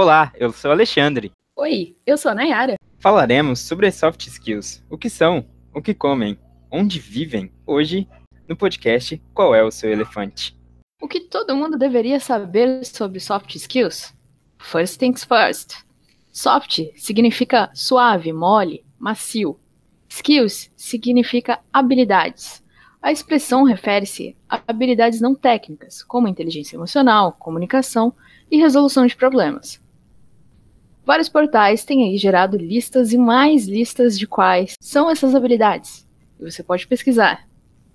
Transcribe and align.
Olá, 0.00 0.32
eu 0.36 0.52
sou 0.52 0.70
Alexandre. 0.70 1.32
Oi, 1.56 1.96
eu 2.06 2.16
sou 2.16 2.30
a 2.30 2.34
Nayara. 2.36 2.76
Falaremos 3.00 3.58
sobre 3.58 3.88
as 3.88 3.96
soft 3.96 4.28
skills, 4.28 4.80
o 4.88 4.96
que 4.96 5.10
são, 5.10 5.44
o 5.74 5.82
que 5.82 5.92
comem, 5.92 6.38
onde 6.70 7.00
vivem, 7.00 7.50
hoje 7.66 8.08
no 8.48 8.56
podcast 8.56 9.20
Qual 9.34 9.52
é 9.56 9.64
o 9.64 9.72
seu 9.72 9.90
elefante? 9.90 10.56
O 11.02 11.08
que 11.08 11.18
todo 11.18 11.56
mundo 11.56 11.76
deveria 11.76 12.20
saber 12.20 12.84
sobre 12.84 13.18
soft 13.18 13.52
skills? 13.56 14.14
First 14.60 15.00
things 15.00 15.24
first. 15.24 15.84
Soft 16.30 16.80
significa 16.94 17.68
suave, 17.74 18.32
mole, 18.32 18.84
macio. 19.00 19.58
Skills 20.08 20.70
significa 20.76 21.58
habilidades. 21.72 22.62
A 23.02 23.10
expressão 23.10 23.64
refere-se 23.64 24.36
a 24.48 24.62
habilidades 24.64 25.20
não 25.20 25.34
técnicas, 25.34 26.04
como 26.04 26.28
inteligência 26.28 26.76
emocional, 26.76 27.32
comunicação 27.32 28.14
e 28.48 28.58
resolução 28.58 29.04
de 29.04 29.16
problemas. 29.16 29.87
Vários 31.08 31.30
portais 31.30 31.86
têm 31.86 32.04
aí 32.04 32.18
gerado 32.18 32.58
listas 32.58 33.14
e 33.14 33.16
mais 33.16 33.66
listas 33.66 34.18
de 34.18 34.26
quais 34.26 34.74
são 34.78 35.10
essas 35.10 35.34
habilidades. 35.34 36.06
E 36.38 36.44
você 36.44 36.62
pode 36.62 36.86
pesquisar. 36.86 37.48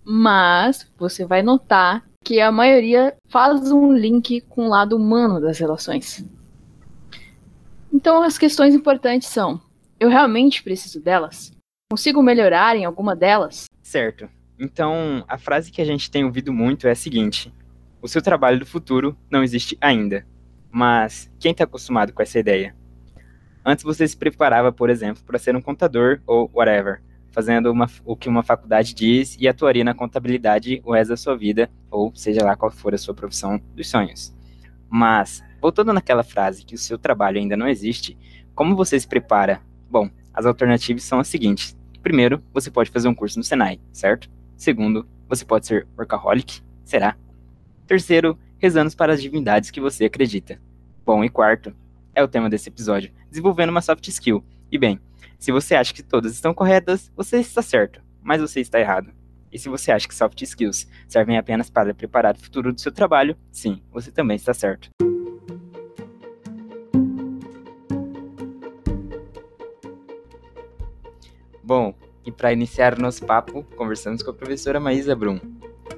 Mas 0.04 0.92
você 0.98 1.23
vai 1.23 1.44
notar 1.44 2.04
que 2.26 2.42
a 2.42 2.52
maioria 2.52 3.16
faz 3.30 3.72
um 3.72 3.94
link 3.94 4.42
com 4.42 4.66
o 4.66 4.68
lado 4.68 4.98
humano 4.98 5.40
das 5.40 5.60
relações. 5.60 6.26
Então 7.94 8.23
as 8.23 8.40
questões 8.40 8.73
importantes 8.73 9.28
são: 9.28 9.62
eu 10.00 10.09
realmente 10.09 10.64
preciso 10.64 11.00
delas? 11.00 11.56
Consigo 11.92 12.23
melhorar 12.23 12.76
em 12.76 12.84
alguma 12.84 13.16
delas? 13.16 13.66
Certo. 13.84 14.28
Então, 14.59 15.23
a 15.28 15.38
frase 15.38 15.72
que 15.72 15.84
a 15.84 15.86
gente 15.86 16.09
tem 16.09 16.26
ouvido 16.26 16.52
muito 16.52 16.88
é 16.88 16.92
a 16.92 16.95
seguinte: 16.95 17.54
o 18.02 18.08
seu 18.08 18.23
trabalho 18.23 18.58
do 18.58 18.66
futuro 18.66 19.16
não 19.30 19.44
existe 19.44 19.78
ainda. 19.80 20.26
Mas 20.72 21.32
quem 21.40 21.52
está 21.52 21.66
acostumado 21.66 22.12
com 22.12 22.23
essa 22.23 22.40
ideia? 22.40 22.76
Antes 23.66 23.84
você 23.84 24.08
se 24.08 24.17
preparava, 24.17 24.72
por 24.72 24.90
exemplo, 24.90 25.23
para 25.23 25.40
ser 25.40 25.55
um 25.55 25.62
contador 25.62 26.22
ou 26.28 26.52
whatever, 26.53 27.02
fazendo 27.31 27.72
uma, 27.72 27.89
o 28.05 28.16
que 28.16 28.28
uma 28.28 28.44
faculdade 28.44 28.94
diz 28.94 29.38
e 29.39 29.47
atuaria 29.47 29.83
na 29.83 29.94
contabilidade 29.94 30.81
o 30.83 30.94
resto 30.94 31.09
da 31.09 31.17
sua 31.17 31.38
vida, 31.38 31.70
ou 31.89 32.14
seja 32.14 32.44
lá 32.44 32.55
qual 32.55 32.72
for 32.72 32.94
a 32.94 32.97
sua 32.97 33.14
profissão 33.14 33.59
dos 33.75 33.89
sonhos. 33.89 34.33
Mas, 34.89 35.44
voltando 35.61 35.94
naquela 35.94 36.23
frase 36.23 36.66
que 36.66 36.75
o 36.75 36.78
seu 36.78 36.97
trabalho 36.97 37.39
ainda 37.39 37.58
não 37.58 37.67
existe, 37.67 38.17
como 38.53 38.75
você 38.75 39.00
se 39.00 39.08
prepara? 39.08 39.61
Bom, 39.89 40.09
as 40.33 40.45
alternativas 40.45 41.03
são 41.03 41.20
as 41.20 41.27
seguintes. 41.27 41.75
Primeiro, 42.02 42.44
você 42.53 42.70
pode 42.70 42.92
fazer 42.92 43.08
um 43.08 43.16
curso 43.16 43.39
no 43.39 43.44
Senai, 43.44 43.80
certo? 43.92 44.30
Segundo, 44.58 45.08
você 45.27 45.45
pode 45.45 45.66
ser 45.66 45.88
workaholic, 45.98 46.61
será? 46.83 47.16
Terceiro, 47.88 48.38
rezando 48.59 48.95
para 48.95 49.14
as 49.14 49.22
divindades 49.22 49.72
que 49.72 49.81
você 49.81 50.05
acredita. 50.05 50.59
Bom, 51.05 51.23
e 51.23 51.30
quarto, 51.30 51.73
é 52.16 52.23
o 52.23 52.28
tema 52.28 52.50
desse 52.50 52.69
episódio, 52.69 53.11
desenvolvendo 53.30 53.69
uma 53.69 53.81
soft 53.81 54.08
skill. 54.08 54.44
E 54.72 54.78
bem, 54.78 55.00
se 55.39 55.52
você 55.52 55.75
acha 55.75 55.94
que 55.94 56.03
todas 56.03 56.33
estão 56.33 56.53
corretas, 56.53 57.11
você 57.16 57.38
está 57.38 57.61
certo, 57.61 58.02
mas 58.22 58.42
você 58.42 58.61
está 58.61 58.80
errado. 58.80 59.11
E 59.52 59.59
se 59.59 59.70
você 59.70 59.92
acha 59.92 60.08
que 60.08 60.16
soft 60.16 60.42
skills 60.42 60.88
servem 61.08 61.38
apenas 61.38 61.70
para 61.70 61.94
preparar 61.94 62.36
o 62.36 62.39
futuro 62.39 62.73
do 62.73 62.81
seu 62.81 62.92
trabalho, 62.92 63.38
sim, 63.52 63.81
você 63.92 64.11
também 64.11 64.36
está 64.36 64.53
certo. 64.53 64.89
Bom, 71.64 71.94
e 72.25 72.31
para 72.31 72.52
iniciar 72.52 72.98
nosso 72.98 73.25
papo, 73.25 73.64
conversamos 73.75 74.23
com 74.23 74.31
a 74.31 74.33
professora 74.33 74.80
Maísa 74.80 75.16
Brum. 75.16 75.39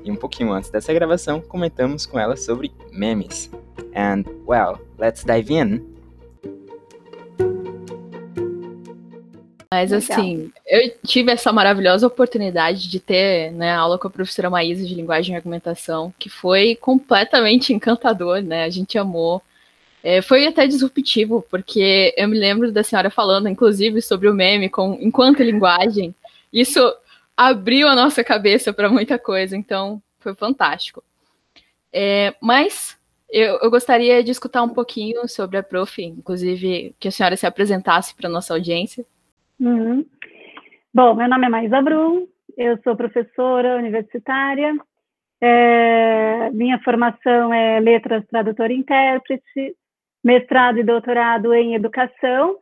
E 0.03 0.11
um 0.11 0.15
pouquinho 0.15 0.51
antes 0.51 0.69
dessa 0.69 0.93
gravação, 0.93 1.39
comentamos 1.41 2.05
com 2.05 2.19
ela 2.19 2.35
sobre 2.35 2.71
memes. 2.91 3.49
And, 3.95 4.23
well, 4.45 4.79
let's 4.97 5.23
dive 5.23 5.53
in. 5.53 5.94
Mas 9.75 9.91
assim, 9.91 10.53
eu 10.65 10.95
tive 11.05 11.33
essa 11.33 11.51
maravilhosa 11.51 12.07
oportunidade 12.07 12.89
de 12.89 12.97
ter 12.97 13.51
né, 13.51 13.73
aula 13.73 13.99
com 13.99 14.07
a 14.07 14.09
professora 14.09 14.49
Maísa 14.49 14.85
de 14.85 14.95
linguagem 14.95 15.33
e 15.33 15.35
argumentação, 15.35 16.13
que 16.17 16.29
foi 16.29 16.77
completamente 16.77 17.73
encantador, 17.75 18.41
né? 18.41 18.63
A 18.63 18.69
gente 18.69 18.97
amou. 18.97 19.41
É, 20.01 20.21
foi 20.21 20.47
até 20.47 20.65
disruptivo, 20.65 21.45
porque 21.49 22.13
eu 22.15 22.29
me 22.29 22.39
lembro 22.39 22.71
da 22.71 22.83
senhora 22.83 23.09
falando, 23.09 23.49
inclusive, 23.49 24.01
sobre 24.01 24.29
o 24.29 24.33
meme 24.33 24.69
com 24.69 24.97
enquanto 25.01 25.43
linguagem. 25.43 26.15
Isso 26.53 26.79
abriu 27.35 27.89
a 27.89 27.95
nossa 27.95 28.23
cabeça 28.23 28.71
para 28.71 28.87
muita 28.87 29.19
coisa, 29.19 29.57
então 29.57 30.01
foi 30.19 30.33
fantástico. 30.35 31.03
É, 31.91 32.33
mas 32.39 32.97
eu, 33.29 33.59
eu, 33.61 33.69
gostaria 33.69 34.23
de 34.23 34.31
escutar 34.31 34.63
um 34.63 34.69
pouquinho 34.69 35.27
sobre 35.27 35.57
a 35.57 35.63
prof, 35.63 36.01
inclusive 36.01 36.95
que 36.97 37.09
a 37.09 37.11
senhora 37.11 37.35
se 37.35 37.45
apresentasse 37.45 38.15
para 38.15 38.29
a 38.29 38.31
nossa 38.31 38.53
audiência. 38.53 39.05
Uhum. 39.59 40.05
Bom, 40.93 41.15
meu 41.15 41.29
nome 41.29 41.45
é 41.45 41.49
Maísa 41.49 41.81
Brum, 41.81 42.27
eu 42.57 42.77
sou 42.83 42.95
professora 42.95 43.77
universitária, 43.77 44.75
é, 45.41 46.49
minha 46.51 46.79
formação 46.79 47.53
é 47.53 47.79
letras, 47.79 48.25
tradutora 48.27 48.73
e 48.73 48.77
intérprete, 48.77 49.75
mestrado 50.23 50.79
e 50.79 50.83
doutorado 50.83 51.53
em 51.53 51.75
educação 51.75 52.57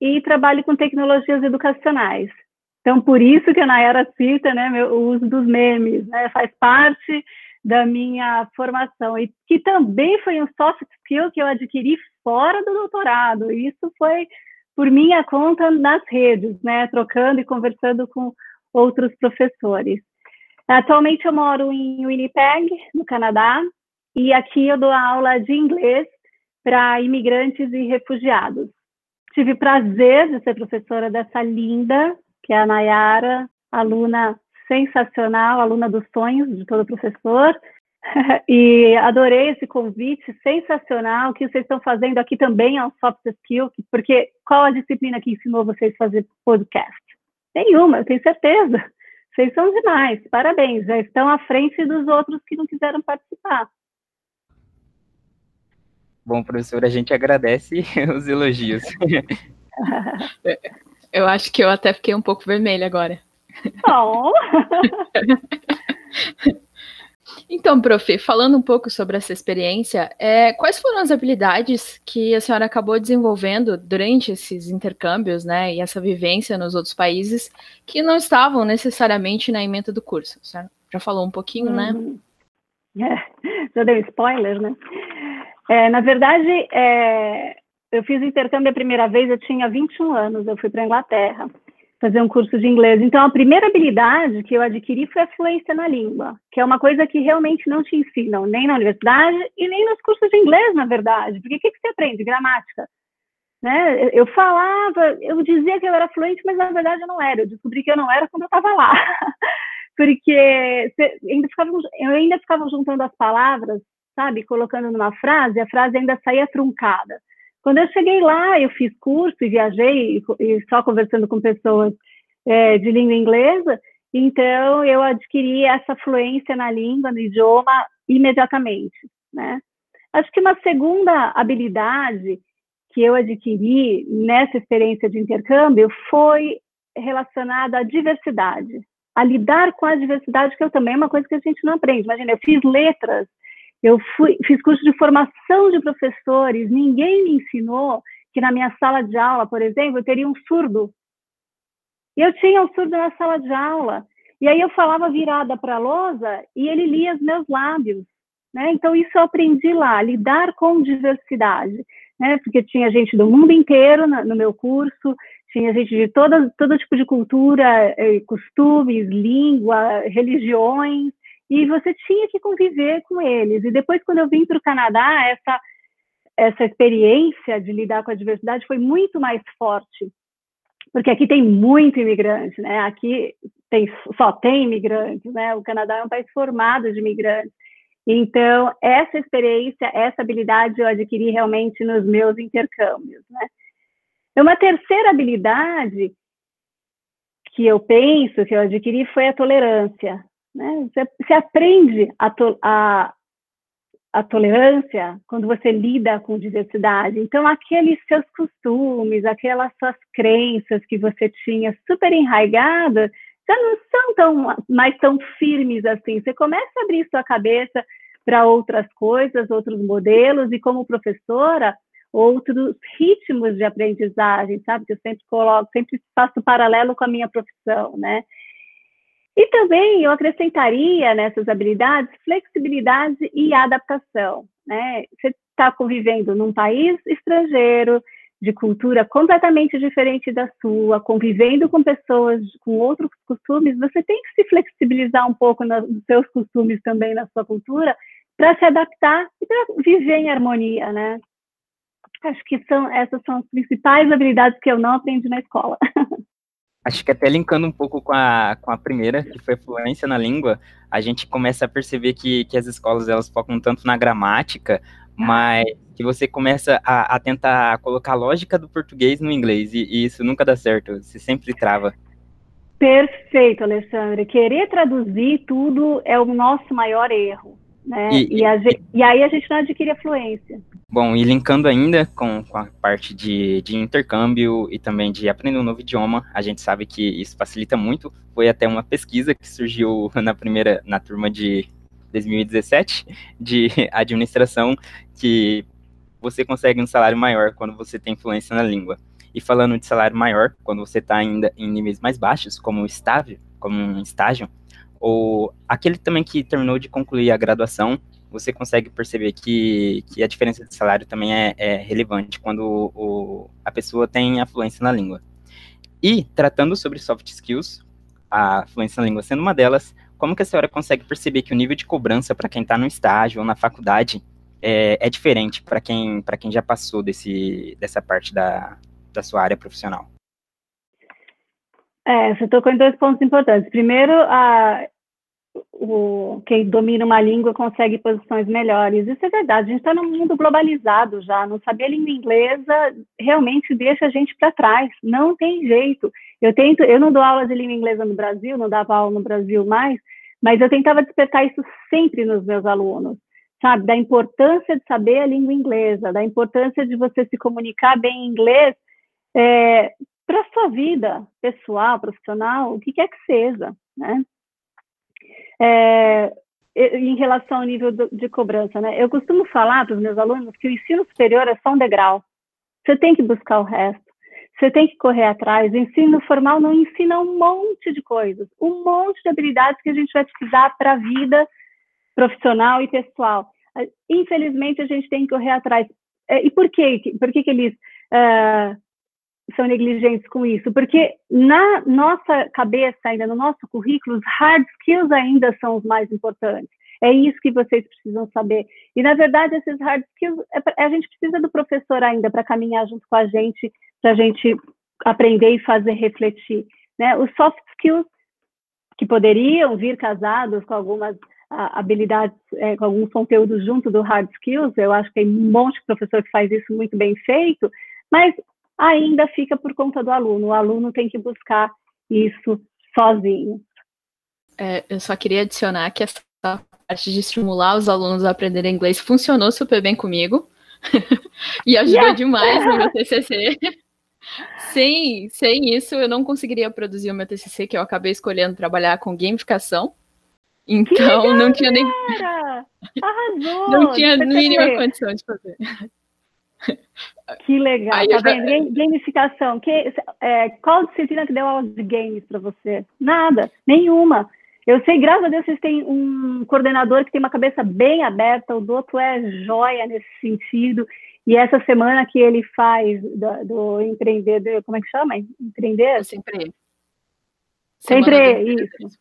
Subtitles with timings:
[0.00, 2.30] e trabalho com tecnologias educacionais.
[2.80, 7.24] Então, por isso que a Nayara cita né, o uso dos memes, né, faz parte
[7.64, 12.72] da minha formação, e que também foi um soft skill que eu adquiri fora do
[12.72, 13.52] doutorado.
[13.52, 14.26] Isso foi
[14.78, 18.32] por minha conta nas redes, né, trocando e conversando com
[18.72, 20.00] outros professores.
[20.68, 23.60] Atualmente eu moro em Winnipeg, no Canadá,
[24.14, 26.06] e aqui eu dou aula de inglês
[26.62, 28.68] para imigrantes e refugiados.
[29.34, 36.04] Tive prazer de ser professora dessa linda, que é a Nayara, aluna sensacional, aluna dos
[36.14, 37.52] sonhos de todo professor.
[38.48, 41.30] e adorei esse convite sensacional.
[41.30, 45.20] O que vocês estão fazendo aqui também é um soft skill, porque qual a disciplina
[45.20, 47.02] que ensinou vocês a fazer podcast?
[47.54, 48.84] Nenhuma, eu tenho certeza.
[49.34, 53.68] Vocês são demais, parabéns, já estão à frente dos outros que não quiseram participar.
[56.24, 57.84] Bom, professor, a gente agradece
[58.14, 58.82] os elogios.
[61.12, 63.20] eu acho que eu até fiquei um pouco vermelha agora.
[63.88, 64.32] Oh.
[67.48, 72.40] Então, prof, falando um pouco sobre essa experiência, é, quais foram as habilidades que a
[72.40, 77.50] senhora acabou desenvolvendo durante esses intercâmbios, né, e essa vivência nos outros países
[77.86, 80.38] que não estavam necessariamente na emenda do curso?
[80.90, 81.92] já falou um pouquinho, né?
[81.94, 82.18] uhum.
[82.94, 83.24] né?
[83.44, 84.74] É, já deu spoiler, né?
[85.68, 87.56] É, na verdade, é,
[87.92, 91.50] eu fiz intercâmbio a primeira vez, eu tinha 21 anos, eu fui para a Inglaterra
[92.00, 93.00] fazer um curso de inglês.
[93.02, 96.78] Então, a primeira habilidade que eu adquiri foi a fluência na língua, que é uma
[96.78, 100.74] coisa que realmente não te ensinam, nem na universidade e nem nos cursos de inglês,
[100.74, 101.40] na verdade.
[101.40, 102.24] Porque o que, que você aprende?
[102.24, 102.88] Gramática.
[103.60, 104.10] Né?
[104.12, 107.42] Eu falava, eu dizia que eu era fluente, mas na verdade eu não era.
[107.42, 108.92] Eu descobri que eu não era quando eu estava lá.
[109.96, 110.92] Porque
[111.28, 113.80] ainda ficava, eu ainda ficava juntando as palavras,
[114.14, 117.20] sabe, colocando numa frase, a frase ainda saía truncada.
[117.68, 121.92] Quando eu cheguei lá, eu fiz curso e viajei, e só conversando com pessoas
[122.46, 123.78] é, de língua inglesa,
[124.10, 127.70] então eu adquiri essa fluência na língua, no idioma,
[128.08, 128.96] imediatamente,
[129.30, 129.60] né?
[130.14, 132.40] Acho que uma segunda habilidade
[132.94, 136.60] que eu adquiri nessa experiência de intercâmbio foi
[136.96, 138.80] relacionada à diversidade,
[139.14, 141.74] a lidar com a diversidade, que eu também é uma coisa que a gente não
[141.74, 142.04] aprende.
[142.04, 143.28] Imagina, eu fiz letras,
[143.82, 148.02] eu fui, fiz curso de formação de professores, ninguém me ensinou
[148.32, 150.90] que na minha sala de aula, por exemplo, eu teria um surdo.
[152.16, 154.06] Eu tinha um surdo na sala de aula.
[154.40, 158.04] E aí eu falava virada para a lousa e ele lia os meus lábios.
[158.54, 158.72] Né?
[158.72, 161.84] Então, isso eu aprendi lá, lidar com diversidade.
[162.18, 162.38] Né?
[162.44, 165.14] Porque tinha gente do mundo inteiro no meu curso,
[165.52, 171.12] tinha gente de todo, todo tipo de cultura, eh, costumes, língua, religiões,
[171.50, 173.64] e você tinha que conviver com eles.
[173.64, 175.60] E depois, quando eu vim para o Canadá, essa,
[176.36, 180.12] essa experiência de lidar com a diversidade foi muito mais forte,
[180.92, 182.80] porque aqui tem muito imigrante, né?
[182.80, 183.34] Aqui
[183.70, 185.54] tem, só tem imigrantes, né?
[185.54, 187.52] O Canadá é um país formado de imigrantes.
[188.06, 193.46] Então, essa experiência, essa habilidade eu adquiri realmente nos meus intercâmbios, né?
[194.36, 196.12] Uma terceira habilidade
[197.52, 200.24] que eu penso que eu adquiri foi a tolerância.
[200.58, 200.88] Né?
[200.92, 203.14] Você, você aprende a, to, a,
[204.12, 207.20] a tolerância quando você lida com diversidade.
[207.20, 213.08] Então, aqueles seus costumes, aquelas suas crenças que você tinha super enraigadas,
[213.48, 216.20] já não são tão, mais tão firmes assim.
[216.20, 217.84] Você começa a abrir sua cabeça
[218.26, 221.72] para outras coisas, outros modelos, e como professora,
[222.12, 224.86] outros ritmos de aprendizagem, sabe?
[224.86, 228.24] Que eu sempre coloco, sempre faço paralelo com a minha profissão, né?
[229.38, 235.04] E também eu acrescentaria nessas habilidades flexibilidade e adaptação, né?
[235.14, 238.02] Você está convivendo num país estrangeiro,
[238.42, 244.42] de cultura completamente diferente da sua, convivendo com pessoas com outros costumes, você tem que
[244.42, 247.96] se flexibilizar um pouco nos seus costumes também, na sua cultura,
[248.36, 251.20] para se adaptar e para viver em harmonia, né?
[252.24, 255.78] Acho que são, essas são as principais habilidades que eu não aprendi na escola.
[256.88, 260.16] Acho que até linkando um pouco com a, com a primeira, que foi fluência na
[260.16, 260.58] língua,
[260.90, 264.80] a gente começa a perceber que, que as escolas elas focam tanto na gramática,
[265.14, 269.84] mas que você começa a, a tentar colocar a lógica do português no inglês, e,
[269.84, 271.92] e isso nunca dá certo, você sempre trava.
[272.78, 274.24] Perfeito, Alexandre.
[274.24, 277.57] Querer traduzir tudo é o nosso maior erro.
[277.88, 278.10] Né?
[278.12, 278.42] E, e,
[278.92, 280.60] e, aí a gente não adquire a fluência.
[280.90, 285.58] Bom, e linkando ainda com, com a parte de, de, intercâmbio e também de aprender
[285.58, 288.12] um novo idioma, a gente sabe que isso facilita muito.
[288.34, 291.66] Foi até uma pesquisa que surgiu na primeira, na turma de
[292.12, 293.06] 2017,
[293.40, 294.76] de administração,
[295.18, 295.64] que
[296.20, 298.98] você consegue um salário maior quando você tem fluência na língua.
[299.34, 303.38] E falando de salário maior, quando você está ainda em níveis mais baixos, como estável,
[303.58, 304.46] como um estágio,
[305.00, 307.98] ou aquele também que terminou de concluir a graduação,
[308.30, 313.50] você consegue perceber que, que a diferença de salário também é, é relevante quando o,
[313.64, 315.22] a pessoa tem afluência na língua.
[316.02, 317.84] E, tratando sobre soft skills,
[318.30, 321.56] a fluência na língua sendo uma delas, como que a senhora consegue perceber que o
[321.56, 324.22] nível de cobrança para quem está no estágio ou na faculdade
[324.60, 328.76] é, é diferente para quem, quem já passou desse, dessa parte da,
[329.12, 330.10] da sua área profissional?
[332.08, 333.68] É, você tocou em dois pontos importantes.
[333.68, 334.86] Primeiro, a,
[335.74, 339.06] o, quem domina uma língua consegue posições melhores.
[339.06, 339.68] Isso é verdade.
[339.68, 341.46] A gente está num mundo globalizado já.
[341.46, 344.88] Não saber a língua inglesa realmente deixa a gente para trás.
[345.02, 346.10] Não tem jeito.
[346.40, 346.82] Eu tento.
[346.82, 350.00] Eu não dou aula de língua inglesa no Brasil, não dava aula no Brasil mais,
[350.40, 353.18] mas eu tentava despertar isso sempre nos meus alunos,
[353.60, 353.84] sabe?
[353.84, 358.30] Da importância de saber a língua inglesa, da importância de você se comunicar bem em
[358.30, 358.74] inglês.
[359.36, 359.92] É,
[360.28, 364.22] para a sua vida pessoal, profissional, o que quer que seja, né?
[365.58, 366.32] É,
[366.76, 369.02] em relação ao nível de cobrança, né?
[369.02, 372.22] Eu costumo falar para os meus alunos que o ensino superior é só um degrau.
[372.84, 374.04] Você tem que buscar o resto.
[374.58, 375.72] Você tem que correr atrás.
[375.72, 379.94] O ensino formal não ensina um monte de coisas, um monte de habilidades que a
[379.94, 381.48] gente vai precisar para a vida
[382.14, 383.48] profissional e pessoal.
[384.10, 385.86] Infelizmente, a gente tem que correr atrás.
[386.28, 387.00] É, e por quê?
[387.18, 387.72] Por que, que eles
[388.12, 388.76] uh,
[389.56, 395.10] são negligentes com isso, porque na nossa cabeça, ainda no nosso currículo, os hard skills
[395.10, 396.70] ainda são os mais importantes.
[397.02, 398.66] É isso que vocês precisam saber.
[398.94, 402.86] E, na verdade, esses hard skills, é, a gente precisa do professor ainda para caminhar
[402.88, 404.56] junto com a gente, para a gente
[405.04, 406.66] aprender e fazer refletir.
[406.98, 407.16] Né?
[407.16, 408.06] Os soft skills,
[408.98, 411.16] que poderiam vir casados com algumas
[411.50, 415.78] habilidades, é, com alguns conteúdos junto do hard skills, eu acho que tem um monte
[415.78, 417.70] de professor que faz isso muito bem feito,
[418.10, 418.34] mas
[418.78, 420.48] ainda fica por conta do aluno.
[420.48, 421.70] O aluno tem que buscar
[422.08, 422.60] isso
[422.98, 423.60] sozinho.
[424.56, 428.98] É, eu só queria adicionar que essa parte de estimular os alunos a aprenderem inglês
[428.98, 430.48] funcionou super bem comigo,
[431.66, 432.16] e ajudou yeah.
[432.16, 433.58] demais no meu TCC.
[434.72, 438.98] sem, sem isso, eu não conseguiria produzir o meu TCC, que eu acabei escolhendo trabalhar
[438.98, 439.92] com gamificação.
[440.66, 441.84] Então, legal, não tinha nem.
[443.02, 443.70] Arrasou!
[443.70, 445.56] não tinha a mínima condição de fazer.
[447.44, 448.72] Que legal, Aí tá vendo?
[448.72, 449.60] Gamificação.
[449.60, 452.84] Que, é, qual disciplina que deu aula de games para você?
[452.98, 454.28] Nada, nenhuma.
[454.66, 458.56] Eu sei, graças a Deus, vocês têm um coordenador que tem uma cabeça bem aberta,
[458.56, 460.86] o doutor é joia nesse sentido.
[461.26, 465.16] E essa semana que ele faz do, do empreender, como é que chama?
[465.40, 466.04] Empreender?
[466.04, 466.52] Sempre.
[467.78, 468.98] Sempre, isso.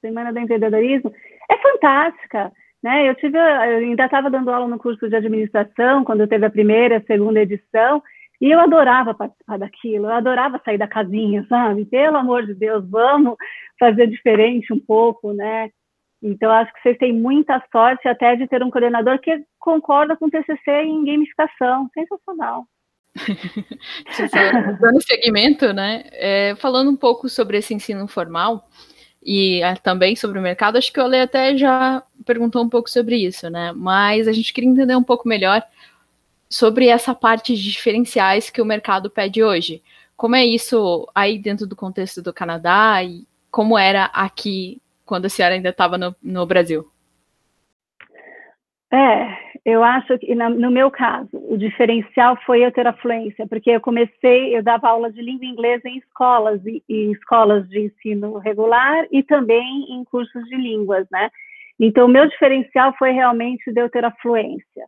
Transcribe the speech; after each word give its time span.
Semana 0.00 0.32
do 0.32 0.38
Empreendedorismo. 0.38 1.12
É 1.50 1.56
fantástica. 1.58 2.52
Né? 2.84 3.08
Eu, 3.08 3.14
tive, 3.14 3.38
eu 3.38 3.78
ainda 3.78 4.04
estava 4.04 4.28
dando 4.30 4.50
aula 4.50 4.68
no 4.68 4.78
curso 4.78 5.08
de 5.08 5.16
administração, 5.16 6.04
quando 6.04 6.28
teve 6.28 6.44
a 6.44 6.50
primeira, 6.50 6.98
a 6.98 7.04
segunda 7.04 7.40
edição, 7.40 8.02
e 8.38 8.50
eu 8.50 8.60
adorava 8.60 9.14
participar 9.14 9.58
daquilo, 9.58 10.04
eu 10.04 10.10
adorava 10.12 10.60
sair 10.62 10.76
da 10.76 10.86
casinha, 10.86 11.46
sabe? 11.48 11.86
Pelo 11.86 12.18
amor 12.18 12.44
de 12.44 12.52
Deus, 12.52 12.86
vamos 12.86 13.36
fazer 13.80 14.06
diferente 14.06 14.70
um 14.70 14.78
pouco, 14.78 15.32
né? 15.32 15.70
Então, 16.22 16.50
acho 16.50 16.74
que 16.74 16.82
vocês 16.82 16.98
têm 16.98 17.14
muita 17.14 17.62
sorte 17.72 18.06
até 18.06 18.36
de 18.36 18.46
ter 18.46 18.62
um 18.62 18.70
coordenador 18.70 19.18
que 19.18 19.42
concorda 19.58 20.14
com 20.14 20.26
o 20.26 20.30
TCC 20.30 20.70
em 20.82 21.06
gamificação. 21.06 21.88
Sensacional. 21.94 22.66
Dando 24.78 25.02
segmento, 25.02 25.72
né? 25.72 26.04
É, 26.12 26.54
falando 26.56 26.90
um 26.90 26.96
pouco 26.96 27.30
sobre 27.30 27.56
esse 27.56 27.72
ensino 27.72 28.06
formal, 28.06 28.68
e 29.24 29.62
uh, 29.64 29.80
também 29.82 30.14
sobre 30.14 30.38
o 30.38 30.42
mercado. 30.42 30.76
Acho 30.76 30.92
que 30.92 31.00
o 31.00 31.04
Ale 31.04 31.20
até 31.20 31.56
já 31.56 32.02
perguntou 32.26 32.62
um 32.62 32.68
pouco 32.68 32.90
sobre 32.90 33.16
isso, 33.16 33.48
né? 33.48 33.72
Mas 33.72 34.28
a 34.28 34.32
gente 34.32 34.52
queria 34.52 34.68
entender 34.68 34.94
um 34.94 35.02
pouco 35.02 35.26
melhor 35.26 35.62
sobre 36.48 36.88
essa 36.88 37.14
parte 37.14 37.56
de 37.56 37.72
diferenciais 37.72 38.50
que 38.50 38.60
o 38.60 38.66
mercado 38.66 39.10
pede 39.10 39.42
hoje. 39.42 39.82
Como 40.16 40.36
é 40.36 40.44
isso 40.44 41.08
aí 41.14 41.38
dentro 41.38 41.66
do 41.66 41.74
contexto 41.74 42.22
do 42.22 42.32
Canadá 42.32 43.02
e 43.02 43.26
como 43.50 43.78
era 43.78 44.04
aqui 44.06 44.80
quando 45.04 45.26
a 45.26 45.28
senhora 45.28 45.54
ainda 45.54 45.70
estava 45.70 45.96
no, 45.96 46.14
no 46.22 46.46
Brasil? 46.46 46.88
É, 48.92 49.53
eu 49.64 49.82
acho 49.82 50.18
que 50.18 50.34
no 50.34 50.70
meu 50.70 50.90
caso, 50.90 51.30
o 51.32 51.56
diferencial 51.56 52.36
foi 52.44 52.64
eu 52.64 52.70
ter 52.70 52.86
a 52.86 52.92
fluência, 52.92 53.46
porque 53.48 53.70
eu 53.70 53.80
comecei, 53.80 54.54
eu 54.54 54.62
dava 54.62 54.88
aula 54.88 55.10
de 55.10 55.22
língua 55.22 55.46
inglesa 55.46 55.88
em 55.88 55.96
escolas 55.96 56.60
e, 56.66 56.82
e 56.86 57.12
escolas 57.12 57.66
de 57.70 57.80
ensino 57.80 58.36
regular 58.38 59.06
e 59.10 59.22
também 59.22 59.86
em 59.88 60.04
cursos 60.04 60.44
de 60.44 60.56
línguas, 60.56 61.06
né? 61.10 61.30
Então, 61.80 62.04
o 62.06 62.10
meu 62.10 62.28
diferencial 62.28 62.94
foi 62.98 63.12
realmente 63.12 63.72
de 63.72 63.80
eu 63.80 63.88
ter 63.88 64.04
a 64.04 64.14
fluência. 64.20 64.86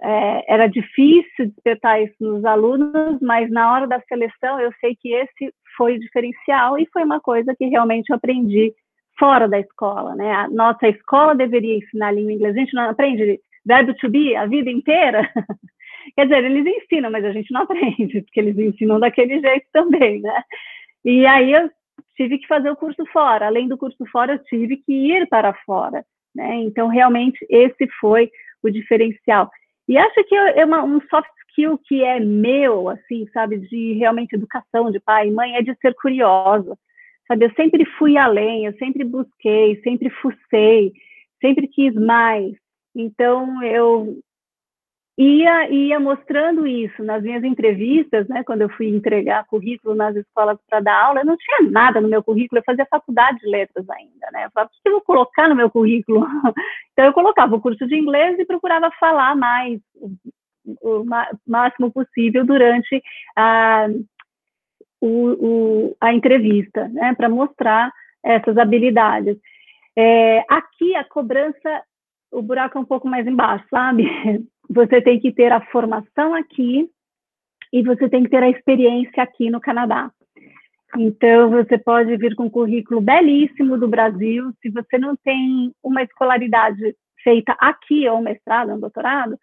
É, 0.00 0.54
era 0.54 0.66
difícil 0.66 1.46
despertar 1.46 2.02
isso 2.02 2.16
nos 2.20 2.44
alunos, 2.44 3.20
mas 3.20 3.50
na 3.50 3.72
hora 3.72 3.86
da 3.86 4.00
seleção 4.08 4.58
eu 4.60 4.72
sei 4.80 4.96
que 4.96 5.12
esse 5.12 5.52
foi 5.76 5.96
o 5.96 6.00
diferencial 6.00 6.78
e 6.78 6.88
foi 6.90 7.04
uma 7.04 7.20
coisa 7.20 7.54
que 7.54 7.66
realmente 7.66 8.08
eu 8.10 8.16
aprendi 8.16 8.74
fora 9.18 9.48
da 9.48 9.58
escola, 9.58 10.14
né? 10.14 10.32
A 10.32 10.48
nossa 10.48 10.88
escola 10.88 11.34
deveria 11.34 11.76
ensinar 11.76 12.12
língua 12.12 12.32
inglesa, 12.32 12.56
a 12.56 12.60
gente 12.60 12.74
não 12.74 12.90
aprende 12.90 13.40
verbo 13.66 13.92
to 13.94 14.08
be 14.08 14.34
a 14.36 14.46
vida 14.46 14.70
inteira. 14.70 15.28
Quer 16.14 16.26
dizer, 16.26 16.44
eles 16.44 16.66
ensinam, 16.66 17.10
mas 17.10 17.24
a 17.24 17.32
gente 17.32 17.52
não 17.52 17.62
aprende, 17.62 18.22
porque 18.22 18.40
eles 18.40 18.56
ensinam 18.56 19.00
daquele 19.00 19.40
jeito 19.40 19.66
também, 19.72 20.20
né? 20.20 20.42
E 21.04 21.26
aí 21.26 21.52
eu 21.52 21.68
tive 22.16 22.38
que 22.38 22.46
fazer 22.46 22.70
o 22.70 22.76
curso 22.76 23.04
fora. 23.12 23.46
Além 23.46 23.68
do 23.68 23.76
curso 23.76 24.04
fora, 24.10 24.34
eu 24.34 24.44
tive 24.44 24.76
que 24.78 24.92
ir 24.92 25.28
para 25.28 25.52
fora, 25.64 26.04
né? 26.34 26.54
Então, 26.56 26.88
realmente, 26.88 27.44
esse 27.50 27.88
foi 28.00 28.30
o 28.62 28.70
diferencial. 28.70 29.50
E 29.88 29.98
acho 29.98 30.24
que 30.24 30.34
é 30.34 30.64
uma, 30.64 30.82
um 30.82 31.00
soft 31.08 31.30
skill 31.48 31.78
que 31.84 32.02
é 32.02 32.20
meu, 32.20 32.88
assim, 32.88 33.26
sabe, 33.32 33.58
de 33.58 33.94
realmente 33.94 34.34
educação 34.34 34.90
de 34.90 35.00
pai 35.00 35.28
e 35.28 35.32
mãe, 35.32 35.56
é 35.56 35.62
de 35.62 35.74
ser 35.80 35.94
curiosa, 35.94 36.76
sabe? 37.28 37.46
Eu 37.46 37.52
sempre 37.54 37.84
fui 37.98 38.16
além, 38.16 38.66
eu 38.66 38.72
sempre 38.78 39.04
busquei, 39.04 39.80
sempre 39.82 40.10
fucei, 40.10 40.92
sempre 41.40 41.68
quis 41.68 41.94
mais, 41.94 42.54
então, 42.96 43.62
eu 43.62 44.18
ia, 45.18 45.70
ia 45.70 46.00
mostrando 46.00 46.66
isso 46.66 47.02
nas 47.04 47.22
minhas 47.22 47.44
entrevistas, 47.44 48.26
né, 48.28 48.42
quando 48.44 48.62
eu 48.62 48.68
fui 48.70 48.88
entregar 48.88 49.46
currículo 49.46 49.94
nas 49.94 50.16
escolas 50.16 50.58
para 50.68 50.80
dar 50.80 51.04
aula, 51.04 51.20
eu 51.20 51.26
não 51.26 51.36
tinha 51.36 51.70
nada 51.70 52.00
no 52.00 52.08
meu 52.08 52.22
currículo, 52.22 52.58
eu 52.58 52.64
fazia 52.64 52.86
faculdade 52.90 53.40
de 53.40 53.46
letras 53.46 53.88
ainda, 53.88 54.30
né, 54.32 54.46
eu 54.46 54.50
falava, 54.50 54.70
o 54.70 54.82
que 54.82 54.88
eu 54.88 54.92
vou 54.92 55.00
colocar 55.02 55.48
no 55.48 55.56
meu 55.56 55.70
currículo? 55.70 56.26
Então, 56.98 57.04
eu 57.04 57.12
colocava 57.12 57.54
o 57.54 57.60
curso 57.60 57.86
de 57.86 57.94
inglês 57.94 58.38
e 58.38 58.46
procurava 58.46 58.90
falar 58.98 59.36
mais, 59.36 59.78
o 60.80 61.04
máximo 61.46 61.92
possível 61.92 62.42
durante 62.42 63.02
a, 63.36 63.86
o, 64.98 65.08
o, 65.88 65.96
a 66.00 66.14
entrevista, 66.14 66.88
né, 66.88 67.14
para 67.14 67.28
mostrar 67.28 67.92
essas 68.24 68.56
habilidades. 68.56 69.36
É, 69.94 70.42
aqui, 70.48 70.96
a 70.96 71.04
cobrança 71.04 71.82
o 72.32 72.42
buraco 72.42 72.78
é 72.78 72.80
um 72.80 72.84
pouco 72.84 73.08
mais 73.08 73.26
embaixo, 73.26 73.64
sabe? 73.70 74.04
Você 74.68 75.00
tem 75.00 75.20
que 75.20 75.32
ter 75.32 75.52
a 75.52 75.60
formação 75.66 76.34
aqui 76.34 76.90
e 77.72 77.82
você 77.82 78.08
tem 78.08 78.24
que 78.24 78.30
ter 78.30 78.42
a 78.42 78.50
experiência 78.50 79.22
aqui 79.22 79.48
no 79.48 79.60
Canadá. 79.60 80.10
Então, 80.96 81.50
você 81.50 81.78
pode 81.78 82.16
vir 82.16 82.34
com 82.34 82.44
um 82.44 82.50
currículo 82.50 83.00
belíssimo 83.00 83.78
do 83.78 83.86
Brasil. 83.86 84.52
Se 84.62 84.70
você 84.70 84.98
não 84.98 85.14
tem 85.16 85.72
uma 85.82 86.02
escolaridade 86.02 86.96
feita 87.22 87.54
aqui, 87.58 88.08
ou 88.08 88.18
um 88.18 88.22
mestrado, 88.22 88.72
um 88.72 88.80
doutorado, 88.80 89.38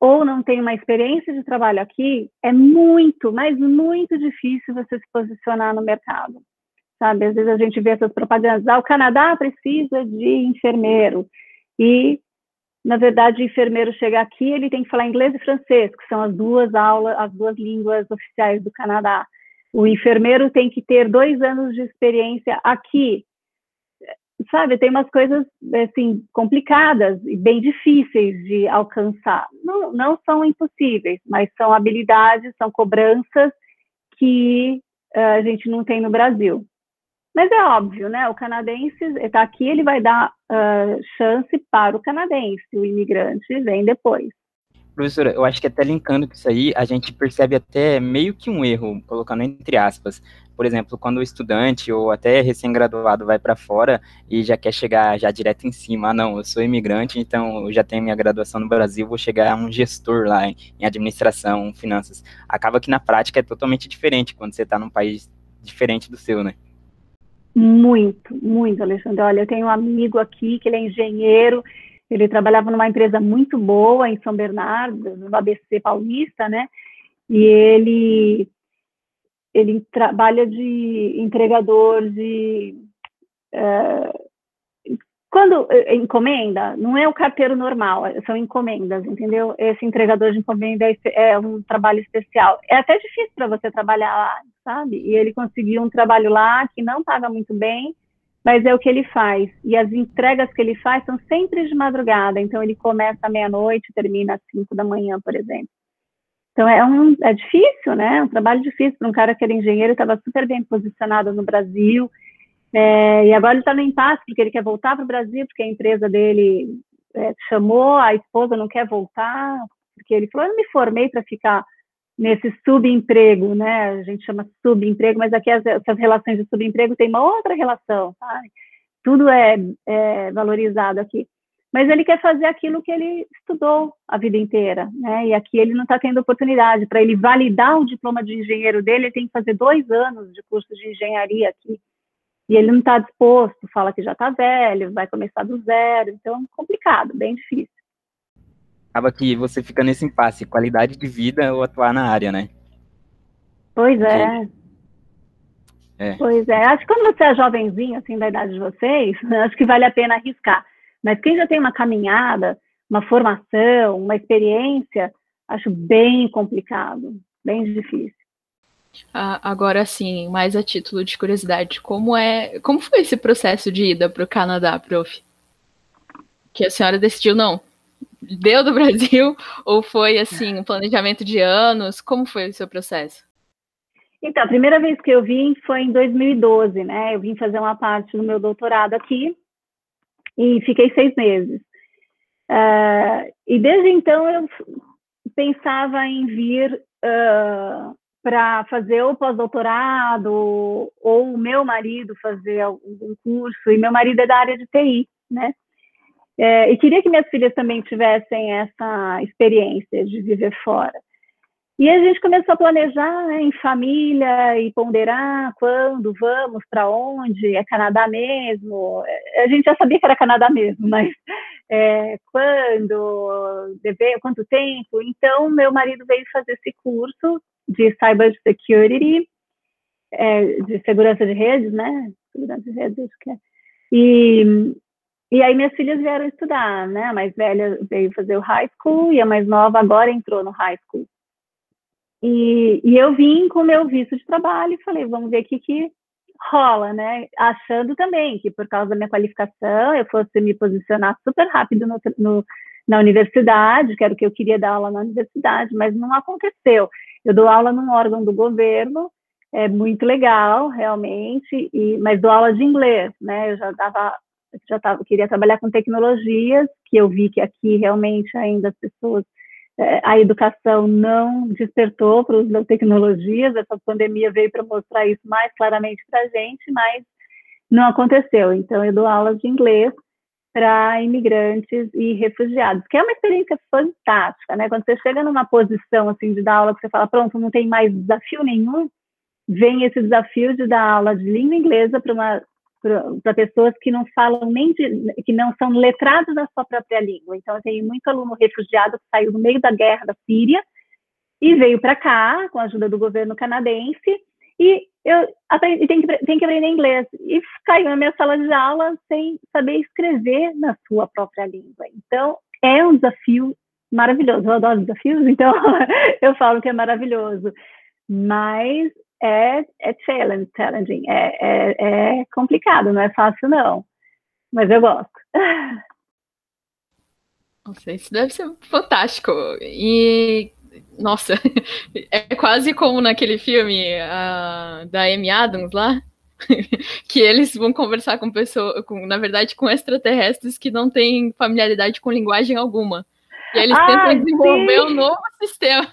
ou 0.00 0.24
não 0.24 0.42
tem 0.42 0.60
uma 0.60 0.74
experiência 0.74 1.32
de 1.32 1.42
trabalho 1.44 1.80
aqui, 1.80 2.30
é 2.42 2.52
muito, 2.52 3.32
mas 3.32 3.58
muito 3.58 4.16
difícil 4.18 4.74
você 4.74 4.98
se 4.98 5.06
posicionar 5.12 5.74
no 5.74 5.82
mercado. 5.82 6.40
Sabe? 6.98 7.26
Às 7.26 7.34
vezes 7.34 7.50
a 7.50 7.58
gente 7.58 7.80
vê 7.80 7.90
essas 7.90 8.12
propagandas, 8.12 8.66
ah, 8.68 8.78
o 8.78 8.82
Canadá 8.82 9.36
precisa 9.36 10.04
de 10.04 10.28
enfermeiro. 10.28 11.26
E 11.78 12.20
na 12.86 12.96
verdade, 12.96 13.42
o 13.42 13.44
enfermeiro 13.44 13.92
chega 13.94 14.20
aqui, 14.20 14.48
ele 14.48 14.70
tem 14.70 14.84
que 14.84 14.88
falar 14.88 15.08
inglês 15.08 15.34
e 15.34 15.40
francês, 15.40 15.90
que 15.90 16.06
são 16.08 16.22
as 16.22 16.32
duas 16.32 16.72
aulas, 16.72 17.18
as 17.18 17.32
duas 17.32 17.58
línguas 17.58 18.08
oficiais 18.08 18.62
do 18.62 18.70
Canadá. 18.70 19.26
O 19.72 19.88
enfermeiro 19.88 20.50
tem 20.50 20.70
que 20.70 20.80
ter 20.80 21.08
dois 21.08 21.42
anos 21.42 21.74
de 21.74 21.82
experiência 21.82 22.60
aqui. 22.62 23.24
Sabe, 24.52 24.78
tem 24.78 24.90
umas 24.90 25.10
coisas 25.10 25.44
assim 25.82 26.24
complicadas 26.32 27.20
e 27.26 27.36
bem 27.36 27.60
difíceis 27.60 28.40
de 28.44 28.68
alcançar. 28.68 29.48
Não, 29.64 29.92
não 29.92 30.16
são 30.24 30.44
impossíveis, 30.44 31.18
mas 31.26 31.50
são 31.58 31.72
habilidades, 31.72 32.54
são 32.56 32.70
cobranças 32.70 33.50
que 34.16 34.80
uh, 35.16 35.20
a 35.38 35.42
gente 35.42 35.68
não 35.68 35.82
tem 35.82 36.00
no 36.00 36.10
Brasil. 36.10 36.64
Mas 37.36 37.52
é 37.52 37.62
óbvio, 37.64 38.08
né? 38.08 38.26
O 38.30 38.34
canadense 38.34 39.04
está 39.20 39.42
aqui, 39.42 39.68
ele 39.68 39.82
vai 39.82 40.00
dar 40.00 40.32
uh, 40.50 40.98
chance 41.18 41.62
para 41.70 41.94
o 41.94 42.00
canadense, 42.00 42.64
o 42.74 42.82
imigrante 42.82 43.60
vem 43.60 43.84
depois. 43.84 44.30
Professora, 44.94 45.32
eu 45.32 45.44
acho 45.44 45.60
que 45.60 45.66
até 45.66 45.84
linkando 45.84 46.26
com 46.26 46.32
isso 46.32 46.48
aí, 46.48 46.72
a 46.74 46.86
gente 46.86 47.12
percebe 47.12 47.54
até 47.54 48.00
meio 48.00 48.32
que 48.32 48.48
um 48.48 48.64
erro, 48.64 49.02
colocando 49.06 49.42
entre 49.42 49.76
aspas. 49.76 50.22
Por 50.56 50.64
exemplo, 50.64 50.96
quando 50.96 51.18
o 51.18 51.22
estudante 51.22 51.92
ou 51.92 52.10
até 52.10 52.40
recém-graduado 52.40 53.26
vai 53.26 53.38
para 53.38 53.54
fora 53.54 54.00
e 54.30 54.42
já 54.42 54.56
quer 54.56 54.72
chegar 54.72 55.18
já 55.18 55.30
direto 55.30 55.66
em 55.66 55.72
cima, 55.72 56.08
ah, 56.08 56.14
não, 56.14 56.38
eu 56.38 56.44
sou 56.44 56.62
imigrante, 56.62 57.18
então 57.18 57.66
eu 57.66 57.72
já 57.74 57.84
tenho 57.84 58.02
minha 58.02 58.16
graduação 58.16 58.58
no 58.58 58.66
Brasil, 58.66 59.06
vou 59.06 59.18
chegar 59.18 59.52
a 59.52 59.56
um 59.56 59.70
gestor 59.70 60.26
lá 60.26 60.48
em, 60.48 60.56
em 60.80 60.86
administração, 60.86 61.74
finanças. 61.74 62.24
Acaba 62.48 62.80
que 62.80 62.88
na 62.88 62.98
prática 62.98 63.40
é 63.40 63.42
totalmente 63.42 63.86
diferente 63.86 64.34
quando 64.34 64.54
você 64.54 64.62
está 64.62 64.78
num 64.78 64.88
país 64.88 65.30
diferente 65.62 66.10
do 66.10 66.16
seu, 66.16 66.42
né? 66.42 66.54
Muito, 67.58 68.36
muito, 68.44 68.82
Alexandre. 68.82 69.22
Olha, 69.22 69.40
eu 69.40 69.46
tenho 69.46 69.64
um 69.64 69.70
amigo 69.70 70.18
aqui 70.18 70.58
que 70.58 70.68
ele 70.68 70.76
é 70.76 70.80
engenheiro, 70.80 71.64
ele 72.10 72.28
trabalhava 72.28 72.70
numa 72.70 72.86
empresa 72.86 73.18
muito 73.18 73.56
boa 73.56 74.10
em 74.10 74.20
São 74.20 74.36
Bernardo, 74.36 75.16
no 75.16 75.34
ABC 75.34 75.80
Paulista, 75.80 76.50
né? 76.50 76.68
E 77.30 77.38
ele 77.42 78.48
ele 79.54 79.80
trabalha 79.90 80.46
de 80.46 81.14
entregador 81.16 82.10
de 82.10 82.74
uh, 83.54 84.28
quando 85.36 85.66
eh, 85.70 85.94
encomenda, 85.94 86.74
não 86.78 86.96
é 86.96 87.06
o 87.06 87.12
carteiro 87.12 87.54
normal, 87.54 88.04
são 88.24 88.34
encomendas, 88.34 89.04
entendeu? 89.04 89.54
Esse 89.58 89.84
entregador 89.84 90.32
de 90.32 90.38
encomenda 90.38 90.86
é, 90.86 90.96
é 91.04 91.38
um 91.38 91.60
trabalho 91.60 92.00
especial. 92.00 92.58
É 92.70 92.76
até 92.76 92.96
difícil 92.96 93.32
para 93.34 93.46
você 93.46 93.70
trabalhar 93.70 94.16
lá, 94.16 94.40
sabe? 94.64 94.96
E 94.96 95.14
ele 95.14 95.34
conseguiu 95.34 95.82
um 95.82 95.90
trabalho 95.90 96.30
lá 96.30 96.66
que 96.74 96.82
não 96.82 97.04
paga 97.04 97.28
muito 97.28 97.52
bem, 97.52 97.94
mas 98.42 98.64
é 98.64 98.74
o 98.74 98.78
que 98.78 98.88
ele 98.88 99.04
faz. 99.04 99.50
E 99.62 99.76
as 99.76 99.92
entregas 99.92 100.50
que 100.54 100.62
ele 100.62 100.74
faz 100.76 101.04
são 101.04 101.18
sempre 101.28 101.68
de 101.68 101.74
madrugada, 101.74 102.40
então 102.40 102.62
ele 102.62 102.74
começa 102.74 103.18
à 103.20 103.28
meia-noite, 103.28 103.92
termina 103.94 104.36
às 104.36 104.40
cinco 104.50 104.74
da 104.74 104.84
manhã, 104.84 105.20
por 105.22 105.36
exemplo. 105.36 105.68
Então 106.52 106.66
é, 106.66 106.82
um, 106.82 107.14
é 107.22 107.34
difícil, 107.34 107.94
né? 107.94 108.16
É 108.16 108.22
um 108.22 108.28
trabalho 108.28 108.62
difícil 108.62 108.96
para 108.98 109.08
um 109.08 109.12
cara 109.12 109.34
que 109.34 109.44
era 109.44 109.52
engenheiro, 109.52 109.92
estava 109.92 110.18
super 110.24 110.46
bem 110.46 110.64
posicionado 110.64 111.30
no 111.34 111.42
Brasil, 111.42 112.10
é, 112.72 113.26
e 113.26 113.32
agora 113.32 113.54
ele 113.54 113.60
está 113.60 113.74
no 113.74 113.80
impasse 113.80 114.22
porque 114.26 114.40
ele 114.40 114.50
quer 114.50 114.62
voltar 114.62 114.96
para 114.96 115.04
o 115.04 115.08
Brasil, 115.08 115.46
porque 115.46 115.62
a 115.62 115.68
empresa 115.68 116.08
dele 116.08 116.80
é, 117.14 117.32
chamou, 117.48 117.96
a 117.96 118.14
esposa 118.14 118.56
não 118.56 118.68
quer 118.68 118.86
voltar, 118.86 119.58
porque 119.94 120.14
ele 120.14 120.28
falou: 120.28 120.46
eu 120.46 120.50
não 120.50 120.56
me 120.56 120.68
formei 120.68 121.08
para 121.08 121.22
ficar 121.22 121.64
nesse 122.18 122.52
subemprego, 122.64 123.54
né? 123.54 123.90
A 123.90 124.02
gente 124.02 124.24
chama 124.24 124.48
subemprego, 124.62 125.18
mas 125.18 125.32
aqui 125.32 125.50
as, 125.50 125.64
essas 125.64 125.98
relações 125.98 126.38
de 126.38 126.48
subemprego 126.48 126.96
tem 126.96 127.08
uma 127.08 127.22
outra 127.22 127.54
relação, 127.54 128.14
tá? 128.18 128.40
Tudo 129.04 129.28
é, 129.28 129.56
é 129.86 130.32
valorizado 130.32 131.00
aqui. 131.00 131.26
Mas 131.72 131.90
ele 131.90 132.04
quer 132.04 132.20
fazer 132.22 132.46
aquilo 132.46 132.82
que 132.82 132.90
ele 132.90 133.26
estudou 133.38 133.92
a 134.08 134.16
vida 134.16 134.36
inteira, 134.36 134.88
né? 134.94 135.26
E 135.26 135.34
aqui 135.34 135.58
ele 135.58 135.74
não 135.74 135.82
está 135.82 135.98
tendo 135.98 136.20
oportunidade. 136.20 136.86
Para 136.86 137.02
ele 137.02 137.14
validar 137.14 137.78
o 137.78 137.84
diploma 137.84 138.22
de 138.22 138.34
engenheiro 138.34 138.82
dele, 138.82 139.06
ele 139.06 139.12
tem 139.12 139.26
que 139.26 139.32
fazer 139.32 139.52
dois 139.54 139.90
anos 139.90 140.32
de 140.32 140.42
curso 140.48 140.68
de 140.74 140.88
engenharia 140.88 141.50
aqui. 141.50 141.78
E 142.48 142.56
ele 142.56 142.70
não 142.70 142.78
está 142.78 142.98
disposto, 142.98 143.68
fala 143.72 143.92
que 143.92 144.02
já 144.02 144.12
está 144.12 144.30
velho, 144.30 144.92
vai 144.92 145.06
começar 145.06 145.42
do 145.44 145.58
zero. 145.62 146.10
Então, 146.10 146.36
é 146.36 146.56
complicado, 146.56 147.12
bem 147.14 147.34
difícil 147.34 147.76
acaba 148.96 149.12
que 149.12 149.36
você 149.36 149.62
fica 149.62 149.84
nesse 149.84 150.06
impasse, 150.06 150.46
qualidade 150.46 150.96
de 150.96 151.06
vida 151.06 151.52
ou 151.54 151.62
atuar 151.62 151.92
na 151.92 152.10
área, 152.10 152.32
né? 152.32 152.48
Pois 153.74 154.00
é. 154.00 154.48
é. 155.98 156.16
Pois 156.16 156.48
é. 156.48 156.64
Acho 156.64 156.78
que 156.78 156.94
quando 156.94 157.14
você 157.14 157.24
é 157.24 157.34
jovenzinho, 157.34 157.98
assim, 157.98 158.18
da 158.18 158.28
idade 158.28 158.54
de 158.54 158.58
vocês, 158.58 159.14
acho 159.44 159.54
que 159.54 159.66
vale 159.66 159.84
a 159.84 159.90
pena 159.90 160.14
arriscar. 160.14 160.64
Mas 161.04 161.20
quem 161.20 161.36
já 161.36 161.46
tem 161.46 161.58
uma 161.58 161.72
caminhada, 161.72 162.58
uma 162.88 163.02
formação, 163.02 163.98
uma 164.02 164.16
experiência, 164.16 165.12
acho 165.46 165.70
bem 165.70 166.26
complicado, 166.30 167.20
bem 167.44 167.64
difícil. 167.64 168.15
Ah, 169.12 169.40
agora 169.42 169.84
sim, 169.84 170.28
mais 170.28 170.54
a 170.54 170.62
título 170.62 171.04
de 171.04 171.16
curiosidade, 171.16 171.80
como 171.80 172.16
é, 172.16 172.58
como 172.60 172.80
foi 172.80 173.00
esse 173.00 173.16
processo 173.16 173.70
de 173.70 173.92
ida 173.92 174.08
para 174.08 174.24
o 174.24 174.28
Canadá, 174.28 174.78
prof? 174.78 175.22
Que 176.52 176.66
a 176.66 176.70
senhora 176.70 176.98
decidiu 176.98 177.34
não, 177.34 177.60
deu 178.20 178.64
do 178.64 178.72
Brasil 178.74 179.36
ou 179.64 179.82
foi 179.82 180.18
assim 180.18 180.58
um 180.58 180.64
planejamento 180.64 181.24
de 181.24 181.38
anos? 181.40 182.00
Como 182.00 182.26
foi 182.26 182.48
o 182.48 182.52
seu 182.52 182.68
processo? 182.68 183.24
Então, 184.22 184.42
a 184.42 184.48
primeira 184.48 184.80
vez 184.80 185.00
que 185.00 185.10
eu 185.10 185.22
vim 185.22 185.54
foi 185.66 185.82
em 185.82 185.92
2012, 185.92 186.82
né? 186.84 187.14
Eu 187.14 187.20
vim 187.20 187.36
fazer 187.36 187.58
uma 187.58 187.76
parte 187.76 188.16
do 188.16 188.22
meu 188.22 188.40
doutorado 188.40 188.94
aqui 188.94 189.36
e 190.36 190.60
fiquei 190.62 190.92
seis 190.94 191.14
meses. 191.16 191.60
Uh, 192.50 193.32
e 193.46 193.58
desde 193.58 193.88
então 193.90 194.28
eu 194.28 194.48
pensava 195.34 196.06
em 196.06 196.26
vir 196.26 196.74
uh, 197.04 197.96
para 198.26 198.64
fazer 198.64 199.02
o 199.02 199.14
pós-doutorado 199.14 200.32
ou 201.00 201.32
o 201.32 201.38
meu 201.38 201.64
marido 201.64 202.12
fazer 202.20 202.60
algum 202.60 203.14
curso. 203.22 203.70
E 203.70 203.78
meu 203.78 203.92
marido 203.92 204.18
é 204.18 204.26
da 204.26 204.36
área 204.36 204.58
de 204.58 204.66
TI, 204.66 205.08
né? 205.30 205.54
É, 206.36 206.72
e 206.72 206.76
queria 206.76 207.00
que 207.00 207.08
minhas 207.08 207.28
filhas 207.28 207.54
também 207.54 207.80
tivessem 207.82 208.52
essa 208.52 209.22
experiência 209.22 210.04
de 210.04 210.22
viver 210.22 210.52
fora. 210.64 210.92
E 211.78 211.90
a 211.90 211.98
gente 211.98 212.20
começou 212.20 212.54
a 212.54 212.56
planejar 212.56 213.26
né, 213.26 213.42
em 213.42 213.52
família 213.52 214.58
e 214.58 214.72
ponderar 214.72 215.52
quando, 215.56 216.10
vamos, 216.18 216.62
para 216.70 216.88
onde, 216.88 217.54
é 217.54 217.62
Canadá 217.64 218.08
mesmo. 218.08 219.04
É, 219.06 219.44
a 219.44 219.48
gente 219.48 219.64
já 219.64 219.76
sabia 219.76 219.98
que 219.98 220.06
era 220.06 220.16
Canadá 220.16 220.48
mesmo, 220.48 220.88
mas 220.88 221.10
é, 221.70 222.18
quando, 222.32 223.76
deve, 223.82 224.18
quanto 224.20 224.42
tempo. 224.46 225.02
Então, 225.02 225.50
meu 225.50 225.70
marido 225.70 226.06
veio 226.06 226.24
fazer 226.32 226.52
esse 226.52 226.74
curso 226.82 227.42
de 227.68 227.94
Cyber 227.98 228.34
Security, 228.42 229.28
é, 230.12 230.44
de 230.62 230.80
segurança 230.82 231.26
de 231.26 231.32
redes, 231.34 231.72
né? 231.72 232.10
Segurança 232.32 232.62
de 232.62 232.70
redes, 232.70 232.98
acho 232.98 233.18
que 233.20 233.30
é. 233.30 233.36
E, 233.92 234.74
e 235.30 235.42
aí 235.42 235.54
minhas 235.54 235.74
filhas 235.74 235.98
vieram 235.98 236.26
estudar, 236.26 236.88
né? 236.88 237.04
A 237.04 237.12
mais 237.12 237.34
velha 237.34 237.78
veio 237.90 238.10
fazer 238.14 238.38
o 238.38 238.40
high 238.40 238.70
school 238.80 239.12
e 239.12 239.20
a 239.20 239.26
mais 239.26 239.46
nova 239.46 239.78
agora 239.78 240.10
entrou 240.10 240.42
no 240.42 240.50
high 240.52 240.78
school. 240.86 241.06
E, 242.22 242.80
e 242.82 242.96
eu 242.96 243.14
vim 243.14 243.48
com 243.48 243.62
meu 243.62 243.86
visto 243.86 244.16
de 244.16 244.24
trabalho 244.24 244.74
e 244.74 244.82
falei, 244.82 245.04
vamos 245.06 245.30
ver 245.30 245.42
o 245.42 245.44
que, 245.44 245.58
que 245.58 245.90
rola, 246.50 246.92
né? 246.92 247.26
Achando 247.38 247.94
também 247.94 248.38
que 248.38 248.50
por 248.50 248.66
causa 248.68 248.90
da 248.90 248.96
minha 248.96 249.08
qualificação 249.08 249.94
eu 249.94 250.04
fosse 250.06 250.40
me 250.40 250.54
posicionar 250.54 251.16
super 251.24 251.46
rápido 251.48 251.86
no, 251.86 252.00
no, 252.18 252.44
na 252.86 252.98
universidade, 252.98 253.96
que 253.96 254.04
era 254.04 254.14
o 254.14 254.16
que 254.16 254.26
eu 254.26 254.30
queria 254.30 254.58
dar 254.58 254.74
aula 254.74 254.90
na 254.90 255.00
universidade, 255.00 255.74
mas 255.74 255.94
não 255.94 256.12
aconteceu. 256.14 256.88
Eu 257.24 257.34
dou 257.34 257.48
aula 257.48 257.72
num 257.72 257.90
órgão 257.90 258.24
do 258.24 258.32
governo, 258.32 259.10
é 259.52 259.68
muito 259.68 260.04
legal, 260.04 260.68
realmente, 260.68 261.70
e, 261.72 261.98
mas 261.98 262.20
dou 262.20 262.30
aula 262.30 262.52
de 262.52 262.62
inglês, 262.62 263.12
né? 263.20 263.52
Eu 263.52 263.56
já 263.56 263.72
dava 263.72 264.14
já 264.68 264.78
tava, 264.78 265.04
queria 265.04 265.28
trabalhar 265.28 265.58
com 265.58 265.70
tecnologias, 265.70 266.66
que 266.86 266.96
eu 266.96 267.08
vi 267.08 267.28
que 267.28 267.40
aqui 267.40 267.76
realmente 267.76 268.34
ainda 268.36 268.68
as 268.68 268.74
pessoas, 268.78 269.24
a 269.78 270.18
educação 270.18 270.86
não 270.86 271.48
despertou 271.48 272.24
para 272.24 272.42
das 272.44 272.66
tecnologias, 272.66 273.54
essa 273.54 273.78
pandemia 273.84 274.30
veio 274.32 274.50
para 274.50 274.64
mostrar 274.64 275.06
isso 275.06 275.20
mais 275.24 275.52
claramente 275.56 276.02
para 276.10 276.20
a 276.20 276.28
gente, 276.28 276.72
mas 276.72 277.04
não 277.70 277.88
aconteceu. 277.88 278.52
Então, 278.52 278.84
eu 278.84 278.92
dou 278.92 279.06
aulas 279.06 279.38
de 279.38 279.48
inglês 279.48 279.92
para 280.52 281.02
imigrantes 281.02 281.90
e 281.92 282.14
refugiados, 282.14 282.82
que 282.88 282.96
é 282.96 283.02
uma 283.02 283.12
experiência 283.12 283.58
fantástica, 283.70 284.56
né? 284.56 284.70
Quando 284.70 284.84
você 284.84 284.96
chega 284.98 285.22
numa 285.22 285.44
posição 285.44 286.08
assim 286.08 286.32
de 286.32 286.42
dar 286.42 286.54
aula 286.54 286.74
que 286.74 286.80
você 286.80 286.88
fala, 286.88 287.06
pronto, 287.06 287.38
não 287.38 287.50
tem 287.50 287.68
mais 287.68 287.92
desafio 287.92 288.42
nenhum, 288.42 288.88
vem 289.46 289.84
esse 289.84 290.00
desafio 290.00 290.56
de 290.56 290.66
dar 290.66 290.80
aula 290.80 291.14
de 291.14 291.24
língua 291.30 291.56
inglesa 291.56 292.00
para 292.00 292.14
uma 292.14 292.42
para 292.82 293.34
pessoas 293.34 293.74
que 293.80 293.90
não 293.90 294.04
falam 294.14 294.50
nem 294.50 294.72
de, 294.72 295.12
que 295.24 295.32
não 295.32 295.54
são 295.58 295.70
letrados 295.70 296.34
na 296.34 296.46
sua 296.54 296.64
própria 296.64 297.00
língua. 297.00 297.36
Então, 297.36 297.56
eu 297.56 297.62
tenho 297.62 297.86
muito 297.86 298.06
aluno 298.08 298.36
refugiado 298.40 298.98
que 298.98 299.04
saiu 299.10 299.32
no 299.32 299.38
meio 299.38 299.60
da 299.60 299.70
guerra 299.70 300.04
da 300.06 300.14
Síria 300.24 300.62
e 301.40 301.54
veio 301.54 301.80
para 301.80 301.96
cá 301.96 302.48
com 302.50 302.58
a 302.58 302.64
ajuda 302.64 302.88
do 302.88 302.98
governo 302.98 303.34
canadense 303.34 304.20
e 304.58 304.86
eu 305.04 305.28
aprendi, 305.48 305.86
tem, 305.86 306.00
que, 306.00 306.18
tem 306.26 306.38
que 306.38 306.44
aprender 306.44 306.66
inglês 306.66 307.06
e 307.20 307.40
caiu 307.64 307.88
na 307.88 307.96
minha 307.96 308.14
sala 308.16 308.36
de 308.36 308.52
aula 308.52 308.96
sem 309.06 309.38
saber 309.52 309.78
escrever 309.80 310.54
na 310.56 310.76
sua 310.88 311.06
própria 311.06 311.46
língua. 311.46 311.86
Então, 311.94 312.38
é 312.62 312.84
um 312.84 312.96
desafio 312.96 313.54
maravilhoso. 313.92 314.46
Eu 314.46 314.52
adoro 314.52 314.80
desafios, 314.80 315.26
então 315.28 315.52
eu 316.20 316.34
falo 316.36 316.60
que 316.60 316.68
é 316.68 316.72
maravilhoso. 316.72 317.52
Mas 318.08 318.90
é, 319.22 319.64
é 319.80 319.96
challenging, 320.04 321.02
é, 321.08 321.36
é, 321.40 322.20
é 322.20 322.24
complicado, 322.34 322.92
não 322.92 323.02
é 323.02 323.10
fácil 323.12 323.48
não, 323.48 323.84
mas 324.52 324.70
eu 324.70 324.80
gosto. 324.80 325.10
Nossa, 327.66 327.92
isso 327.92 328.12
deve 328.12 328.32
ser 328.32 328.48
fantástico. 328.60 329.32
E, 329.60 330.52
nossa, 330.98 331.34
é 332.12 332.34
quase 332.36 332.72
como 332.72 333.00
naquele 333.00 333.38
filme 333.38 333.82
uh, 333.96 334.86
da 334.86 335.02
Amy 335.02 335.28
Adams 335.30 335.72
lá, 335.72 336.00
que 337.08 337.18
eles 337.18 337.54
vão 337.54 337.72
conversar 337.72 338.18
com 338.18 338.30
pessoas, 338.30 338.84
com, 338.84 339.04
na 339.06 339.18
verdade, 339.18 339.56
com 339.56 339.68
extraterrestres 339.68 340.56
que 340.56 340.70
não 340.70 340.88
têm 340.88 341.34
familiaridade 341.36 342.00
com 342.00 342.12
linguagem 342.12 342.56
alguma. 342.56 343.04
E 343.54 343.58
eles 343.58 343.76
ah, 343.76 343.86
tentam 343.86 344.24
desenvolver 344.24 344.80
sim. 344.80 344.86
um 344.86 344.94
novo 344.94 345.20
sistema. 345.42 345.92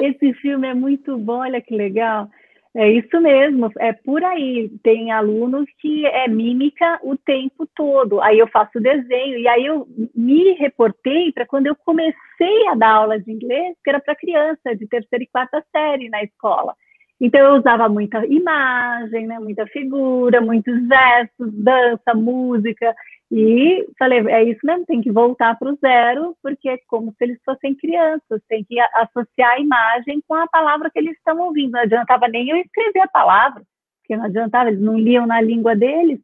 Esse 0.00 0.32
filme 0.34 0.66
é 0.66 0.74
muito 0.74 1.16
bom, 1.18 1.38
olha 1.38 1.60
que 1.60 1.74
legal. 1.74 2.28
É 2.74 2.88
isso 2.88 3.20
mesmo, 3.20 3.68
é 3.78 3.92
por 3.92 4.22
aí. 4.22 4.70
Tem 4.82 5.10
alunos 5.10 5.66
que 5.80 6.06
é 6.06 6.28
mímica 6.28 7.00
o 7.02 7.16
tempo 7.16 7.66
todo. 7.74 8.20
Aí 8.20 8.38
eu 8.38 8.46
faço 8.46 8.80
desenho 8.80 9.38
e 9.38 9.48
aí 9.48 9.66
eu 9.66 9.88
me 10.14 10.52
reportei 10.52 11.32
para 11.32 11.46
quando 11.46 11.66
eu 11.66 11.74
comecei 11.74 12.68
a 12.68 12.76
dar 12.76 12.90
aula 12.94 13.18
de 13.18 13.32
inglês, 13.32 13.76
que 13.82 13.90
era 13.90 13.98
para 13.98 14.14
criança 14.14 14.76
de 14.76 14.86
terceira 14.86 15.24
e 15.24 15.26
quarta 15.26 15.64
série 15.72 16.08
na 16.08 16.22
escola. 16.22 16.74
Então 17.20 17.40
eu 17.40 17.58
usava 17.58 17.88
muita 17.88 18.24
imagem, 18.26 19.26
né, 19.26 19.38
muita 19.40 19.66
figura, 19.66 20.40
muitos 20.40 20.74
gestos, 20.86 21.52
dança, 21.52 22.14
música. 22.14 22.94
E 23.32 23.86
falei, 23.96 24.18
é 24.28 24.42
isso 24.42 24.60
mesmo, 24.64 24.84
tem 24.86 25.00
que 25.00 25.12
voltar 25.12 25.56
para 25.56 25.72
o 25.72 25.76
zero, 25.76 26.36
porque 26.42 26.68
é 26.68 26.78
como 26.88 27.12
se 27.12 27.24
eles 27.24 27.38
fossem 27.44 27.76
crianças, 27.76 28.42
tem 28.48 28.64
que 28.64 28.80
associar 28.80 29.52
a 29.52 29.60
imagem 29.60 30.20
com 30.26 30.34
a 30.34 30.48
palavra 30.48 30.90
que 30.90 30.98
eles 30.98 31.16
estão 31.16 31.38
ouvindo. 31.38 31.72
Não 31.72 31.80
adiantava 31.80 32.26
nem 32.26 32.48
eu 32.48 32.56
escrever 32.56 33.02
a 33.02 33.08
palavra, 33.08 33.62
porque 34.02 34.16
não 34.16 34.24
adiantava, 34.24 34.70
eles 34.70 34.80
não 34.80 34.98
liam 34.98 35.26
na 35.26 35.40
língua 35.40 35.76
deles, 35.76 36.20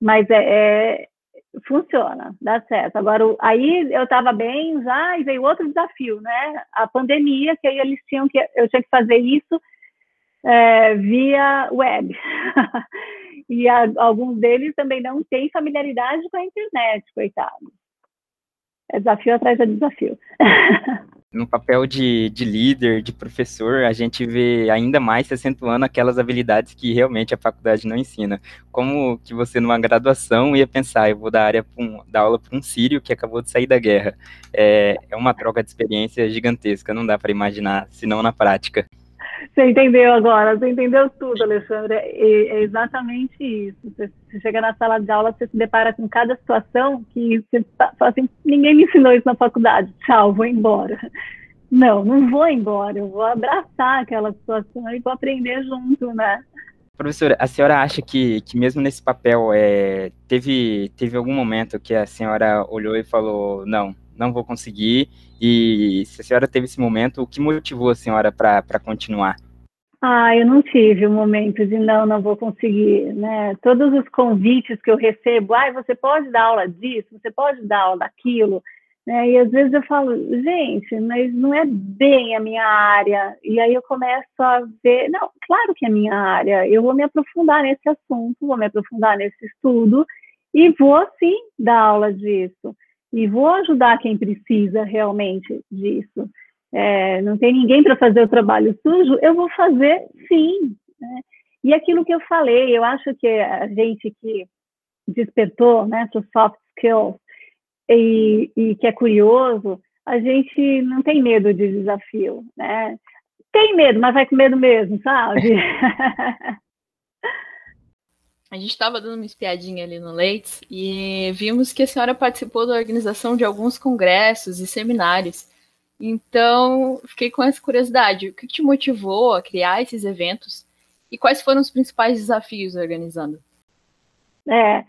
mas 0.00 0.28
é, 0.30 1.02
é 1.02 1.08
funciona, 1.66 2.34
dá 2.40 2.60
certo. 2.62 2.96
Agora, 2.96 3.24
aí 3.40 3.92
eu 3.92 4.04
estava 4.04 4.32
bem 4.32 4.82
já 4.82 5.18
e 5.18 5.24
veio 5.24 5.42
outro 5.42 5.66
desafio, 5.68 6.20
né? 6.22 6.62
A 6.72 6.86
pandemia, 6.86 7.56
que 7.56 7.68
aí 7.68 7.78
eles 7.78 8.00
tinham 8.08 8.28
que, 8.28 8.38
eu 8.56 8.68
tinha 8.68 8.82
que 8.82 8.88
fazer 8.90 9.18
isso 9.18 9.60
é, 10.44 10.94
via 10.94 11.68
web. 11.72 12.14
e 13.48 13.68
a, 13.68 13.90
alguns 13.96 14.38
deles 14.38 14.74
também 14.74 15.02
não 15.02 15.22
têm 15.22 15.50
familiaridade 15.50 16.22
com 16.30 16.36
a 16.36 16.44
internet, 16.44 17.04
coitado. 17.14 17.72
É 18.90 18.98
desafio 18.98 19.34
atrás 19.34 19.58
de 19.58 19.66
desafio. 19.66 20.18
no 21.32 21.46
papel 21.46 21.86
de, 21.86 22.30
de 22.30 22.44
líder, 22.44 23.02
de 23.02 23.12
professor, 23.12 23.84
a 23.84 23.92
gente 23.92 24.24
vê 24.24 24.70
ainda 24.70 24.98
mais 24.98 25.26
se 25.26 25.34
acentuando 25.34 25.84
aquelas 25.84 26.18
habilidades 26.18 26.74
que 26.74 26.94
realmente 26.94 27.34
a 27.34 27.38
faculdade 27.38 27.86
não 27.86 27.96
ensina. 27.96 28.40
Como 28.72 29.18
que 29.18 29.34
você, 29.34 29.60
numa 29.60 29.78
graduação, 29.78 30.56
ia 30.56 30.66
pensar, 30.66 31.10
eu 31.10 31.18
vou 31.18 31.30
dar, 31.30 31.44
área 31.44 31.66
um, 31.76 32.00
dar 32.08 32.20
aula 32.20 32.38
para 32.38 32.56
um 32.56 32.62
sírio 32.62 33.00
que 33.00 33.12
acabou 33.12 33.42
de 33.42 33.50
sair 33.50 33.66
da 33.66 33.78
guerra. 33.78 34.16
É, 34.52 34.96
é 35.10 35.16
uma 35.16 35.34
troca 35.34 35.62
de 35.62 35.68
experiência 35.68 36.28
gigantesca, 36.30 36.94
não 36.94 37.04
dá 37.04 37.18
para 37.18 37.30
imaginar, 37.30 37.86
senão 37.90 38.22
na 38.22 38.32
prática. 38.32 38.86
Você 39.54 39.70
entendeu 39.70 40.12
agora, 40.12 40.56
você 40.56 40.70
entendeu 40.70 41.10
tudo, 41.10 41.42
Alexandre. 41.42 41.94
É, 41.94 42.48
é 42.48 42.62
exatamente 42.62 43.36
isso. 43.40 43.78
Você, 43.96 44.10
chega 44.40 44.60
na 44.60 44.74
sala 44.74 44.98
de 44.98 45.10
aula, 45.10 45.32
você 45.32 45.46
se 45.46 45.56
depara 45.56 45.92
com 45.92 46.08
cada 46.08 46.36
situação 46.36 47.04
que 47.12 47.44
você 47.50 47.64
fala 47.76 48.10
assim, 48.10 48.28
ninguém 48.44 48.74
me 48.74 48.84
ensinou 48.84 49.12
isso 49.12 49.26
na 49.26 49.34
faculdade. 49.34 49.92
Tchau, 50.04 50.32
vou 50.32 50.46
embora. 50.46 50.98
Não, 51.70 52.04
não 52.04 52.30
vou 52.30 52.48
embora, 52.48 52.98
eu 52.98 53.08
vou 53.08 53.22
abraçar 53.22 54.02
aquela 54.02 54.32
situação 54.32 54.88
e 54.90 55.00
vou 55.00 55.12
aprender 55.12 55.62
junto, 55.64 56.14
né? 56.14 56.42
Professora, 56.96 57.36
a 57.38 57.46
senhora 57.46 57.80
acha 57.80 58.02
que, 58.02 58.40
que 58.40 58.58
mesmo 58.58 58.80
nesse 58.80 59.02
papel, 59.02 59.52
é, 59.52 60.10
teve, 60.26 60.90
teve 60.96 61.16
algum 61.16 61.32
momento 61.32 61.78
que 61.78 61.94
a 61.94 62.06
senhora 62.06 62.66
olhou 62.68 62.96
e 62.96 63.04
falou, 63.04 63.64
não, 63.66 63.94
não 64.16 64.32
vou 64.32 64.42
conseguir. 64.42 65.08
E 65.40 66.04
se 66.06 66.20
a 66.20 66.24
senhora 66.24 66.48
teve 66.48 66.66
esse 66.66 66.80
momento, 66.80 67.22
o 67.22 67.26
que 67.26 67.40
motivou 67.40 67.90
a 67.90 67.94
senhora 67.94 68.32
para 68.32 68.80
continuar? 68.80 69.36
Ah, 70.00 70.36
eu 70.36 70.46
não 70.46 70.62
tive 70.62 71.06
um 71.06 71.12
momento 71.12 71.66
de 71.66 71.76
não, 71.76 72.06
não 72.06 72.22
vou 72.22 72.36
conseguir, 72.36 73.12
né? 73.14 73.56
Todos 73.60 73.92
os 73.92 74.08
convites 74.10 74.80
que 74.80 74.90
eu 74.90 74.96
recebo, 74.96 75.54
ah, 75.54 75.72
você 75.72 75.94
pode 75.94 76.30
dar 76.30 76.44
aula 76.44 76.68
disso, 76.68 77.08
você 77.12 77.30
pode 77.32 77.66
dar 77.66 77.80
aula 77.80 77.98
daquilo, 77.98 78.62
né? 79.04 79.28
E 79.30 79.38
às 79.38 79.50
vezes 79.50 79.72
eu 79.72 79.82
falo, 79.82 80.14
gente, 80.40 81.00
mas 81.00 81.34
não 81.34 81.52
é 81.52 81.64
bem 81.66 82.36
a 82.36 82.40
minha 82.40 82.64
área. 82.64 83.36
E 83.42 83.58
aí 83.58 83.74
eu 83.74 83.82
começo 83.82 84.28
a 84.38 84.60
ver, 84.84 85.08
não, 85.08 85.30
claro 85.46 85.74
que 85.74 85.86
é 85.86 85.90
minha 85.90 86.14
área. 86.14 86.68
Eu 86.68 86.82
vou 86.82 86.94
me 86.94 87.02
aprofundar 87.02 87.64
nesse 87.64 87.88
assunto, 87.88 88.36
vou 88.46 88.56
me 88.56 88.66
aprofundar 88.66 89.16
nesse 89.16 89.46
estudo 89.46 90.06
e 90.54 90.70
vou 90.78 91.04
sim 91.18 91.36
dar 91.58 91.80
aula 91.80 92.12
disso 92.12 92.74
e 93.12 93.26
vou 93.26 93.48
ajudar 93.48 93.98
quem 93.98 94.16
precisa 94.16 94.84
realmente 94.84 95.60
disso. 95.70 96.28
É, 96.72 97.22
não 97.22 97.38
tem 97.38 97.52
ninguém 97.52 97.82
para 97.82 97.96
fazer 97.96 98.22
o 98.22 98.28
trabalho 98.28 98.78
sujo, 98.82 99.18
eu 99.22 99.34
vou 99.34 99.48
fazer 99.50 100.06
sim. 100.28 100.76
Né? 101.00 101.20
E 101.64 101.74
aquilo 101.74 102.04
que 102.04 102.14
eu 102.14 102.20
falei, 102.20 102.76
eu 102.76 102.84
acho 102.84 103.14
que 103.14 103.26
a 103.26 103.66
gente 103.68 104.14
que 104.20 104.46
despertou 105.06 105.86
né, 105.86 106.08
para 106.12 106.22
soft 106.32 106.58
skills 106.76 107.16
e, 107.88 108.50
e 108.56 108.74
que 108.76 108.86
é 108.86 108.92
curioso, 108.92 109.80
a 110.04 110.18
gente 110.18 110.82
não 110.82 111.02
tem 111.02 111.22
medo 111.22 111.52
de 111.52 111.68
desafio, 111.68 112.44
né? 112.56 112.96
Tem 113.50 113.74
medo, 113.74 113.98
mas 113.98 114.14
vai 114.14 114.26
com 114.26 114.36
medo 114.36 114.56
mesmo, 114.56 115.00
sabe? 115.02 115.40
A 118.50 118.56
gente 118.56 118.70
estava 118.70 118.98
dando 118.98 119.16
uma 119.16 119.26
espiadinha 119.26 119.84
ali 119.84 120.00
no 120.00 120.10
Leite 120.10 120.62
e 120.70 121.30
vimos 121.32 121.70
que 121.70 121.82
a 121.82 121.86
senhora 121.86 122.14
participou 122.14 122.66
da 122.66 122.76
organização 122.76 123.36
de 123.36 123.44
alguns 123.44 123.76
congressos 123.76 124.58
e 124.58 124.66
seminários. 124.66 125.46
Então, 126.00 126.98
fiquei 127.06 127.30
com 127.30 127.42
essa 127.42 127.60
curiosidade. 127.60 128.28
O 128.28 128.32
que 128.32 128.46
te 128.46 128.62
motivou 128.62 129.34
a 129.34 129.42
criar 129.42 129.82
esses 129.82 130.02
eventos 130.02 130.66
e 131.12 131.18
quais 131.18 131.42
foram 131.42 131.60
os 131.60 131.70
principais 131.70 132.18
desafios 132.18 132.74
organizando? 132.74 133.38
É, 134.48 134.82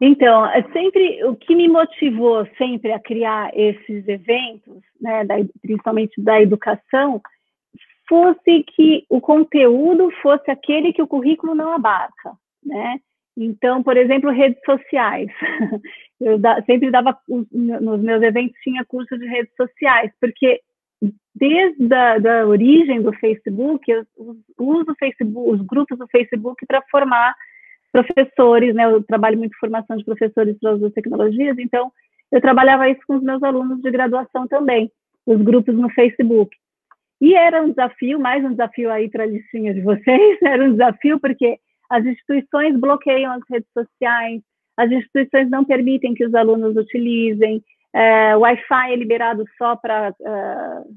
então, 0.00 0.46
é 0.46 0.62
sempre 0.72 1.24
o 1.24 1.34
que 1.34 1.56
me 1.56 1.66
motivou 1.66 2.46
sempre 2.56 2.92
a 2.92 3.00
criar 3.00 3.50
esses 3.58 4.06
eventos, 4.06 4.80
né, 5.00 5.24
da, 5.24 5.34
principalmente 5.60 6.20
da 6.22 6.40
educação, 6.40 7.20
fosse 8.08 8.62
que 8.76 9.04
o 9.08 9.20
conteúdo 9.20 10.12
fosse 10.22 10.48
aquele 10.48 10.92
que 10.92 11.02
o 11.02 11.08
currículo 11.08 11.56
não 11.56 11.72
abarca 11.72 12.38
né? 12.68 12.98
Então, 13.36 13.82
por 13.82 13.96
exemplo, 13.96 14.30
redes 14.30 14.60
sociais. 14.64 15.30
Eu 16.20 16.38
da, 16.38 16.60
sempre 16.62 16.90
dava, 16.90 17.16
nos 17.28 18.00
meus 18.00 18.20
eventos, 18.22 18.58
tinha 18.62 18.84
curso 18.84 19.16
de 19.16 19.24
redes 19.26 19.54
sociais, 19.54 20.10
porque 20.20 20.60
desde 21.32 21.94
a 21.94 22.18
da 22.18 22.44
origem 22.44 23.00
do 23.00 23.12
Facebook, 23.12 23.88
eu 23.88 24.04
uso 24.58 24.96
Facebook, 24.98 25.54
os 25.54 25.64
grupos 25.64 25.96
do 25.96 26.08
Facebook 26.08 26.66
para 26.66 26.82
formar 26.90 27.32
professores, 27.92 28.74
né? 28.74 28.84
Eu 28.86 29.02
trabalho 29.04 29.38
muito 29.38 29.56
formação 29.58 29.96
de 29.96 30.04
professores 30.04 30.58
para 30.58 30.72
as 30.72 30.92
tecnologias, 30.92 31.56
então 31.58 31.92
eu 32.32 32.40
trabalhava 32.40 32.90
isso 32.90 33.00
com 33.06 33.14
os 33.16 33.22
meus 33.22 33.42
alunos 33.42 33.80
de 33.80 33.90
graduação 33.90 34.48
também, 34.48 34.90
os 35.24 35.40
grupos 35.40 35.76
no 35.76 35.88
Facebook. 35.90 36.54
E 37.20 37.34
era 37.34 37.62
um 37.62 37.70
desafio, 37.70 38.18
mais 38.18 38.44
um 38.44 38.50
desafio 38.50 38.90
aí 38.90 39.08
para 39.08 39.24
a 39.24 39.26
listinha 39.26 39.72
de 39.72 39.80
vocês, 39.80 40.38
era 40.42 40.64
um 40.64 40.72
desafio 40.72 41.18
porque 41.20 41.58
as 41.88 42.04
instituições 42.04 42.78
bloqueiam 42.78 43.32
as 43.32 43.42
redes 43.48 43.68
sociais, 43.72 44.42
as 44.76 44.90
instituições 44.90 45.50
não 45.50 45.64
permitem 45.64 46.14
que 46.14 46.24
os 46.24 46.34
alunos 46.34 46.76
utilizem, 46.76 47.62
é, 47.92 48.36
o 48.36 48.40
Wi-Fi 48.40 48.92
é 48.92 48.96
liberado 48.96 49.44
só 49.56 49.74
para 49.76 50.10
uh, 50.10 50.96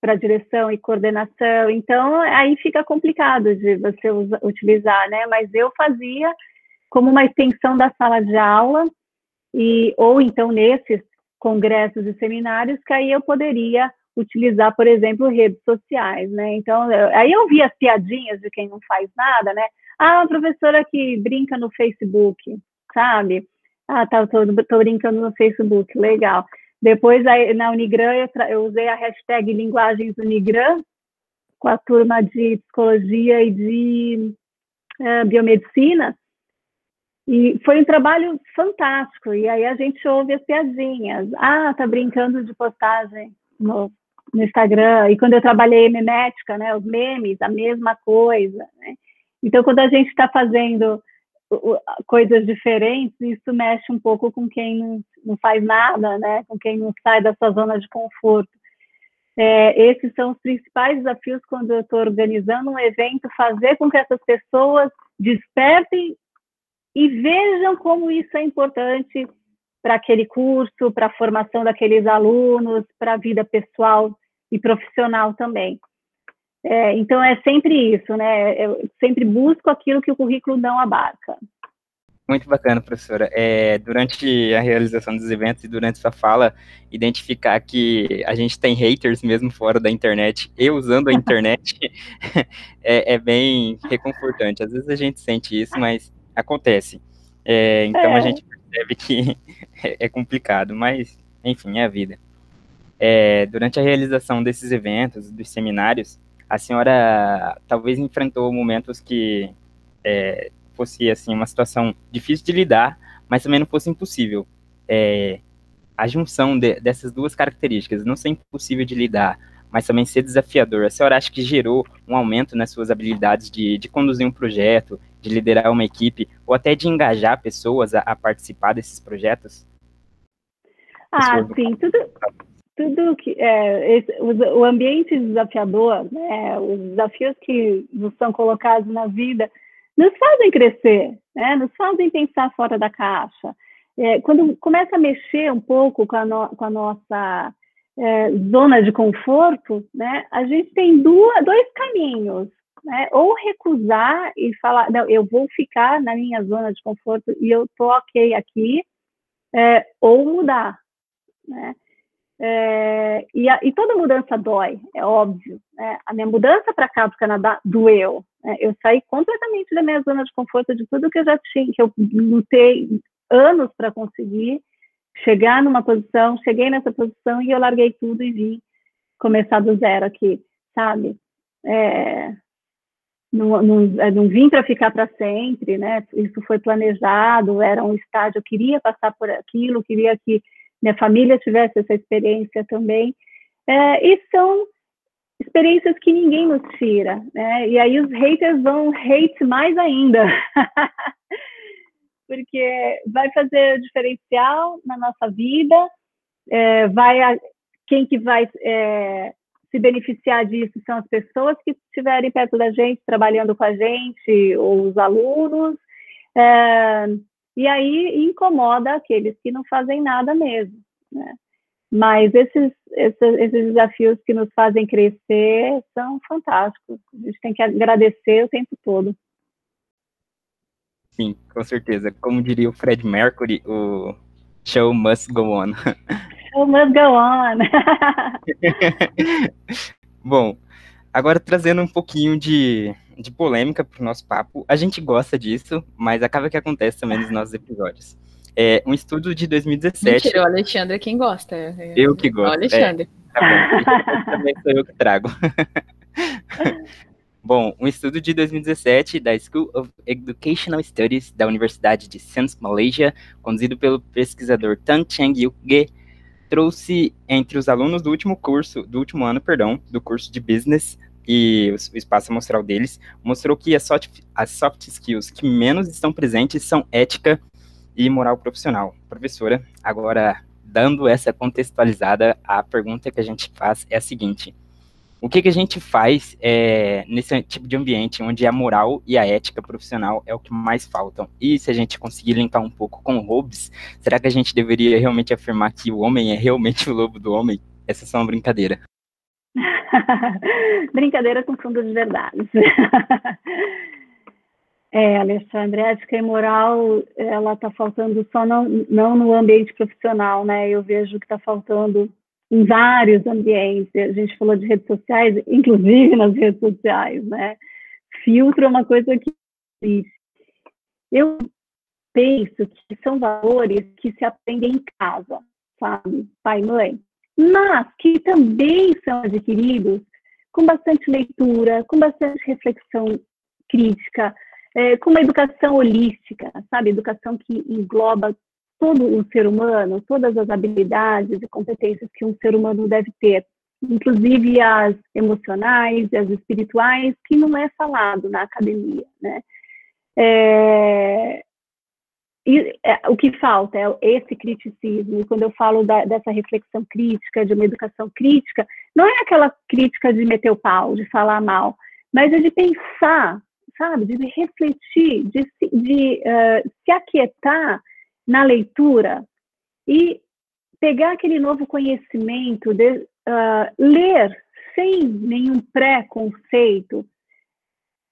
para 0.00 0.14
direção 0.14 0.72
e 0.72 0.78
coordenação, 0.78 1.68
então 1.68 2.20
aí 2.22 2.56
fica 2.56 2.82
complicado 2.82 3.54
de 3.54 3.76
você 3.76 4.10
utilizar, 4.42 5.10
né? 5.10 5.26
Mas 5.26 5.52
eu 5.52 5.70
fazia 5.76 6.32
como 6.88 7.10
uma 7.10 7.24
extensão 7.24 7.76
da 7.76 7.92
sala 7.98 8.20
de 8.20 8.34
aula 8.34 8.84
e 9.54 9.94
ou 9.98 10.20
então 10.20 10.50
nesses 10.50 11.02
congressos 11.38 12.06
e 12.06 12.14
seminários 12.14 12.80
que 12.86 12.94
aí 12.94 13.12
eu 13.12 13.20
poderia 13.20 13.92
utilizar, 14.16 14.74
por 14.74 14.86
exemplo, 14.86 15.28
redes 15.28 15.62
sociais, 15.64 16.30
né? 16.30 16.54
Então, 16.54 16.90
eu, 16.90 17.08
aí 17.16 17.30
eu 17.30 17.46
vi 17.46 17.62
as 17.62 17.74
piadinhas 17.76 18.40
de 18.40 18.50
quem 18.50 18.68
não 18.68 18.78
faz 18.86 19.08
nada, 19.16 19.52
né? 19.54 19.66
Ah, 20.02 20.20
uma 20.22 20.28
professora 20.28 20.82
que 20.82 21.18
brinca 21.18 21.58
no 21.58 21.70
Facebook, 21.72 22.58
sabe? 22.94 23.46
Ah, 23.86 24.06
tá, 24.06 24.26
tô, 24.26 24.46
tô 24.64 24.78
brincando 24.78 25.20
no 25.20 25.30
Facebook, 25.32 25.92
legal. 25.98 26.46
Depois, 26.80 27.26
aí, 27.26 27.52
na 27.52 27.70
Unigran, 27.70 28.14
eu, 28.14 28.28
eu, 28.48 28.64
usei 28.64 28.88
a 28.88 28.94
hashtag 28.94 29.52
Linguagens 29.52 30.16
Unigran, 30.16 30.78
com 31.58 31.68
a 31.68 31.76
turma 31.76 32.22
de 32.22 32.56
Psicologia 32.56 33.42
e 33.42 33.50
de 33.50 34.34
uh, 35.00 35.28
Biomedicina, 35.28 36.16
e 37.28 37.60
foi 37.62 37.82
um 37.82 37.84
trabalho 37.84 38.40
fantástico. 38.56 39.34
E 39.34 39.46
aí 39.50 39.66
a 39.66 39.76
gente 39.76 40.08
ouve 40.08 40.32
as 40.32 40.42
piadinhas. 40.44 41.28
Ah, 41.36 41.74
tá 41.74 41.86
brincando 41.86 42.42
de 42.42 42.54
postagem 42.54 43.36
no, 43.58 43.92
no 44.32 44.42
Instagram. 44.42 45.10
E 45.10 45.18
quando 45.18 45.34
eu 45.34 45.42
trabalhei 45.42 45.90
memética, 45.90 46.56
né, 46.56 46.74
os 46.74 46.84
memes, 46.84 47.36
a 47.42 47.50
mesma 47.50 47.94
coisa. 47.96 48.66
Né? 48.78 48.94
Então, 49.42 49.62
quando 49.62 49.78
a 49.78 49.88
gente 49.88 50.08
está 50.08 50.28
fazendo 50.28 51.02
coisas 52.06 52.46
diferentes, 52.46 53.16
isso 53.20 53.52
mexe 53.52 53.90
um 53.90 53.98
pouco 53.98 54.30
com 54.30 54.48
quem 54.48 55.02
não, 55.24 55.36
faz 55.38 55.62
nada, 55.64 56.18
né? 56.18 56.44
Com 56.46 56.58
quem 56.58 56.78
não 56.78 56.92
sai 57.02 57.20
da 57.20 57.34
sua 57.34 57.50
zona 57.50 57.78
de 57.78 57.88
conforto. 57.88 58.50
É, 59.36 59.90
esses 59.90 60.12
são 60.14 60.32
os 60.32 60.38
principais 60.40 60.98
desafios 60.98 61.40
quando 61.48 61.72
eu 61.72 61.80
estou 61.80 62.00
organizando 62.00 62.70
um 62.70 62.78
evento, 62.78 63.28
fazer 63.36 63.76
com 63.76 63.90
que 63.90 63.96
essas 63.96 64.20
pessoas 64.24 64.90
despertem 65.18 66.16
e 66.94 67.08
vejam 67.08 67.76
como 67.76 68.10
isso 68.10 68.36
é 68.36 68.42
importante 68.42 69.26
para 69.82 69.94
aquele 69.94 70.26
curso, 70.26 70.92
para 70.92 71.06
a 71.06 71.12
formação 71.12 71.64
daqueles 71.64 72.06
alunos, 72.06 72.84
para 72.98 73.14
a 73.14 73.16
vida 73.16 73.44
pessoal 73.44 74.14
e 74.52 74.58
profissional 74.58 75.32
também. 75.34 75.78
É, 76.62 76.94
então 76.94 77.22
é 77.22 77.40
sempre 77.42 77.94
isso, 77.94 78.16
né? 78.16 78.64
Eu 78.64 78.88
sempre 78.98 79.24
busco 79.24 79.70
aquilo 79.70 80.02
que 80.02 80.12
o 80.12 80.16
currículo 80.16 80.56
não 80.56 80.78
abarca. 80.78 81.36
Muito 82.30 82.48
bacana, 82.48 82.80
professora. 82.80 83.28
É, 83.32 83.76
durante 83.78 84.54
a 84.54 84.60
realização 84.60 85.16
dos 85.16 85.28
eventos 85.32 85.64
e 85.64 85.68
durante 85.68 85.98
sua 85.98 86.12
fala, 86.12 86.54
identificar 86.88 87.58
que 87.58 88.22
a 88.24 88.36
gente 88.36 88.56
tem 88.56 88.72
haters 88.72 89.20
mesmo 89.20 89.50
fora 89.50 89.80
da 89.80 89.90
internet 89.90 90.48
e 90.56 90.70
usando 90.70 91.08
a 91.08 91.12
internet 91.14 91.76
é, 92.84 93.14
é, 93.14 93.18
bem 93.18 93.78
reconfortante. 93.88 94.62
Às 94.62 94.70
vezes 94.70 94.88
a 94.88 94.94
gente 94.94 95.18
sente 95.18 95.60
isso, 95.60 95.76
mas 95.76 96.12
acontece. 96.36 97.02
É, 97.44 97.86
então 97.86 98.14
a 98.14 98.18
é. 98.18 98.22
gente 98.22 98.44
percebe 98.44 98.94
que 98.94 99.36
é, 99.82 99.96
é 100.04 100.08
complicado, 100.08 100.72
mas 100.72 101.18
enfim, 101.42 101.80
é 101.80 101.84
a 101.84 101.88
vida. 101.88 102.16
É, 102.96 103.44
durante 103.46 103.80
a 103.80 103.82
realização 103.82 104.40
desses 104.40 104.70
eventos, 104.70 105.32
dos 105.32 105.48
seminários, 105.48 106.20
a 106.50 106.58
senhora 106.58 107.56
talvez 107.68 107.96
enfrentou 107.96 108.52
momentos 108.52 108.98
que 108.98 109.54
é, 110.02 110.50
fosse 110.74 111.08
assim 111.08 111.32
uma 111.32 111.46
situação 111.46 111.94
difícil 112.10 112.44
de 112.44 112.50
lidar, 112.50 112.98
mas 113.28 113.44
também 113.44 113.60
não 113.60 113.66
fosse 113.66 113.88
impossível. 113.88 114.44
É, 114.88 115.38
a 115.96 116.08
junção 116.08 116.58
de, 116.58 116.80
dessas 116.80 117.12
duas 117.12 117.36
características, 117.36 118.04
não 118.04 118.16
ser 118.16 118.30
impossível 118.30 118.84
de 118.84 118.96
lidar, 118.96 119.38
mas 119.70 119.86
também 119.86 120.04
ser 120.04 120.22
desafiador. 120.22 120.86
A 120.86 120.90
senhora 120.90 121.16
acha 121.16 121.30
que 121.30 121.42
gerou 121.42 121.86
um 122.08 122.16
aumento 122.16 122.56
nas 122.56 122.70
suas 122.70 122.90
habilidades 122.90 123.48
de, 123.48 123.78
de 123.78 123.88
conduzir 123.88 124.26
um 124.26 124.32
projeto, 124.32 124.98
de 125.20 125.30
liderar 125.30 125.70
uma 125.70 125.84
equipe, 125.84 126.28
ou 126.44 126.52
até 126.52 126.74
de 126.74 126.88
engajar 126.88 127.40
pessoas 127.40 127.94
a, 127.94 128.00
a 128.00 128.16
participar 128.16 128.72
desses 128.72 128.98
projetos? 128.98 129.64
Ah, 131.12 131.44
sim, 131.54 131.76
tudo, 131.76 131.98
tudo 132.80 133.16
que 133.16 133.34
é, 133.38 133.98
esse, 133.98 134.12
o, 134.20 134.64
ambiente 134.64 135.18
desafiador, 135.18 136.08
né, 136.10 136.58
os 136.58 136.78
desafios 136.78 137.36
que 137.42 137.86
nos 137.92 138.14
são 138.16 138.32
colocados 138.32 138.90
na 138.92 139.06
vida, 139.06 139.50
nos 139.96 140.16
fazem 140.16 140.50
crescer, 140.50 141.18
né, 141.34 141.56
nos 141.56 141.70
fazem 141.76 142.08
pensar 142.10 142.50
fora 142.54 142.78
da 142.78 142.88
caixa. 142.88 143.54
É, 143.98 144.20
quando 144.22 144.56
começa 144.56 144.96
a 144.96 144.98
mexer 144.98 145.52
um 145.52 145.60
pouco 145.60 146.06
com 146.06 146.16
a, 146.16 146.24
no, 146.24 146.48
com 146.48 146.64
a 146.64 146.70
nossa 146.70 147.54
é, 147.98 148.30
zona 148.50 148.82
de 148.82 148.92
conforto, 148.92 149.84
né, 149.94 150.24
a 150.30 150.44
gente 150.44 150.72
tem 150.72 151.02
duas, 151.02 151.44
dois 151.44 151.66
caminhos. 151.74 152.48
Né, 152.82 153.10
ou 153.12 153.34
recusar 153.34 154.32
e 154.34 154.56
falar, 154.56 154.90
não, 154.90 155.06
eu 155.10 155.22
vou 155.26 155.46
ficar 155.54 156.00
na 156.00 156.14
minha 156.14 156.42
zona 156.42 156.72
de 156.72 156.82
conforto 156.82 157.30
e 157.38 157.50
eu 157.50 157.66
tô 157.76 157.90
ok 157.90 158.32
aqui, 158.32 158.82
é, 159.54 159.84
ou 160.00 160.24
mudar, 160.24 160.78
né? 161.46 161.74
É, 162.42 163.26
e, 163.34 163.50
a, 163.50 163.60
e, 163.62 163.70
toda 163.70 163.96
mudança 163.96 164.38
dói, 164.38 164.80
é 164.96 165.04
óbvio. 165.04 165.60
Né? 165.74 165.98
A 166.06 166.14
minha 166.14 166.26
mudança 166.26 166.72
para 166.72 166.88
cá, 166.88 167.06
para 167.06 167.14
o 167.14 167.18
Canadá, 167.18 167.60
doeu. 167.62 168.24
Né? 168.42 168.56
Eu 168.58 168.74
saí 168.80 169.02
completamente 169.08 169.74
da 169.74 169.82
minha 169.82 170.00
zona 170.00 170.24
de 170.24 170.32
conforto, 170.32 170.74
de 170.74 170.86
tudo 170.86 171.10
que 171.10 171.18
eu 171.18 171.24
já 171.24 171.38
tinha, 171.52 171.70
que 171.70 171.82
eu 171.82 171.92
lutei 171.98 172.88
anos 173.30 173.70
para 173.76 173.92
conseguir 173.92 174.62
chegar 175.22 175.62
numa 175.62 175.82
posição, 175.82 176.38
cheguei 176.42 176.70
nessa 176.70 176.90
posição 176.90 177.42
e 177.42 177.50
eu 177.50 177.58
larguei 177.58 177.92
tudo 178.00 178.22
e 178.22 178.32
vim 178.32 178.62
começar 179.18 179.60
do 179.60 179.76
zero 179.76 180.06
aqui, 180.06 180.40
sabe? 180.74 181.16
É, 181.66 182.34
não, 183.30 183.62
não, 183.62 183.80
não 184.12 184.28
vim 184.28 184.48
para 184.48 184.64
ficar 184.64 184.90
para 184.90 185.06
sempre, 185.18 185.76
né? 185.76 186.06
Isso 186.14 186.40
foi 186.46 186.58
planejado, 186.58 187.60
era 187.60 187.84
um 187.84 187.94
estágio, 187.94 188.38
eu 188.38 188.42
queria 188.42 188.80
passar 188.80 189.14
por 189.18 189.28
aquilo, 189.30 189.84
queria 189.84 190.18
que 190.24 190.42
minha 190.82 190.96
família 190.96 191.38
tivesse 191.38 191.78
essa 191.78 191.94
experiência 191.94 192.64
também. 192.68 193.14
É, 193.68 194.06
e 194.06 194.20
são 194.30 194.66
experiências 195.40 195.96
que 196.00 196.12
ninguém 196.12 196.46
nos 196.46 196.62
tira, 196.78 197.22
né? 197.34 197.68
E 197.68 197.78
aí 197.78 198.00
os 198.00 198.10
haters 198.10 198.62
vão 198.62 198.90
hate 198.90 199.44
mais 199.44 199.76
ainda. 199.78 200.24
Porque 202.28 203.00
vai 203.12 203.30
fazer 203.32 203.80
diferencial 203.80 204.80
na 204.84 204.96
nossa 204.96 205.30
vida, 205.30 205.88
é, 206.50 206.88
vai 206.88 207.20
a, 207.22 207.36
quem 207.86 208.06
que 208.06 208.18
vai 208.18 208.48
é, 208.62 209.32
se 209.70 209.78
beneficiar 209.78 210.44
disso 210.46 210.80
são 210.84 210.98
as 210.98 211.08
pessoas 211.08 211.56
que 211.64 211.72
estiverem 211.72 212.30
perto 212.30 212.56
da 212.58 212.70
gente, 212.70 213.00
trabalhando 213.06 213.54
com 213.54 213.64
a 213.64 213.74
gente, 213.74 214.56
ou 214.56 214.88
os 214.88 214.98
alunos. 214.98 215.76
É, 216.36 217.06
e 217.56 217.66
aí 217.66 218.24
incomoda 218.24 218.94
aqueles 218.94 219.36
que 219.42 219.50
não 219.50 219.62
fazem 219.68 220.02
nada 220.02 220.34
mesmo, 220.34 220.78
né? 221.10 221.34
Mas 221.92 222.32
esses, 222.34 222.72
esses, 222.92 223.20
esses, 223.20 223.66
desafios 223.66 224.16
que 224.24 224.32
nos 224.32 224.48
fazem 224.54 224.86
crescer 224.86 225.82
são 225.92 226.20
fantásticos. 226.28 227.00
A 227.12 227.16
gente 227.26 227.40
tem 227.40 227.52
que 227.52 227.62
agradecer 227.62 228.44
o 228.44 228.48
tempo 228.48 228.78
todo. 228.84 229.14
Sim, 231.10 231.36
com 231.52 231.64
certeza. 231.64 232.14
Como 232.20 232.40
diria 232.40 232.68
o 232.68 232.72
Fred 232.72 233.04
Mercury, 233.04 233.60
o 233.66 234.14
show 234.64 234.94
must 234.94 235.32
go 235.32 235.52
on. 235.52 235.72
Show 236.52 236.66
must 236.66 236.92
go 236.92 237.14
on. 237.14 237.58
Bom, 240.24 240.56
agora 241.12 241.38
trazendo 241.38 241.82
um 241.82 241.88
pouquinho 241.88 242.38
de, 242.38 242.94
de 243.20 243.30
polêmica 243.30 243.84
para 243.84 244.00
o 244.00 244.04
nosso 244.04 244.26
papo. 244.26 244.64
A 244.66 244.76
gente 244.76 245.00
gosta 245.00 245.38
disso, 245.38 245.84
mas 245.96 246.22
acaba 246.22 246.48
que 246.48 246.56
acontece 246.56 246.98
também 246.98 247.18
nos 247.18 247.30
nossos 247.30 247.54
episódios. 247.54 248.18
É 248.56 248.82
um 248.86 248.92
estudo 248.92 249.34
de 249.34 249.46
2017. 249.46 250.24
Mentira, 250.24 250.42
o 250.42 250.46
Alexandre 250.46 250.96
é 250.96 250.98
quem 250.98 251.16
gosta. 251.16 251.56
Eu 251.96 252.16
que 252.16 252.30
gosto. 252.30 252.50
O 252.50 252.54
Alexandre. 252.54 253.08
É, 253.34 253.40
tá 253.40 253.40
bom. 253.40 254.32
Também 254.32 254.54
sou 254.62 254.72
eu 254.72 254.84
que 254.84 254.92
trago. 254.94 255.28
Bom, 257.42 257.74
um 257.80 257.88
estudo 257.88 258.20
de 258.20 258.34
2017 258.34 259.18
da 259.18 259.36
School 259.38 259.70
of 259.74 259.90
Educational 260.06 260.82
Studies 260.84 261.32
da 261.32 261.46
Universidade 261.46 262.06
de 262.06 262.18
Sens, 262.18 262.54
Malaysia, 262.60 263.14
conduzido 263.40 263.78
pelo 263.78 263.98
pesquisador 263.98 264.76
Tan 264.76 265.06
Cheng 265.08 265.32
Yuge, 265.40 265.88
trouxe 266.50 267.14
entre 267.26 267.56
os 267.56 267.66
alunos 267.66 268.02
do 268.02 268.10
último 268.10 268.36
curso, 268.36 268.82
do 268.82 268.98
último 268.98 269.24
ano, 269.24 269.40
perdão, 269.40 269.80
do 269.90 270.02
curso 270.02 270.30
de 270.30 270.38
Business 270.38 270.98
e 271.32 271.70
o 271.70 271.96
espaço 271.96 272.32
amostral 272.32 272.60
deles, 272.60 272.98
mostrou 273.22 273.56
que 273.56 273.76
as 273.76 273.84
soft, 273.84 274.20
as 274.34 274.50
soft 274.50 274.88
skills 274.88 275.30
que 275.30 275.48
menos 275.48 275.86
estão 275.86 276.12
presentes 276.12 276.64
são 276.64 276.84
ética 276.90 277.40
e 277.96 278.10
moral 278.10 278.36
profissional. 278.36 278.96
Professora, 279.08 279.64
agora 279.80 280.42
dando 280.64 281.06
essa 281.06 281.32
contextualizada, 281.32 282.36
a 282.42 282.64
pergunta 282.64 283.12
que 283.12 283.20
a 283.20 283.22
gente 283.22 283.48
faz 283.54 283.86
é 283.88 283.96
a 283.96 284.00
seguinte: 284.00 284.52
o 285.20 285.28
que, 285.28 285.40
que 285.40 285.48
a 285.48 285.52
gente 285.52 285.78
faz 285.78 286.36
é, 286.40 287.04
nesse 287.06 287.40
tipo 287.44 287.68
de 287.68 287.76
ambiente 287.76 288.24
onde 288.24 288.44
a 288.44 288.50
moral 288.50 289.00
e 289.06 289.16
a 289.16 289.24
ética 289.24 289.62
profissional 289.62 290.24
é 290.26 290.34
o 290.34 290.38
que 290.40 290.52
mais 290.52 290.84
faltam? 290.84 291.28
E 291.40 291.60
se 291.60 291.70
a 291.70 291.74
gente 291.74 291.96
conseguir 291.96 292.32
linkar 292.32 292.60
um 292.60 292.70
pouco 292.70 293.00
com 293.04 293.20
Hobbes, 293.20 293.70
será 294.00 294.18
que 294.18 294.26
a 294.26 294.32
gente 294.32 294.52
deveria 294.52 294.98
realmente 294.98 295.32
afirmar 295.32 295.72
que 295.72 295.92
o 295.92 295.98
homem 295.98 296.32
é 296.32 296.36
realmente 296.36 296.90
o 296.90 296.92
lobo 296.92 297.20
do 297.20 297.32
homem? 297.32 297.60
Essa 297.86 298.04
é 298.04 298.08
só 298.08 298.18
uma 298.18 298.26
brincadeira. 298.26 298.80
Brincadeira 300.92 301.42
com 301.42 301.56
fundo 301.56 301.82
de 301.82 301.92
verdade. 301.92 302.48
é, 304.92 305.18
Alexandre, 305.18 305.80
ética 305.80 306.16
e 306.16 306.22
moral, 306.22 307.02
ela 307.16 307.54
está 307.54 307.70
faltando 307.70 308.26
só 308.30 308.46
não, 308.46 308.68
não 308.88 309.16
no 309.16 309.32
ambiente 309.32 309.74
profissional, 309.74 310.44
né? 310.44 310.68
Eu 310.68 310.82
vejo 310.82 311.18
que 311.18 311.24
está 311.24 311.38
faltando 311.38 312.08
em 312.50 312.64
vários 312.64 313.26
ambientes. 313.26 313.94
A 313.94 314.12
gente 314.12 314.36
falou 314.38 314.56
de 314.56 314.66
redes 314.66 314.86
sociais, 314.86 315.42
inclusive 315.46 316.16
nas 316.16 316.34
redes 316.34 316.60
sociais, 316.60 317.24
né? 317.26 317.56
Filtro 318.24 318.64
é 318.64 318.68
uma 318.68 318.84
coisa 318.84 319.16
que. 319.16 319.32
Eu 321.10 321.38
penso 322.12 322.66
que 322.66 322.96
são 323.02 323.18
valores 323.18 323.80
que 323.96 324.12
se 324.12 324.24
aprendem 324.24 324.72
em 324.72 324.84
casa, 324.98 325.40
sabe? 325.78 326.28
Pai 326.42 326.60
e 326.60 326.66
mãe 326.66 327.00
mas 327.40 327.86
que 327.98 328.18
também 328.20 328.94
são 329.04 329.22
adquiridos 329.22 330.00
com 330.52 330.66
bastante 330.66 331.10
leitura, 331.10 331.84
com 331.84 331.98
bastante 331.98 332.44
reflexão 332.46 333.18
crítica, 333.68 334.34
é, 334.74 334.96
com 334.96 335.10
uma 335.10 335.20
educação 335.20 335.76
holística, 335.76 336.50
sabe? 336.70 336.90
Educação 336.90 337.38
que 337.38 337.64
engloba 337.68 338.36
todo 338.78 339.04
o 339.04 339.24
ser 339.32 339.46
humano, 339.46 340.00
todas 340.02 340.36
as 340.36 340.48
habilidades 340.48 341.38
e 341.40 341.48
competências 341.48 342.10
que 342.14 342.24
um 342.24 342.34
ser 342.40 342.54
humano 342.54 342.88
deve 342.88 343.12
ter, 343.20 343.46
inclusive 343.82 344.60
as 344.60 344.96
emocionais 345.14 346.08
e 346.10 346.16
as 346.16 346.28
espirituais, 346.30 347.14
que 347.26 347.36
não 347.36 347.56
é 347.56 347.68
falado 347.76 348.28
na 348.28 348.42
academia, 348.42 349.04
né? 349.20 349.40
É, 350.18 351.42
e, 352.46 352.78
é, 352.84 353.08
o 353.08 353.16
que 353.16 353.36
falta 353.38 353.78
é 353.78 353.96
esse 354.00 354.34
criticismo. 354.34 355.26
Quando 355.26 355.42
eu 355.42 355.50
falo 355.52 355.84
da, 355.84 356.04
dessa 356.04 356.30
reflexão 356.30 356.84
crítica, 356.88 357.44
de 357.44 357.52
uma 357.52 357.64
educação 357.64 358.10
crítica, 358.14 358.66
não 358.96 359.06
é 359.06 359.14
aquela 359.20 359.54
crítica 359.68 360.12
de 360.12 360.24
meter 360.24 360.50
o 360.50 360.56
pau, 360.56 360.94
de 360.94 361.04
falar 361.10 361.40
mal, 361.40 361.76
mas 362.12 362.32
é 362.32 362.38
de 362.38 362.50
pensar, 362.50 363.40
sabe, 363.76 364.06
de 364.06 364.26
refletir, 364.36 365.24
de, 365.24 365.46
de 365.72 366.22
uh, 366.26 366.70
se 366.84 366.90
aquietar 366.90 367.82
na 368.26 368.42
leitura 368.42 369.24
e 369.86 370.20
pegar 370.80 371.12
aquele 371.12 371.38
novo 371.38 371.66
conhecimento, 371.66 372.72
de 372.72 372.90
uh, 372.98 373.72
ler 373.78 374.36
sem 374.74 375.02
nenhum 375.04 375.60
pré-conceito, 375.72 377.04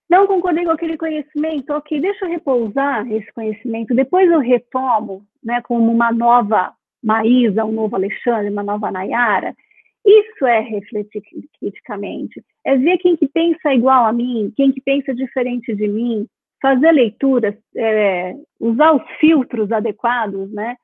não 0.09 0.27
concordei 0.27 0.65
com 0.65 0.71
aquele 0.71 0.97
conhecimento, 0.97 1.71
ok, 1.73 2.01
deixa 2.01 2.25
eu 2.25 2.31
repousar 2.31 3.11
esse 3.13 3.31
conhecimento, 3.33 3.95
depois 3.95 4.31
eu 4.31 4.41
retomo, 4.41 5.25
né, 5.45 5.61
como 5.63 5.93
uma 5.93 6.11
nova 6.11 6.73
Maísa, 7.03 7.65
um 7.65 7.73
novo 7.73 7.95
Alexandre, 7.95 8.51
uma 8.51 8.63
nova 8.63 8.91
Nayara. 8.91 9.55
Isso 10.05 10.47
é 10.47 10.61
refletir 10.61 11.23
criticamente, 11.61 12.43
é 12.65 12.77
ver 12.77 12.99
quem 12.99 13.17
que 13.17 13.29
pensa 13.29 13.75
igual 13.75 14.07
a 14.07 14.13
mim, 14.13 14.53
quem 14.57 14.73
que 14.73 14.81
pensa 14.81 15.15
diferente 15.15 15.75
de 15.75 15.87
mim, 15.87 16.27
fazer 16.63 16.91
leituras, 16.91 17.55
é, 17.77 18.35
usar 18.59 18.93
os 18.93 19.03
filtros 19.21 19.71
adequados, 19.71 20.51
né, 20.51 20.77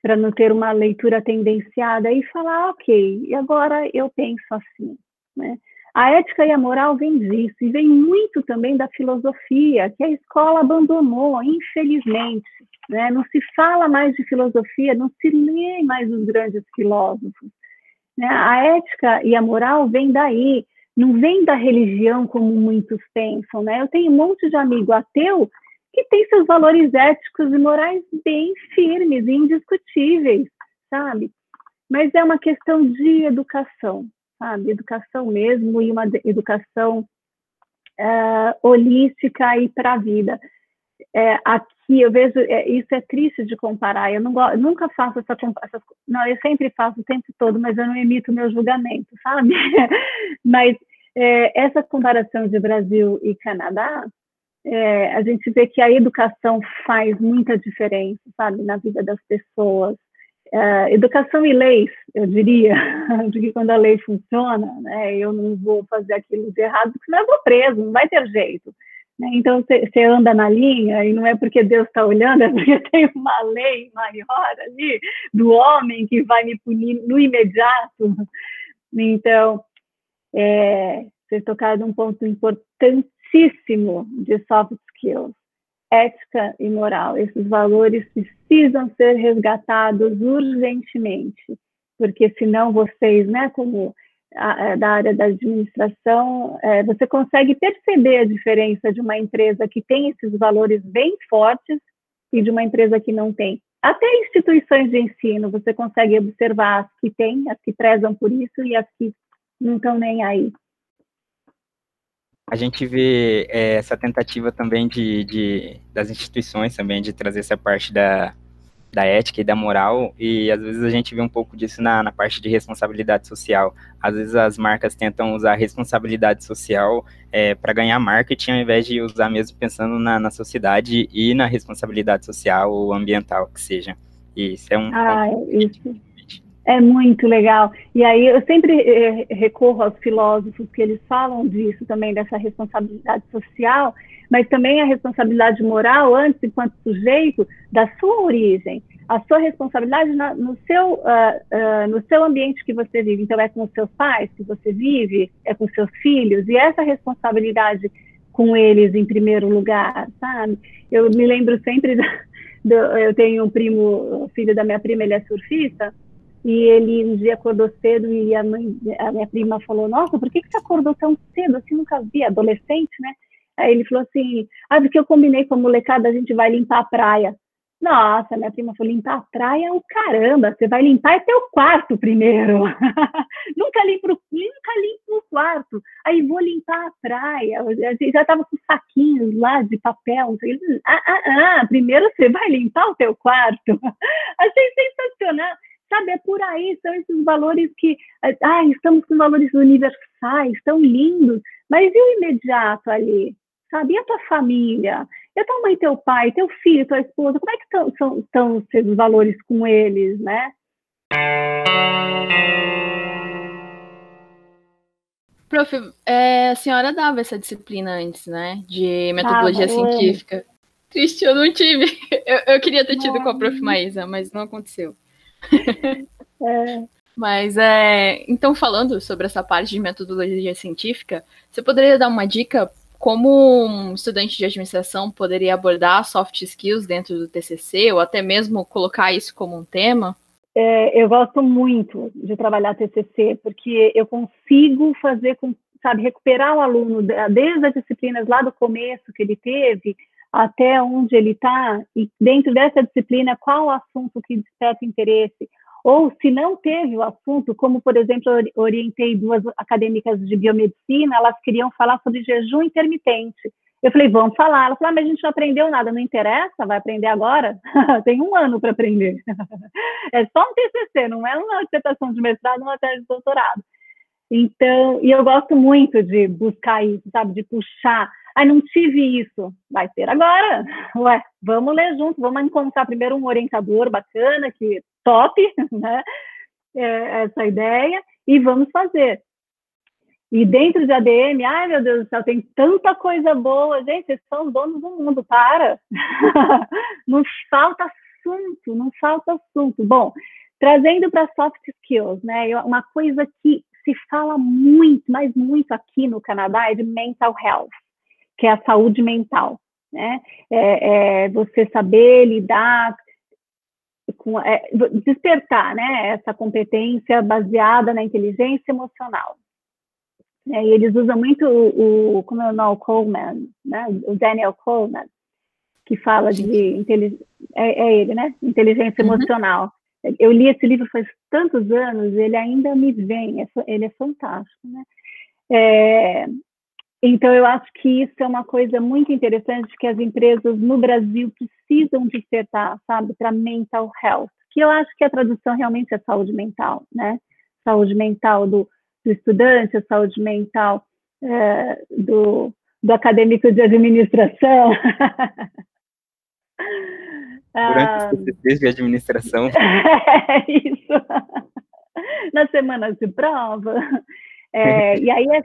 para 0.00 0.16
não 0.16 0.32
ter 0.32 0.50
uma 0.50 0.72
leitura 0.72 1.20
tendenciada 1.20 2.10
e 2.10 2.22
falar, 2.24 2.70
ok, 2.70 3.24
e 3.26 3.34
agora 3.34 3.88
eu 3.92 4.08
penso 4.10 4.44
assim, 4.50 4.96
né? 5.36 5.58
A 5.98 6.12
ética 6.12 6.46
e 6.46 6.52
a 6.52 6.56
moral 6.56 6.96
vem 6.96 7.18
disso, 7.18 7.56
e 7.60 7.72
vem 7.72 7.88
muito 7.88 8.40
também 8.44 8.76
da 8.76 8.86
filosofia, 8.86 9.92
que 9.96 10.04
a 10.04 10.10
escola 10.10 10.60
abandonou, 10.60 11.42
infelizmente. 11.42 12.48
Né? 12.88 13.10
Não 13.10 13.24
se 13.24 13.40
fala 13.56 13.88
mais 13.88 14.14
de 14.14 14.22
filosofia, 14.22 14.94
não 14.94 15.10
se 15.20 15.28
lê 15.28 15.82
mais 15.82 16.08
os 16.08 16.24
grandes 16.24 16.62
filósofos. 16.76 17.50
Né? 18.16 18.28
A 18.30 18.76
ética 18.76 19.24
e 19.24 19.34
a 19.34 19.42
moral 19.42 19.88
vem 19.88 20.12
daí, 20.12 20.64
não 20.96 21.14
vem 21.14 21.44
da 21.44 21.54
religião 21.56 22.28
como 22.28 22.46
muitos 22.52 23.00
pensam. 23.12 23.64
Né? 23.64 23.82
Eu 23.82 23.88
tenho 23.88 24.12
um 24.12 24.14
monte 24.14 24.48
de 24.48 24.54
amigo 24.54 24.92
ateu 24.92 25.50
que 25.92 26.04
tem 26.04 26.24
seus 26.28 26.46
valores 26.46 26.94
éticos 26.94 27.52
e 27.52 27.58
morais 27.58 28.04
bem 28.24 28.52
firmes 28.72 29.26
e 29.26 29.32
indiscutíveis, 29.32 30.46
sabe? 30.88 31.32
Mas 31.90 32.14
é 32.14 32.22
uma 32.22 32.38
questão 32.38 32.88
de 32.88 33.24
educação, 33.24 34.06
sabe? 34.38 34.70
Educação 34.70 35.26
mesmo 35.26 35.82
e 35.82 35.90
uma 35.90 36.04
educação 36.24 37.00
uh, 38.00 38.54
holística 38.62 39.56
e 39.58 39.68
para 39.68 39.94
a 39.94 39.98
vida. 39.98 40.40
É, 41.14 41.38
aqui 41.44 42.00
eu 42.00 42.10
vejo, 42.10 42.38
é, 42.38 42.68
isso 42.68 42.88
é 42.92 43.00
triste 43.00 43.44
de 43.44 43.56
comparar, 43.56 44.12
eu, 44.12 44.20
não, 44.20 44.50
eu 44.50 44.58
nunca 44.58 44.88
faço 44.90 45.20
essa 45.20 45.36
comparação, 45.36 45.80
não, 46.06 46.26
eu 46.26 46.36
sempre 46.42 46.70
faço 46.76 47.00
o 47.00 47.04
tempo 47.04 47.26
todo, 47.38 47.58
mas 47.58 47.78
eu 47.78 47.86
não 47.86 47.96
emito 47.96 48.32
meu 48.32 48.50
julgamento, 48.50 49.08
sabe? 49.22 49.54
mas 50.44 50.76
é, 51.16 51.66
essa 51.66 51.82
comparação 51.82 52.48
de 52.48 52.58
Brasil 52.60 53.18
e 53.22 53.34
Canadá, 53.36 54.06
é, 54.64 55.14
a 55.14 55.22
gente 55.22 55.50
vê 55.50 55.66
que 55.66 55.80
a 55.80 55.90
educação 55.90 56.60
faz 56.84 57.18
muita 57.20 57.56
diferença, 57.56 58.20
sabe, 58.36 58.62
na 58.62 58.76
vida 58.76 59.02
das 59.02 59.18
pessoas. 59.26 59.96
É, 60.52 60.94
educação 60.94 61.44
e 61.44 61.52
leis, 61.52 61.90
eu 62.14 62.26
diria, 62.26 62.74
porque 63.32 63.52
quando 63.52 63.70
a 63.70 63.76
lei 63.76 63.98
funciona, 63.98 64.72
né, 64.80 65.16
eu 65.16 65.32
não 65.32 65.56
vou 65.56 65.84
fazer 65.84 66.14
aquilo 66.14 66.50
de 66.52 66.62
errado, 66.62 66.92
porque 66.92 67.04
senão 67.04 67.20
eu 67.20 67.26
vou 67.26 67.42
preso, 67.44 67.84
não 67.84 67.92
vai 67.92 68.08
ter 68.08 68.26
jeito. 68.28 68.74
Né? 69.18 69.28
Então, 69.34 69.62
você 69.62 70.04
anda 70.04 70.32
na 70.32 70.48
linha, 70.48 71.04
e 71.04 71.12
não 71.12 71.26
é 71.26 71.34
porque 71.34 71.62
Deus 71.62 71.86
está 71.86 72.06
olhando, 72.06 72.42
é 72.44 72.48
porque 72.48 72.80
tem 72.90 73.10
uma 73.14 73.42
lei 73.42 73.90
maior 73.94 74.54
ali 74.60 75.00
do 75.34 75.50
homem 75.50 76.06
que 76.06 76.22
vai 76.22 76.44
me 76.44 76.58
punir 76.60 77.02
no 77.06 77.18
imediato. 77.18 78.16
Então, 78.96 79.62
é, 80.34 81.04
vocês 81.28 81.44
tocaram 81.44 81.86
num 81.86 81.92
ponto 81.92 82.24
importantíssimo 82.24 84.06
de 84.24 84.38
soft 84.46 84.72
skills, 84.94 85.34
ética 85.90 86.54
e 86.58 86.68
moral. 86.68 87.16
Esses 87.16 87.46
valores 87.46 88.06
precisam 88.12 88.90
ser 88.96 89.14
resgatados 89.14 90.20
urgentemente, 90.20 91.58
porque 91.98 92.30
senão 92.38 92.72
vocês, 92.72 93.26
né, 93.26 93.50
como 93.50 93.94
a, 94.36 94.76
da 94.76 94.88
área 94.90 95.14
da 95.14 95.24
administração, 95.26 96.58
é, 96.62 96.82
você 96.82 97.06
consegue 97.06 97.54
perceber 97.54 98.18
a 98.18 98.24
diferença 98.24 98.92
de 98.92 99.00
uma 99.00 99.18
empresa 99.18 99.66
que 99.66 99.82
tem 99.82 100.10
esses 100.10 100.38
valores 100.38 100.82
bem 100.84 101.16
fortes 101.28 101.78
e 102.32 102.42
de 102.42 102.50
uma 102.50 102.62
empresa 102.62 103.00
que 103.00 103.12
não 103.12 103.32
tem. 103.32 103.60
Até 103.82 104.06
instituições 104.20 104.90
de 104.90 104.98
ensino, 104.98 105.50
você 105.50 105.72
consegue 105.72 106.18
observar 106.18 106.80
as 106.80 107.00
que 107.00 107.10
têm, 107.10 107.44
as 107.48 107.58
que 107.62 107.72
prezam 107.72 108.14
por 108.14 108.30
isso 108.30 108.62
e 108.64 108.76
as 108.76 108.86
que 108.98 109.12
não 109.60 109.76
estão 109.76 109.98
nem 109.98 110.22
aí. 110.22 110.52
A 112.50 112.56
gente 112.56 112.86
vê 112.86 113.46
é, 113.50 113.74
essa 113.74 113.96
tentativa 113.96 114.50
também 114.50 114.88
de, 114.88 115.24
de, 115.24 115.80
das 115.92 116.10
instituições 116.10 116.74
também 116.74 117.02
de 117.02 117.12
trazer 117.12 117.40
essa 117.40 117.56
parte 117.56 117.92
da, 117.92 118.34
da 118.92 119.04
ética 119.04 119.40
e 119.40 119.44
da 119.44 119.54
moral, 119.54 120.14
e 120.18 120.50
às 120.50 120.60
vezes 120.60 120.82
a 120.82 120.88
gente 120.88 121.14
vê 121.14 121.20
um 121.20 121.28
pouco 121.28 121.56
disso 121.56 121.82
na, 121.82 122.02
na 122.02 122.10
parte 122.10 122.40
de 122.40 122.48
responsabilidade 122.48 123.28
social. 123.28 123.74
Às 124.00 124.14
vezes 124.14 124.34
as 124.34 124.56
marcas 124.56 124.94
tentam 124.94 125.34
usar 125.34 125.56
responsabilidade 125.56 126.42
social 126.42 127.04
é, 127.30 127.54
para 127.54 127.72
ganhar 127.72 127.98
marketing, 127.98 128.52
ao 128.52 128.58
invés 128.58 128.86
de 128.86 129.02
usar 129.02 129.28
mesmo 129.28 129.56
pensando 129.58 129.98
na, 129.98 130.18
na 130.18 130.30
sociedade 130.30 131.08
e 131.12 131.34
na 131.34 131.46
responsabilidade 131.46 132.24
social 132.24 132.72
ou 132.72 132.94
ambiental 132.94 133.46
que 133.48 133.60
seja. 133.60 133.96
E 134.34 134.54
isso 134.54 134.72
é 134.72 134.78
um. 134.78 134.90
Ah, 134.94 135.28
isso. 135.50 136.07
É 136.68 136.82
muito 136.82 137.26
legal. 137.26 137.72
E 137.94 138.04
aí 138.04 138.26
eu 138.26 138.42
sempre 138.42 138.78
eh, 138.78 139.26
recorro 139.30 139.82
aos 139.82 139.98
filósofos 140.00 140.68
que 140.70 140.82
eles 140.82 141.00
falam 141.08 141.48
disso 141.48 141.86
também, 141.86 142.12
dessa 142.12 142.36
responsabilidade 142.36 143.24
social, 143.32 143.94
mas 144.30 144.46
também 144.50 144.82
a 144.82 144.84
responsabilidade 144.84 145.62
moral, 145.62 146.14
antes, 146.14 146.42
enquanto 146.42 146.74
sujeito, 146.84 147.48
da 147.72 147.90
sua 147.98 148.20
origem, 148.20 148.82
a 149.08 149.18
sua 149.20 149.38
responsabilidade 149.38 150.12
na, 150.12 150.34
no, 150.34 150.58
seu, 150.66 150.92
uh, 150.92 150.98
uh, 150.98 151.88
no 151.88 152.02
seu 152.06 152.22
ambiente 152.22 152.62
que 152.62 152.74
você 152.74 153.02
vive. 153.02 153.22
Então, 153.22 153.40
é 153.40 153.48
com 153.48 153.62
os 153.62 153.72
seus 153.72 153.88
pais 153.96 154.28
que 154.36 154.42
você 154.42 154.70
vive, 154.70 155.30
é 155.46 155.54
com 155.54 155.66
seus 155.68 155.88
filhos, 156.02 156.46
e 156.46 156.58
essa 156.58 156.82
responsabilidade 156.82 157.90
com 158.30 158.54
eles 158.54 158.94
em 158.94 159.06
primeiro 159.06 159.48
lugar, 159.48 160.06
sabe? 160.20 160.58
Eu 160.92 161.08
me 161.08 161.26
lembro 161.26 161.58
sempre, 161.62 161.96
da, 161.96 162.04
do, 162.62 162.74
eu 162.74 163.14
tenho 163.14 163.42
um 163.42 163.48
primo, 163.48 164.30
filho 164.34 164.54
da 164.54 164.64
minha 164.64 164.78
prima, 164.78 165.04
ele 165.04 165.14
é 165.14 165.20
surfista, 165.20 165.94
e 166.44 166.52
ele 166.52 167.04
um 167.04 167.16
dia 167.16 167.34
acordou 167.34 167.70
cedo 167.80 168.12
e 168.12 168.34
a, 168.34 168.42
mãe, 168.42 168.76
a 168.98 169.12
minha 169.12 169.26
prima 169.26 169.60
falou: 169.60 169.88
Nossa, 169.88 170.18
por 170.18 170.30
que, 170.30 170.40
que 170.40 170.50
você 170.50 170.58
acordou 170.58 170.94
tão 170.94 171.16
cedo? 171.34 171.56
Assim, 171.56 171.74
nunca 171.74 172.00
vi, 172.12 172.22
adolescente, 172.24 172.90
né? 173.00 173.12
Aí 173.56 173.72
ele 173.72 173.84
falou 173.84 174.02
assim: 174.04 174.48
Ah, 174.70 174.80
porque 174.80 174.98
eu 174.98 175.06
combinei 175.06 175.44
com 175.44 175.54
a 175.54 175.58
molecada, 175.58 176.08
a 176.08 176.12
gente 176.12 176.32
vai 176.34 176.50
limpar 176.50 176.80
a 176.80 176.84
praia. 176.84 177.36
Nossa, 177.80 178.36
minha 178.36 178.50
prima 178.50 178.74
falou: 178.76 178.92
limpar 178.92 179.18
a 179.18 179.24
praia 179.30 179.66
é 179.66 179.72
o 179.72 179.80
caramba, 179.80 180.54
você 180.56 180.66
vai 180.66 180.82
limpar 180.82 181.14
é 181.14 181.20
teu 181.20 181.42
quarto 181.52 181.96
primeiro. 181.96 182.58
nunca, 183.56 183.84
limpo, 183.84 184.08
nunca 184.08 184.80
limpo 184.80 185.18
o 185.18 185.22
quarto. 185.30 185.80
Aí 186.04 186.22
vou 186.22 186.40
limpar 186.40 186.86
a 186.86 186.92
praia. 187.00 187.58
Eu 187.58 187.76
já 188.12 188.20
estava 188.22 188.44
com 188.44 188.56
saquinhos 188.66 189.36
lá 189.36 189.62
de 189.62 189.78
papel. 189.78 190.36
Ah, 190.84 191.02
ah, 191.06 191.60
ah, 191.60 191.66
primeiro 191.68 192.10
você 192.16 192.28
vai 192.28 192.48
limpar 192.48 192.88
o 192.88 192.96
teu 192.96 193.14
quarto. 193.14 193.78
Achei 194.40 194.72
sensacional. 194.74 195.56
Sabe, 195.88 196.10
é 196.10 196.18
por 196.18 196.40
aí, 196.42 196.78
são 196.82 196.94
esses 196.94 197.24
valores 197.24 197.70
que, 197.78 197.96
ah, 198.22 198.64
estamos 198.66 199.04
com 199.06 199.16
valores 199.16 199.52
universais, 199.54 200.52
tão 200.62 200.80
lindos, 200.80 201.40
mas 201.68 201.90
e 201.94 201.98
o 201.98 202.16
imediato 202.18 202.90
ali? 202.90 203.34
Sabe, 203.70 203.94
e 203.94 203.98
a 203.98 204.04
tua 204.04 204.18
família? 204.28 205.08
E 205.34 205.40
a 205.40 205.44
tua 205.44 205.60
mãe, 205.62 205.76
teu 205.76 205.96
pai, 205.96 206.30
teu 206.32 206.46
filho, 206.62 206.86
tua 206.86 207.00
esposa, 207.00 207.40
como 207.40 207.50
é 207.50 207.56
que 207.56 207.64
estão, 207.64 208.56
os 208.56 208.64
seus 208.70 208.96
valores 208.96 209.36
com 209.46 209.66
eles, 209.66 210.20
né? 210.20 210.52
Prof, 215.48 215.74
é, 216.04 216.50
a 216.50 216.54
senhora 216.54 216.92
dava 216.92 217.20
essa 217.20 217.38
disciplina 217.38 217.92
antes, 217.92 218.26
né? 218.26 218.62
De 218.68 219.10
metodologia 219.14 219.64
ah, 219.64 219.68
científica. 219.68 220.44
Triste, 220.90 221.24
eu 221.24 221.34
não 221.34 221.50
tive. 221.52 221.86
Eu, 222.28 222.54
eu 222.54 222.60
queria 222.60 222.84
ter 222.84 222.98
tido 222.98 223.22
com 223.22 223.30
a 223.30 223.38
prof. 223.38 223.58
Maísa, 223.58 224.06
mas 224.06 224.30
não 224.32 224.42
aconteceu. 224.42 224.94
É. 226.40 226.84
Mas 227.16 227.56
é, 227.56 228.24
então 228.28 228.54
falando 228.54 229.00
sobre 229.00 229.26
essa 229.26 229.42
parte 229.42 229.70
de 229.70 229.80
metodologia 229.80 230.54
científica, 230.54 231.24
você 231.50 231.60
poderia 231.60 231.98
dar 231.98 232.06
uma 232.06 232.24
dica 232.24 232.70
como 232.96 233.64
um 233.64 233.94
estudante 233.94 234.38
de 234.38 234.44
administração 234.44 235.10
poderia 235.10 235.54
abordar 235.54 236.04
soft 236.04 236.42
skills 236.42 236.86
dentro 236.86 237.18
do 237.18 237.28
TCC 237.28 237.92
ou 237.92 237.98
até 237.98 238.22
mesmo 238.22 238.64
colocar 238.64 239.12
isso 239.12 239.34
como 239.34 239.56
um 239.56 239.64
tema? 239.64 240.16
É, 240.54 241.02
eu 241.02 241.08
gosto 241.08 241.42
muito 241.42 242.10
de 242.14 242.36
trabalhar 242.36 242.74
TCC 242.74 243.38
porque 243.42 243.92
eu 243.94 244.06
consigo 244.06 244.94
fazer 245.00 245.36
com, 245.36 245.54
sabe, 245.80 246.02
recuperar 246.02 246.56
o 246.56 246.60
aluno 246.60 247.02
desde 247.02 247.66
as 247.66 247.74
disciplinas 247.74 248.26
lá 248.26 248.42
do 248.42 248.52
começo 248.52 249.12
que 249.12 249.22
ele 249.22 249.36
teve 249.36 249.96
até 250.32 250.82
onde 250.82 251.16
ele 251.16 251.30
está 251.30 251.82
e 251.96 252.08
dentro 252.20 252.52
dessa 252.52 252.82
disciplina 252.82 253.36
qual 253.36 253.66
o 253.66 253.70
assunto 253.70 254.20
que 254.26 254.36
desperta 254.36 254.84
interesse 254.84 255.48
ou 255.84 256.12
se 256.20 256.30
não 256.30 256.56
teve 256.56 256.96
o 256.96 257.02
assunto, 257.02 257.54
como 257.54 257.80
por 257.80 257.96
exemplo 257.96 258.32
orientei 258.56 259.16
duas 259.16 259.42
acadêmicas 259.56 260.18
de 260.20 260.36
biomedicina, 260.36 261.16
elas 261.16 261.34
queriam 261.42 261.70
falar 261.72 262.00
sobre 262.02 262.22
jejum 262.22 262.62
intermitente. 262.62 263.52
Eu 263.82 263.92
falei, 263.92 264.08
vamos 264.08 264.34
falar. 264.34 264.66
Ela 264.66 264.76
falou, 264.76 264.90
ah, 264.90 264.94
mas 264.94 265.04
a 265.04 265.08
gente 265.08 265.22
não 265.22 265.30
aprendeu 265.30 265.70
nada, 265.70 265.92
não 265.92 266.00
interessa, 266.00 266.66
vai 266.66 266.78
aprender 266.78 267.06
agora? 267.06 267.58
Tem 268.04 268.20
um 268.20 268.34
ano 268.34 268.60
para 268.60 268.72
aprender. 268.72 269.22
é 270.12 270.26
só 270.26 270.42
um 270.42 270.54
TCC, 270.54 271.08
não 271.08 271.26
é 271.26 271.36
uma 271.36 271.62
dissertação 271.62 272.12
de 272.12 272.20
mestrado, 272.20 272.60
uma 272.60 272.76
tese 272.76 273.00
de 273.00 273.06
doutorado. 273.06 273.62
Então, 274.30 275.00
e 275.02 275.10
eu 275.10 275.24
gosto 275.24 275.56
muito 275.56 276.02
de 276.02 276.28
buscar 276.28 276.84
isso, 276.84 277.08
sabe, 277.10 277.32
de 277.34 277.42
puxar 277.42 278.10
ah, 278.38 278.44
não 278.44 278.60
tive 278.60 279.20
isso. 279.20 279.52
Vai 279.68 279.88
ter 279.88 280.08
agora. 280.08 280.64
Ué, 280.96 281.20
vamos 281.42 281.74
ler 281.74 281.96
junto, 281.96 282.20
vamos 282.20 282.40
encontrar 282.42 282.86
primeiro 282.86 283.16
um 283.16 283.26
orientador 283.26 283.90
bacana, 283.90 284.52
que 284.52 284.80
top, 285.02 285.42
né? 285.72 286.04
É, 286.76 287.24
essa 287.24 287.44
ideia, 287.44 288.00
e 288.26 288.38
vamos 288.38 288.68
fazer. 288.70 289.20
E 290.30 290.44
dentro 290.44 290.86
de 290.86 290.92
ADM, 290.92 291.42
ai 291.44 291.66
meu 291.66 291.82
Deus 291.82 292.04
do 292.04 292.08
céu, 292.10 292.22
tem 292.22 292.42
tanta 292.54 292.94
coisa 292.94 293.34
boa, 293.34 293.82
gente, 293.82 294.06
vocês 294.06 294.20
são 294.28 294.46
os 294.46 294.52
donos 294.52 294.80
do 294.80 294.90
mundo, 294.90 295.24
para! 295.24 295.80
não 297.08 297.22
falta 297.50 297.84
assunto, 297.84 298.74
não 298.76 298.90
falta 299.00 299.32
assunto. 299.32 299.82
Bom, 299.82 300.12
trazendo 300.60 301.10
para 301.10 301.28
soft 301.34 301.60
skills, 301.66 302.22
né? 302.22 302.56
Uma 302.62 302.84
coisa 302.94 303.26
que 303.42 303.64
se 303.84 303.92
fala 304.10 304.36
muito, 304.38 305.04
mas 305.08 305.34
muito 305.34 305.72
aqui 305.72 306.06
no 306.06 306.20
Canadá 306.20 306.70
é 306.70 306.74
de 306.74 306.82
mental 306.82 307.34
health 307.42 307.70
que 308.38 308.46
é 308.46 308.52
a 308.52 308.62
saúde 308.62 309.02
mental, 309.02 309.60
né? 309.92 310.20
É, 310.48 311.24
é 311.24 311.28
você 311.28 311.68
saber 311.72 312.24
lidar 312.24 312.96
com 314.16 314.40
é, 314.40 314.62
despertar, 315.04 315.74
né, 315.74 316.10
essa 316.10 316.32
competência 316.32 317.20
baseada 317.20 317.92
na 317.92 318.02
inteligência 318.02 318.70
emocional. 318.70 319.36
É, 320.50 320.64
e 320.64 320.70
eles 320.70 320.94
usam 320.94 321.18
muito 321.18 321.44
o, 321.44 322.18
o 322.18 322.22
como 322.22 322.40
é 322.40 322.50
o 322.50 322.54
Noel 322.54 322.76
Coleman, 322.76 323.48
né, 323.64 323.86
o 324.04 324.14
Daniel 324.14 324.54
Coleman, 324.54 325.06
que 325.84 325.96
fala 325.96 326.32
de 326.32 326.76
inteligência, 326.76 327.26
é, 327.54 327.82
é, 327.82 328.00
ele, 328.00 328.14
né, 328.14 328.34
inteligência 328.42 329.04
uhum. 329.04 329.12
emocional. 329.12 329.72
Eu 330.18 330.32
li 330.32 330.48
esse 330.48 330.66
livro 330.66 330.88
faz 330.90 331.06
tantos 331.30 331.70
anos, 331.70 332.14
ele 332.14 332.36
ainda 332.36 332.74
me 332.74 332.92
vem, 332.92 333.42
é, 333.42 333.48
ele 333.66 333.86
é 333.86 333.90
fantástico, 333.90 334.58
né? 334.64 334.82
É, 335.50 336.26
então, 337.02 337.34
eu 337.34 337.46
acho 337.46 337.66
que 337.74 338.02
isso 338.02 338.14
é 338.18 338.26
uma 338.26 338.44
coisa 338.44 338.80
muito 338.80 339.12
interessante 339.12 339.72
que 339.78 339.86
as 339.86 339.98
empresas 339.98 340.58
no 340.58 340.78
Brasil 340.78 341.32
precisam 341.38 342.08
despertar, 342.08 342.78
sabe, 342.86 343.14
para 343.14 343.30
mental 343.30 343.92
health, 344.02 344.30
que 344.50 344.60
eu 344.60 344.68
acho 344.68 344.90
que 344.96 345.04
a 345.04 345.10
tradução 345.10 345.56
realmente 345.56 345.94
é 345.94 345.98
saúde 345.98 346.32
mental, 346.32 346.84
né? 346.92 347.18
Saúde 347.64 347.94
mental 347.94 348.46
do, 348.46 348.68
do 349.04 349.12
estudante, 349.12 349.76
a 349.76 349.82
saúde 349.82 350.20
mental 350.20 350.84
é, 351.22 351.84
do, 351.90 352.52
do 352.82 352.92
acadêmico 352.92 353.52
de 353.52 353.62
administração. 353.62 354.72
Durante 357.54 358.14
os 358.14 358.24
TCCs 358.24 358.60
de 358.60 358.68
administração. 358.68 359.50
É 360.28 360.44
isso. 360.50 360.92
Nas 362.32 362.50
semanas 362.50 362.96
de 362.98 363.08
prova. 363.08 363.74
É, 364.52 364.98
e 365.00 365.10
aí, 365.10 365.26
é, 365.30 365.42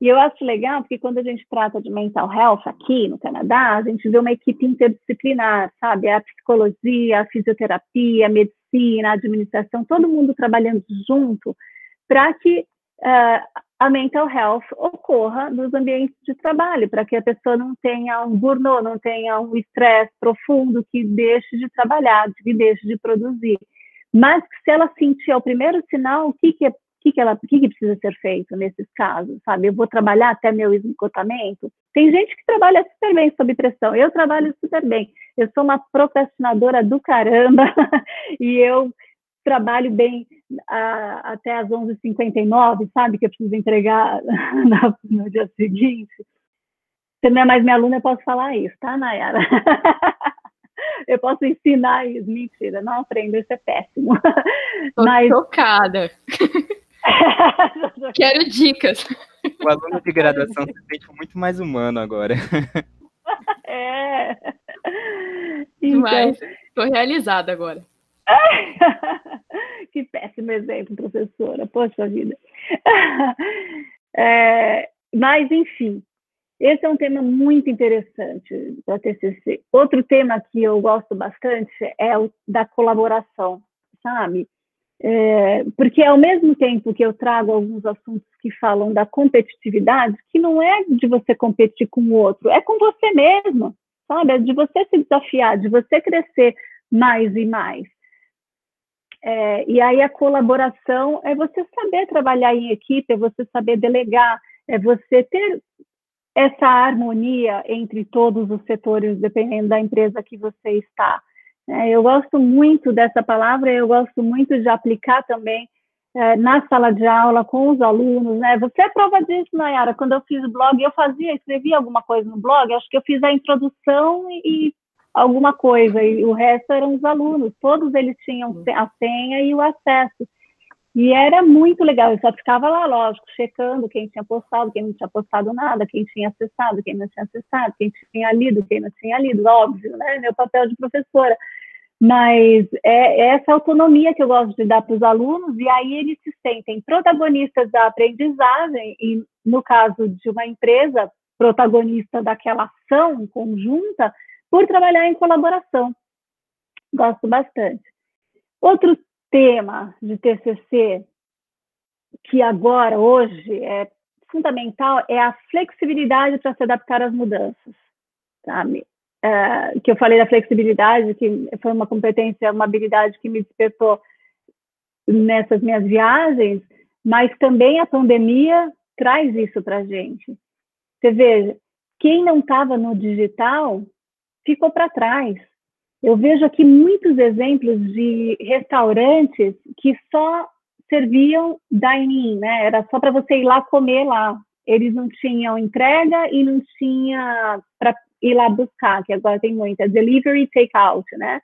e 0.00 0.08
eu 0.08 0.18
acho 0.18 0.44
legal 0.44 0.80
porque 0.80 0.98
quando 0.98 1.18
a 1.18 1.22
gente 1.22 1.46
trata 1.50 1.80
de 1.80 1.90
mental 1.90 2.32
health 2.32 2.62
aqui 2.66 3.08
no 3.08 3.18
Canadá, 3.18 3.76
a 3.76 3.82
gente 3.82 4.08
vê 4.08 4.18
uma 4.18 4.32
equipe 4.32 4.64
interdisciplinar, 4.64 5.72
sabe? 5.78 6.08
A 6.08 6.20
psicologia, 6.20 7.20
a 7.20 7.26
fisioterapia, 7.26 8.26
a 8.26 8.30
medicina, 8.30 9.10
a 9.10 9.12
administração, 9.12 9.84
todo 9.84 10.08
mundo 10.08 10.34
trabalhando 10.34 10.82
junto 11.06 11.54
para 12.08 12.32
que 12.34 12.60
uh, 13.00 13.60
a 13.80 13.88
mental 13.88 14.28
health 14.28 14.64
ocorra 14.76 15.48
nos 15.48 15.72
ambientes 15.72 16.14
de 16.22 16.34
trabalho, 16.34 16.88
para 16.88 17.02
que 17.02 17.16
a 17.16 17.22
pessoa 17.22 17.56
não 17.56 17.74
tenha 17.82 18.22
um 18.22 18.36
burnout, 18.36 18.84
não 18.84 18.98
tenha 18.98 19.40
um 19.40 19.56
estresse 19.56 20.12
profundo 20.20 20.86
que 20.92 21.02
deixe 21.02 21.56
de 21.56 21.66
trabalhar, 21.70 22.30
que 22.44 22.52
deixe 22.52 22.86
de 22.86 22.98
produzir. 22.98 23.58
Mas 24.12 24.44
se 24.62 24.70
ela 24.70 24.92
sentir 24.98 25.32
o 25.32 25.40
primeiro 25.40 25.82
sinal, 25.88 26.28
o 26.28 26.34
que, 26.34 26.52
que, 26.52 26.66
é, 26.66 26.72
que, 27.00 27.10
que, 27.10 27.20
ela, 27.20 27.34
que, 27.36 27.58
que 27.58 27.68
precisa 27.70 27.96
ser 28.02 28.12
feito 28.20 28.54
nesses 28.54 28.86
casos, 28.94 29.40
sabe? 29.46 29.68
Eu 29.68 29.72
vou 29.72 29.86
trabalhar 29.86 30.30
até 30.30 30.52
meu 30.52 30.74
esgotamento? 30.74 31.72
Tem 31.94 32.10
gente 32.10 32.36
que 32.36 32.44
trabalha 32.44 32.84
super 32.92 33.14
bem 33.14 33.32
sob 33.34 33.54
pressão, 33.54 33.96
eu 33.96 34.10
trabalho 34.10 34.54
super 34.62 34.84
bem. 34.84 35.10
Eu 35.38 35.48
sou 35.54 35.64
uma 35.64 35.80
procrastinadora 35.90 36.84
do 36.84 37.00
caramba 37.00 37.64
e 38.38 38.58
eu 38.58 38.92
trabalho 39.44 39.90
bem 39.90 40.26
a, 40.68 41.32
até 41.32 41.56
as 41.58 41.68
11h59, 41.68 42.90
sabe? 42.92 43.18
Que 43.18 43.26
eu 43.26 43.30
preciso 43.30 43.54
entregar 43.54 44.20
no, 44.54 45.18
no 45.18 45.30
dia 45.30 45.50
seguinte. 45.56 46.12
Você 47.20 47.30
não 47.30 47.42
é 47.42 47.44
mais 47.44 47.62
minha 47.62 47.74
aluna, 47.74 47.96
eu 47.96 48.00
posso 48.00 48.22
falar 48.24 48.56
isso, 48.56 48.74
tá, 48.80 48.96
Nayara? 48.96 49.38
eu 51.06 51.18
posso 51.18 51.44
ensinar 51.44 52.06
isso. 52.06 52.30
Mentira, 52.30 52.80
não 52.80 53.00
aprendo, 53.00 53.36
isso 53.36 53.52
é 53.52 53.56
péssimo. 53.56 54.18
Tô 54.96 55.04
Mas... 55.04 55.28
chocada. 55.28 56.10
Quero 58.14 58.48
dicas. 58.48 59.06
O 59.62 59.68
aluno 59.68 60.00
de 60.00 60.12
graduação 60.12 60.64
se 60.64 60.84
sente 60.90 61.06
muito 61.14 61.38
mais 61.38 61.60
humano 61.60 62.00
agora. 62.00 62.34
É. 63.66 64.36
Então... 65.80 66.00
Mas 66.00 66.40
estou 66.40 66.84
realizada 66.84 67.52
agora. 67.52 67.84
que 69.92 70.04
péssimo 70.04 70.52
exemplo, 70.52 70.96
professora. 70.96 71.66
Poxa 71.66 72.08
vida. 72.08 72.36
É, 74.12 74.90
mas, 75.14 75.48
enfim, 75.52 76.02
esse 76.58 76.84
é 76.84 76.88
um 76.88 76.96
tema 76.96 77.22
muito 77.22 77.70
interessante 77.70 78.76
para 78.84 78.96
a 78.96 78.98
TCC. 78.98 79.62
Outro 79.72 80.02
tema 80.02 80.40
que 80.40 80.62
eu 80.62 80.80
gosto 80.80 81.14
bastante 81.14 81.72
é 81.98 82.18
o 82.18 82.30
da 82.46 82.66
colaboração, 82.66 83.62
sabe? 84.02 84.46
É, 85.02 85.64
porque 85.76 86.02
ao 86.02 86.18
mesmo 86.18 86.54
tempo 86.54 86.92
que 86.92 87.02
eu 87.02 87.14
trago 87.14 87.52
alguns 87.52 87.86
assuntos 87.86 88.28
que 88.42 88.50
falam 88.58 88.92
da 88.92 89.06
competitividade, 89.06 90.14
que 90.30 90.38
não 90.38 90.62
é 90.62 90.84
de 90.84 91.06
você 91.06 91.34
competir 91.34 91.88
com 91.88 92.02
o 92.02 92.12
outro, 92.12 92.50
é 92.50 92.60
com 92.60 92.78
você 92.78 93.10
mesmo, 93.14 93.74
sabe? 94.06 94.32
É 94.32 94.38
de 94.38 94.52
você 94.52 94.84
se 94.90 94.98
desafiar, 94.98 95.56
de 95.56 95.68
você 95.68 95.98
crescer 96.02 96.54
mais 96.92 97.34
e 97.34 97.46
mais. 97.46 97.86
É, 99.22 99.70
e 99.70 99.80
aí 99.80 100.00
a 100.00 100.08
colaboração 100.08 101.20
é 101.24 101.34
você 101.34 101.64
saber 101.74 102.06
trabalhar 102.06 102.54
em 102.54 102.70
equipe, 102.70 103.12
é 103.12 103.16
você 103.16 103.44
saber 103.52 103.76
delegar, 103.76 104.40
é 104.66 104.78
você 104.78 105.22
ter 105.24 105.62
essa 106.34 106.66
harmonia 106.66 107.62
entre 107.66 108.04
todos 108.04 108.50
os 108.50 108.62
setores, 108.64 109.18
dependendo 109.18 109.68
da 109.68 109.80
empresa 109.80 110.22
que 110.22 110.36
você 110.36 110.70
está. 110.78 111.20
É, 111.68 111.90
eu 111.90 112.02
gosto 112.02 112.38
muito 112.38 112.92
dessa 112.92 113.22
palavra, 113.22 113.70
eu 113.72 113.86
gosto 113.86 114.22
muito 114.22 114.58
de 114.58 114.68
aplicar 114.68 115.22
também 115.24 115.68
é, 116.14 116.36
na 116.36 116.66
sala 116.66 116.90
de 116.90 117.06
aula 117.06 117.44
com 117.44 117.70
os 117.70 117.80
alunos, 117.80 118.38
né? 118.38 118.58
Você 118.58 118.82
é 118.82 118.88
prova 118.88 119.20
disso, 119.20 119.50
Nayara. 119.52 119.94
Quando 119.94 120.12
eu 120.12 120.20
fiz 120.22 120.42
o 120.42 120.50
blog, 120.50 120.82
eu 120.82 120.90
fazia, 120.92 121.34
escrevia 121.34 121.76
alguma 121.76 122.02
coisa 122.02 122.28
no 122.28 122.36
blog, 122.36 122.72
acho 122.72 122.88
que 122.88 122.96
eu 122.96 123.02
fiz 123.02 123.22
a 123.22 123.32
introdução 123.32 124.26
e, 124.30 124.74
alguma 125.14 125.52
coisa, 125.52 126.02
e 126.02 126.24
o 126.24 126.32
resto 126.32 126.72
eram 126.72 126.94
os 126.94 127.04
alunos, 127.04 127.52
todos 127.60 127.94
eles 127.94 128.16
tinham 128.24 128.50
uhum. 128.50 128.64
a 128.74 128.90
senha 128.98 129.42
e 129.42 129.54
o 129.54 129.60
acesso. 129.60 130.28
E 130.94 131.12
era 131.12 131.40
muito 131.42 131.84
legal, 131.84 132.12
eu 132.12 132.18
só 132.18 132.32
ficava 132.32 132.68
lá, 132.68 132.84
lógico, 132.84 133.24
checando 133.36 133.88
quem 133.88 134.08
tinha 134.08 134.24
postado, 134.24 134.72
quem 134.72 134.82
não 134.82 134.92
tinha 134.92 135.08
postado 135.08 135.52
nada, 135.52 135.86
quem 135.86 136.04
tinha 136.04 136.28
acessado, 136.28 136.82
quem 136.82 136.94
não 136.94 137.06
tinha 137.08 137.24
acessado, 137.24 137.74
quem 137.78 137.92
tinha 138.12 138.32
lido, 138.32 138.66
quem 138.66 138.80
não 138.80 138.90
tinha 138.98 139.18
lido, 139.20 139.46
óbvio, 139.46 139.96
né? 139.96 140.18
Meu 140.18 140.34
papel 140.34 140.68
de 140.68 140.74
professora. 140.74 141.36
Mas 142.00 142.66
é, 142.82 143.20
é 143.20 143.26
essa 143.36 143.52
autonomia 143.52 144.12
que 144.14 144.22
eu 144.22 144.26
gosto 144.26 144.56
de 144.56 144.64
dar 144.64 144.82
para 144.82 144.96
os 144.96 145.02
alunos, 145.02 145.56
e 145.58 145.68
aí 145.68 145.94
eles 145.94 146.18
se 146.24 146.34
sentem 146.44 146.80
protagonistas 146.80 147.70
da 147.70 147.86
aprendizagem, 147.86 148.96
e 148.98 149.22
no 149.44 149.62
caso 149.62 150.08
de 150.08 150.28
uma 150.28 150.44
empresa, 150.44 151.10
protagonista 151.38 152.22
daquela 152.22 152.68
ação 152.90 153.26
conjunta, 153.28 154.12
por 154.50 154.66
trabalhar 154.66 155.06
em 155.06 155.14
colaboração. 155.14 155.94
Gosto 156.92 157.28
bastante. 157.28 157.84
Outro 158.60 158.98
tema 159.30 159.94
de 160.02 160.18
TCC 160.18 161.06
que 162.24 162.42
agora, 162.42 162.98
hoje, 162.98 163.62
é 163.62 163.90
fundamental 164.30 165.04
é 165.08 165.18
a 165.18 165.32
flexibilidade 165.50 166.38
para 166.38 166.54
se 166.54 166.62
adaptar 166.62 167.02
às 167.02 167.12
mudanças, 167.12 167.74
sabe? 168.44 168.84
É, 169.22 169.78
que 169.80 169.90
eu 169.90 169.96
falei 169.96 170.18
da 170.18 170.26
flexibilidade, 170.26 171.14
que 171.14 171.48
foi 171.60 171.72
uma 171.72 171.86
competência, 171.86 172.52
uma 172.52 172.64
habilidade 172.64 173.18
que 173.20 173.28
me 173.28 173.42
despertou 173.42 174.00
nessas 175.06 175.60
minhas 175.60 175.84
viagens, 175.84 176.62
mas 177.04 177.36
também 177.38 177.80
a 177.80 177.86
pandemia 177.86 178.72
traz 178.96 179.34
isso 179.34 179.62
para 179.62 179.78
a 179.78 179.84
gente. 179.84 180.36
Você 181.00 181.10
veja, 181.12 181.56
quem 181.98 182.24
não 182.24 182.38
estava 182.38 182.76
no 182.76 182.94
digital 182.94 183.82
ficou 184.44 184.70
para 184.70 184.88
trás. 184.88 185.36
Eu 186.02 186.16
vejo 186.16 186.44
aqui 186.44 186.64
muitos 186.64 187.18
exemplos 187.18 187.78
de 187.92 188.36
restaurantes 188.40 189.54
que 189.78 189.94
só 190.10 190.48
serviam 190.88 191.58
dining, 191.70 192.38
né? 192.38 192.66
Era 192.66 192.86
só 192.90 192.98
para 192.98 193.10
você 193.10 193.36
ir 193.36 193.44
lá 193.44 193.62
comer 193.62 194.04
lá. 194.04 194.36
Eles 194.66 194.94
não 194.94 195.08
tinham 195.08 195.58
entrega 195.58 196.28
e 196.32 196.42
não 196.42 196.60
tinha 196.78 197.60
para 197.78 197.94
ir 198.22 198.34
lá 198.34 198.48
buscar, 198.48 199.02
que 199.04 199.12
agora 199.12 199.40
tem 199.40 199.54
muita 199.54 199.88
delivery 199.88 200.46
take 200.48 200.70
out, 200.74 201.06
né? 201.16 201.40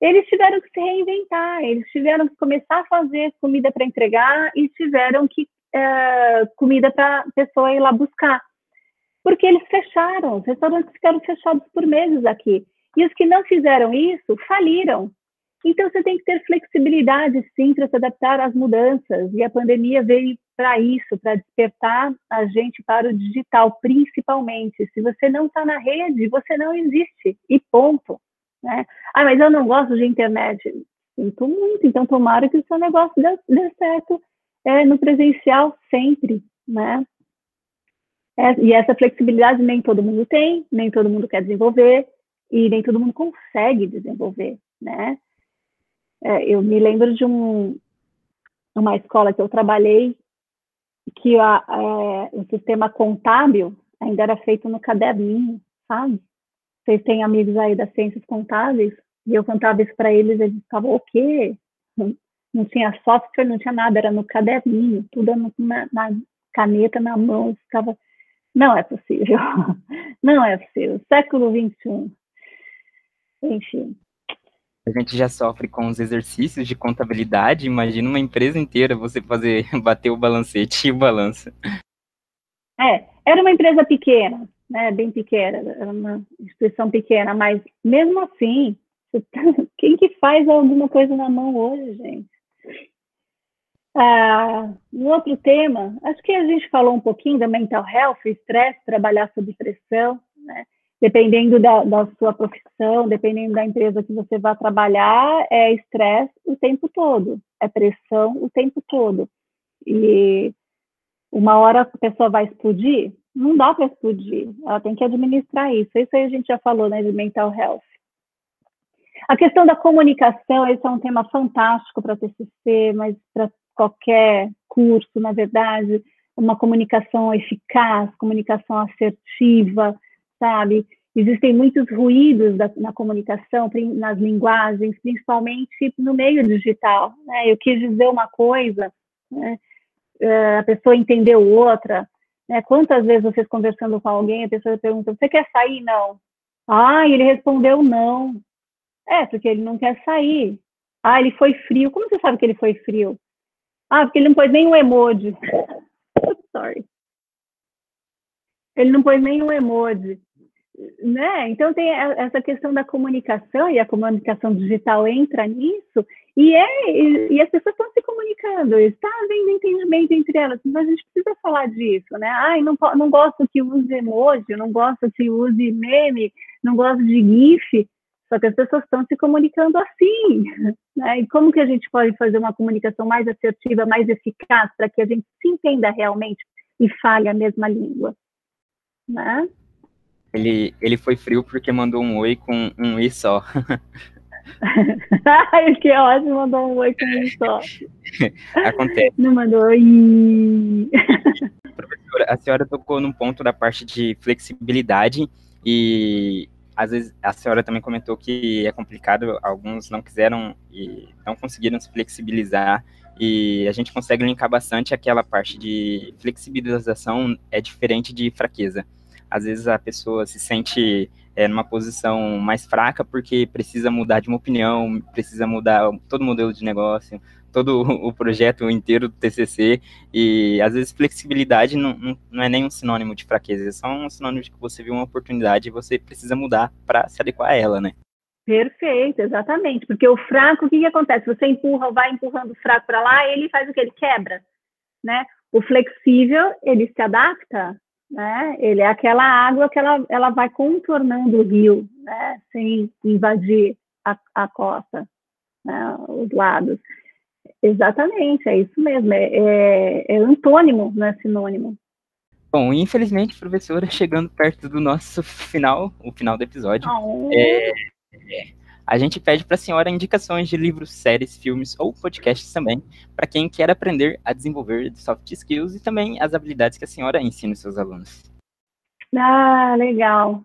Eles 0.00 0.26
tiveram 0.26 0.60
que 0.60 0.68
se 0.68 0.80
reinventar, 0.80 1.62
eles 1.62 1.86
tiveram 1.90 2.28
que 2.28 2.36
começar 2.36 2.80
a 2.80 2.86
fazer 2.86 3.32
comida 3.40 3.72
para 3.72 3.84
entregar 3.84 4.50
e 4.54 4.68
tiveram 4.68 5.26
que 5.26 5.42
uh, 5.42 6.46
comida 6.56 6.90
para 6.90 7.24
pessoa 7.34 7.72
ir 7.72 7.80
lá 7.80 7.92
buscar 7.92 8.40
porque 9.26 9.44
eles 9.44 9.66
fecharam, 9.68 10.36
os 10.36 10.46
restaurantes 10.46 10.92
ficaram 10.92 11.18
fechados 11.18 11.64
por 11.74 11.84
meses 11.84 12.24
aqui. 12.24 12.64
E 12.96 13.04
os 13.04 13.12
que 13.14 13.26
não 13.26 13.42
fizeram 13.42 13.92
isso 13.92 14.36
faliram. 14.46 15.10
Então 15.64 15.90
você 15.90 16.00
tem 16.04 16.16
que 16.16 16.22
ter 16.22 16.44
flexibilidade, 16.44 17.44
sim, 17.56 17.74
para 17.74 17.88
se 17.88 17.96
adaptar 17.96 18.38
às 18.38 18.54
mudanças. 18.54 19.34
E 19.34 19.42
a 19.42 19.50
pandemia 19.50 20.00
veio 20.00 20.38
para 20.56 20.78
isso, 20.78 21.18
para 21.20 21.34
despertar 21.34 22.14
a 22.30 22.46
gente 22.46 22.80
para 22.86 23.08
o 23.08 23.12
digital, 23.12 23.76
principalmente. 23.82 24.88
Se 24.94 25.02
você 25.02 25.28
não 25.28 25.46
está 25.46 25.64
na 25.64 25.78
rede, 25.78 26.28
você 26.28 26.56
não 26.56 26.72
existe. 26.72 27.36
E 27.50 27.58
ponto. 27.58 28.20
Né? 28.62 28.86
Ah, 29.12 29.24
mas 29.24 29.40
eu 29.40 29.50
não 29.50 29.66
gosto 29.66 29.96
de 29.96 30.06
internet. 30.06 30.72
Sinto 31.16 31.48
muito. 31.48 31.84
Então, 31.84 32.06
tomara 32.06 32.48
que 32.48 32.58
o 32.58 32.64
seu 32.68 32.78
negócio 32.78 33.20
dê, 33.20 33.36
dê 33.48 33.74
certo 33.76 34.22
é, 34.64 34.84
no 34.84 34.96
presencial 34.96 35.76
sempre. 35.90 36.44
Né? 36.68 37.04
E 38.58 38.72
essa 38.72 38.94
flexibilidade 38.94 39.62
nem 39.62 39.80
todo 39.80 40.02
mundo 40.02 40.26
tem, 40.26 40.66
nem 40.70 40.90
todo 40.90 41.08
mundo 41.08 41.26
quer 41.26 41.42
desenvolver 41.42 42.06
e 42.50 42.68
nem 42.68 42.82
todo 42.82 43.00
mundo 43.00 43.12
consegue 43.12 43.86
desenvolver, 43.86 44.58
né? 44.80 45.18
É, 46.22 46.44
eu 46.44 46.62
me 46.62 46.78
lembro 46.78 47.14
de 47.14 47.24
um, 47.24 47.78
uma 48.74 48.96
escola 48.96 49.32
que 49.32 49.40
eu 49.40 49.48
trabalhei 49.48 50.16
que 51.16 51.38
a, 51.38 51.64
é, 51.68 52.36
o 52.36 52.44
sistema 52.50 52.90
contábil 52.90 53.74
ainda 54.00 54.22
era 54.22 54.36
feito 54.38 54.68
no 54.68 54.80
caderninho, 54.80 55.60
sabe? 55.88 56.20
Vocês 56.84 57.02
têm 57.02 57.22
amigos 57.22 57.56
aí 57.56 57.74
das 57.74 57.92
ciências 57.94 58.24
contábeis? 58.26 58.94
E 59.26 59.34
eu 59.34 59.44
contava 59.44 59.82
isso 59.82 59.94
para 59.96 60.12
eles, 60.12 60.38
eles 60.38 60.62
ficavam, 60.62 60.94
o 60.94 61.00
quê? 61.00 61.56
Não, 61.96 62.14
não, 62.54 62.64
tinha 62.64 62.92
software, 63.04 63.44
não 63.44 63.58
tinha 63.58 63.72
nada, 63.72 63.98
era 63.98 64.10
no 64.10 64.24
caderninho, 64.24 65.04
tudo 65.10 65.32
na, 65.58 65.88
na 65.92 66.10
caneta, 66.52 67.00
na 67.00 67.16
mão, 67.16 67.56
ficava, 67.64 67.96
não 68.56 68.74
é 68.74 68.82
possível, 68.82 69.36
não 70.22 70.42
é 70.42 70.56
possível, 70.56 70.98
século 71.10 71.50
XXI. 71.50 72.10
Enfim. 73.42 73.94
A 74.88 74.90
gente 74.98 75.14
já 75.14 75.28
sofre 75.28 75.68
com 75.68 75.88
os 75.88 76.00
exercícios 76.00 76.66
de 76.66 76.74
contabilidade, 76.74 77.66
imagina 77.66 78.08
uma 78.08 78.18
empresa 78.18 78.58
inteira 78.58 78.96
você 78.96 79.20
fazer, 79.20 79.66
bater 79.82 80.08
o 80.08 80.16
balancete 80.16 80.88
e 80.88 80.90
o 80.90 80.96
balanço. 80.96 81.52
É, 82.80 83.04
era 83.26 83.42
uma 83.42 83.50
empresa 83.50 83.84
pequena, 83.84 84.48
né, 84.70 84.90
bem 84.90 85.10
pequena, 85.10 85.58
era 85.58 85.90
uma 85.90 86.22
instituição 86.40 86.90
pequena, 86.90 87.34
mas 87.34 87.60
mesmo 87.84 88.20
assim, 88.20 88.74
quem 89.76 89.98
que 89.98 90.16
faz 90.18 90.48
alguma 90.48 90.88
coisa 90.88 91.14
na 91.14 91.28
mão 91.28 91.54
hoje, 91.54 91.94
gente? 91.96 92.30
Ah, 93.94 94.72
um 94.96 95.08
outro 95.08 95.36
tema, 95.36 95.94
acho 96.02 96.22
que 96.22 96.32
a 96.32 96.46
gente 96.46 96.70
falou 96.70 96.94
um 96.94 97.00
pouquinho 97.00 97.38
da 97.38 97.46
mental 97.46 97.86
health, 97.86 98.16
estresse, 98.24 98.80
trabalhar 98.86 99.30
sob 99.34 99.52
pressão, 99.52 100.18
né? 100.38 100.64
Dependendo 100.98 101.60
da, 101.60 101.84
da 101.84 102.06
sua 102.18 102.32
profissão, 102.32 103.06
dependendo 103.06 103.52
da 103.52 103.66
empresa 103.66 104.02
que 104.02 104.14
você 104.14 104.38
vai 104.38 104.56
trabalhar, 104.56 105.46
é 105.50 105.74
estresse 105.74 106.32
o 106.46 106.56
tempo 106.56 106.88
todo, 106.88 107.38
é 107.60 107.68
pressão 107.68 108.42
o 108.42 108.48
tempo 108.48 108.82
todo. 108.88 109.28
E 109.86 110.54
uma 111.30 111.58
hora 111.58 111.82
a 111.82 111.98
pessoa 111.98 112.30
vai 112.30 112.44
explodir, 112.44 113.12
não 113.34 113.54
dá 113.54 113.74
para 113.74 113.86
explodir, 113.86 114.48
ela 114.64 114.80
tem 114.80 114.94
que 114.94 115.04
administrar 115.04 115.74
isso. 115.74 115.90
Isso 115.94 116.16
aí 116.16 116.24
a 116.24 116.28
gente 116.30 116.46
já 116.46 116.58
falou, 116.58 116.88
né, 116.88 117.02
de 117.02 117.12
mental 117.12 117.52
health. 117.54 117.82
A 119.28 119.36
questão 119.36 119.66
da 119.66 119.76
comunicação, 119.76 120.66
esse 120.68 120.86
é 120.86 120.88
um 120.88 120.98
tema 120.98 121.28
fantástico 121.28 122.00
para 122.00 122.16
TCC, 122.16 122.94
mas 122.94 123.14
para 123.34 123.50
qualquer 123.76 124.50
curso, 124.68 125.20
na 125.20 125.32
verdade, 125.32 126.02
uma 126.36 126.56
comunicação 126.56 127.32
eficaz, 127.32 128.10
comunicação 128.16 128.78
assertiva, 128.78 129.98
sabe? 130.38 130.86
Existem 131.14 131.54
muitos 131.54 131.88
ruídos 131.90 132.56
da, 132.56 132.70
na 132.76 132.92
comunicação, 132.92 133.70
nas 133.94 134.18
linguagens, 134.18 134.98
principalmente 135.00 135.94
no 135.98 136.12
meio 136.12 136.42
digital. 136.42 137.14
Né? 137.26 137.50
Eu 137.50 137.56
quis 137.56 137.78
dizer 137.78 138.08
uma 138.08 138.26
coisa, 138.28 138.92
né? 139.30 139.58
É, 140.20 140.58
a 140.58 140.62
pessoa 140.62 140.96
entendeu 140.96 141.46
outra, 141.46 142.08
né? 142.48 142.62
Quantas 142.62 143.04
vezes 143.04 143.22
vocês 143.22 143.46
conversando 143.46 144.00
com 144.00 144.08
alguém, 144.08 144.44
a 144.44 144.48
pessoa 144.48 144.78
pergunta: 144.78 145.14
Você 145.14 145.28
quer 145.28 145.46
sair? 145.50 145.82
Não. 145.82 146.18
Ah, 146.66 147.06
ele 147.08 147.22
respondeu 147.22 147.82
não. 147.82 148.34
É, 149.08 149.24
porque 149.26 149.48
ele 149.48 149.62
não 149.62 149.78
quer 149.78 150.02
sair. 150.04 150.58
Ah, 151.02 151.20
ele 151.20 151.30
foi 151.32 151.54
frio. 151.68 151.90
Como 151.90 152.08
você 152.08 152.18
sabe 152.18 152.38
que 152.38 152.44
ele 152.44 152.54
foi 152.54 152.74
frio? 152.74 153.18
Ah, 153.90 154.04
porque 154.04 154.18
ele 154.18 154.28
não 154.28 154.34
pôs 154.34 154.50
nenhum 154.50 154.74
emoji. 154.74 155.36
Sorry. 156.50 156.84
Ele 158.76 158.90
não 158.90 159.02
pôs 159.02 159.22
nenhum 159.22 159.50
emoji. 159.50 160.20
Né? 161.02 161.48
Então 161.48 161.72
tem 161.72 161.90
essa 161.90 162.42
questão 162.42 162.72
da 162.72 162.84
comunicação 162.84 163.70
e 163.70 163.78
a 163.78 163.86
comunicação 163.86 164.54
digital 164.54 165.08
entra 165.08 165.46
nisso 165.46 166.06
e, 166.36 166.54
é, 166.54 166.90
e, 166.90 167.32
e 167.32 167.40
as 167.40 167.48
pessoas 167.48 167.72
estão 167.72 167.90
se 167.92 168.02
comunicando, 168.02 168.78
está 168.78 169.08
havendo 169.24 169.52
entendimento 169.52 170.12
entre 170.12 170.36
elas, 170.36 170.60
mas 170.66 170.86
a 170.86 170.90
gente 170.90 171.06
precisa 171.14 171.34
falar 171.40 171.66
disso, 171.68 172.18
né? 172.18 172.28
Ai, 172.28 172.60
não, 172.60 172.76
não 172.94 173.08
gosto 173.08 173.48
que 173.50 173.62
use 173.62 173.90
emoji, 173.90 174.44
não 174.50 174.70
gosto 174.70 175.10
que 175.14 175.30
use 175.30 175.72
meme, 175.72 176.30
não 176.62 176.76
gosto 176.76 177.02
de 177.02 177.22
GIF, 177.22 177.88
só 178.28 178.38
que 178.38 178.46
as 178.46 178.54
pessoas 178.54 178.84
estão 178.84 179.04
se 179.06 179.16
comunicando 179.16 179.78
assim, 179.78 180.44
né? 180.96 181.20
E 181.20 181.28
como 181.28 181.52
que 181.52 181.60
a 181.60 181.66
gente 181.66 181.88
pode 181.90 182.16
fazer 182.16 182.38
uma 182.38 182.52
comunicação 182.52 183.06
mais 183.06 183.26
assertiva, 183.28 183.86
mais 183.86 184.08
eficaz, 184.08 184.70
para 184.76 184.88
que 184.88 185.00
a 185.00 185.06
gente 185.06 185.24
se 185.40 185.48
entenda 185.48 185.90
realmente 185.90 186.44
e 186.80 186.88
fale 187.00 187.28
a 187.28 187.34
mesma 187.34 187.68
língua, 187.68 188.14
né? 189.08 189.48
Ele, 190.32 190.74
ele 190.82 190.96
foi 190.96 191.16
frio 191.16 191.42
porque 191.42 191.72
mandou 191.72 192.02
um 192.02 192.18
oi 192.18 192.36
com 192.36 192.70
um 192.76 192.98
i 192.98 193.10
só. 193.10 193.42
que 195.80 195.90
ótimo, 195.92 196.34
mandou 196.34 196.72
um 196.72 196.76
oi 196.76 196.94
com 196.94 197.06
um 197.06 197.22
i 197.22 197.30
só. 197.30 197.60
Acontece. 198.66 199.14
Não 199.16 199.32
mandou 199.32 199.62
oi. 199.62 200.90
Professora, 201.74 202.26
a 202.28 202.36
senhora 202.36 202.66
tocou 202.66 203.00
num 203.00 203.12
ponto 203.12 203.42
da 203.42 203.52
parte 203.52 203.84
de 203.84 204.16
flexibilidade 204.20 205.28
e 205.64 206.48
às 206.76 206.90
vezes 206.90 207.14
a 207.22 207.32
senhora 207.32 207.62
também 207.62 207.80
comentou 207.80 208.16
que 208.16 208.66
é 208.66 208.70
complicado, 208.70 209.38
alguns 209.42 209.88
não 209.88 210.02
quiseram 210.02 210.54
e 210.70 211.08
não 211.24 211.34
conseguiram 211.34 211.80
se 211.80 211.90
flexibilizar 211.90 212.84
e 213.18 213.66
a 213.66 213.72
gente 213.72 213.92
consegue 213.92 214.24
linkar 214.24 214.48
bastante 214.48 214.92
aquela 214.92 215.24
parte 215.24 215.58
de 215.58 216.14
flexibilização 216.18 217.36
é 217.50 217.62
diferente 217.62 218.12
de 218.12 218.30
fraqueza. 218.30 218.84
Às 219.30 219.44
vezes 219.44 219.66
a 219.66 219.78
pessoa 219.78 220.26
se 220.26 220.38
sente 220.38 221.10
é, 221.34 221.48
numa 221.48 221.64
posição 221.64 222.38
mais 222.38 222.66
fraca 222.66 223.02
porque 223.02 223.48
precisa 223.50 223.90
mudar 223.90 224.20
de 224.20 224.28
uma 224.28 224.36
opinião, 224.36 225.00
precisa 225.12 225.46
mudar 225.46 225.90
todo 226.08 226.20
o 226.20 226.24
modelo 226.24 226.52
de 226.52 226.62
negócio, 226.62 227.20
todo 227.52 227.80
o 227.80 228.12
projeto 228.12 228.68
inteiro 228.70 229.08
do 229.08 229.14
TCC, 229.14 229.80
e 230.12 230.60
às 230.60 230.74
vezes 230.74 230.92
flexibilidade 230.92 231.76
não, 231.76 232.16
não, 232.30 232.42
é 232.42 232.48
nem 232.48 232.64
um 232.64 232.70
sinônimo 232.70 233.14
de 233.14 233.24
fraqueza, 233.24 233.68
é 233.68 233.72
só 233.72 233.88
um 233.88 234.08
sinônimo 234.10 234.42
de 234.42 234.50
que 234.50 234.60
você 234.60 234.82
viu 234.82 234.94
uma 234.94 235.04
oportunidade 235.04 235.68
e 235.68 235.72
você 235.72 235.98
precisa 235.98 236.36
mudar 236.36 236.72
para 236.86 237.08
se 237.08 237.20
adequar 237.20 237.50
a 237.50 237.56
ela, 237.56 237.80
né? 237.80 237.92
Perfeito, 238.44 239.20
exatamente, 239.20 239.86
porque 239.86 240.06
o 240.06 240.16
fraco, 240.16 240.66
o 240.66 240.70
que, 240.70 240.78
que 240.78 240.86
acontece? 240.86 241.26
Você 241.26 241.46
empurra, 241.46 241.90
vai 241.90 242.10
empurrando 242.10 242.52
o 242.52 242.56
fraco 242.62 242.86
para 242.86 243.00
lá, 243.00 243.26
ele 243.28 243.48
faz 243.48 243.68
o 243.68 243.72
que? 243.72 243.80
Ele 243.80 243.90
quebra, 243.90 244.40
né? 245.02 245.24
O 245.50 245.60
flexível, 245.62 246.54
ele 246.62 246.92
se 246.94 247.02
adapta, 247.02 247.76
né? 248.10 248.56
Ele 248.58 248.80
é 248.80 248.86
aquela 248.86 249.24
água 249.24 249.68
que 249.68 249.78
ela, 249.78 250.04
ela 250.08 250.30
vai 250.30 250.48
contornando 250.48 251.38
o 251.38 251.42
rio, 251.42 251.88
né? 252.02 252.40
Sem 252.52 252.90
invadir 253.04 253.76
a, 254.04 254.16
a 254.34 254.48
costa, 254.48 255.08
né? 255.64 255.96
os 256.08 256.30
lados. 256.30 256.78
Exatamente, 257.66 258.48
é 258.48 258.58
isso 258.58 258.80
mesmo. 258.80 259.12
É, 259.12 259.24
é, 259.24 260.04
é 260.08 260.16
antônimo, 260.18 260.92
não 260.94 261.06
é 261.06 261.14
sinônimo. 261.14 261.76
Bom, 262.52 262.72
infelizmente, 262.72 263.38
professora, 263.38 263.86
chegando 263.90 264.30
perto 264.30 264.68
do 264.68 264.80
nosso 264.80 265.22
final, 265.22 265.92
o 266.04 266.12
final 266.12 266.38
do 266.38 266.44
episódio, 266.44 266.88
oh. 266.88 267.28
é, 267.32 267.70
é, 267.70 268.54
a 268.86 268.96
gente 268.98 269.18
pede 269.18 269.44
para 269.44 269.56
a 269.56 269.58
senhora 269.58 269.90
indicações 269.90 270.48
de 270.48 270.56
livros, 270.56 270.92
séries, 270.92 271.36
filmes 271.36 271.74
ou 271.78 271.92
podcasts 271.92 272.52
também, 272.52 272.80
para 273.16 273.26
quem 273.26 273.48
quer 273.48 273.68
aprender 273.68 274.20
a 274.24 274.32
desenvolver 274.32 274.92
soft 274.94 275.28
skills 275.32 275.74
e 275.74 275.82
também 275.82 276.20
as 276.20 276.34
habilidades 276.34 276.78
que 276.78 276.84
a 276.84 276.88
senhora 276.88 277.20
ensina 277.20 277.52
aos 277.52 277.58
seus 277.58 277.76
alunos. 277.76 278.30
Ah, 279.14 279.74
legal. 279.76 280.44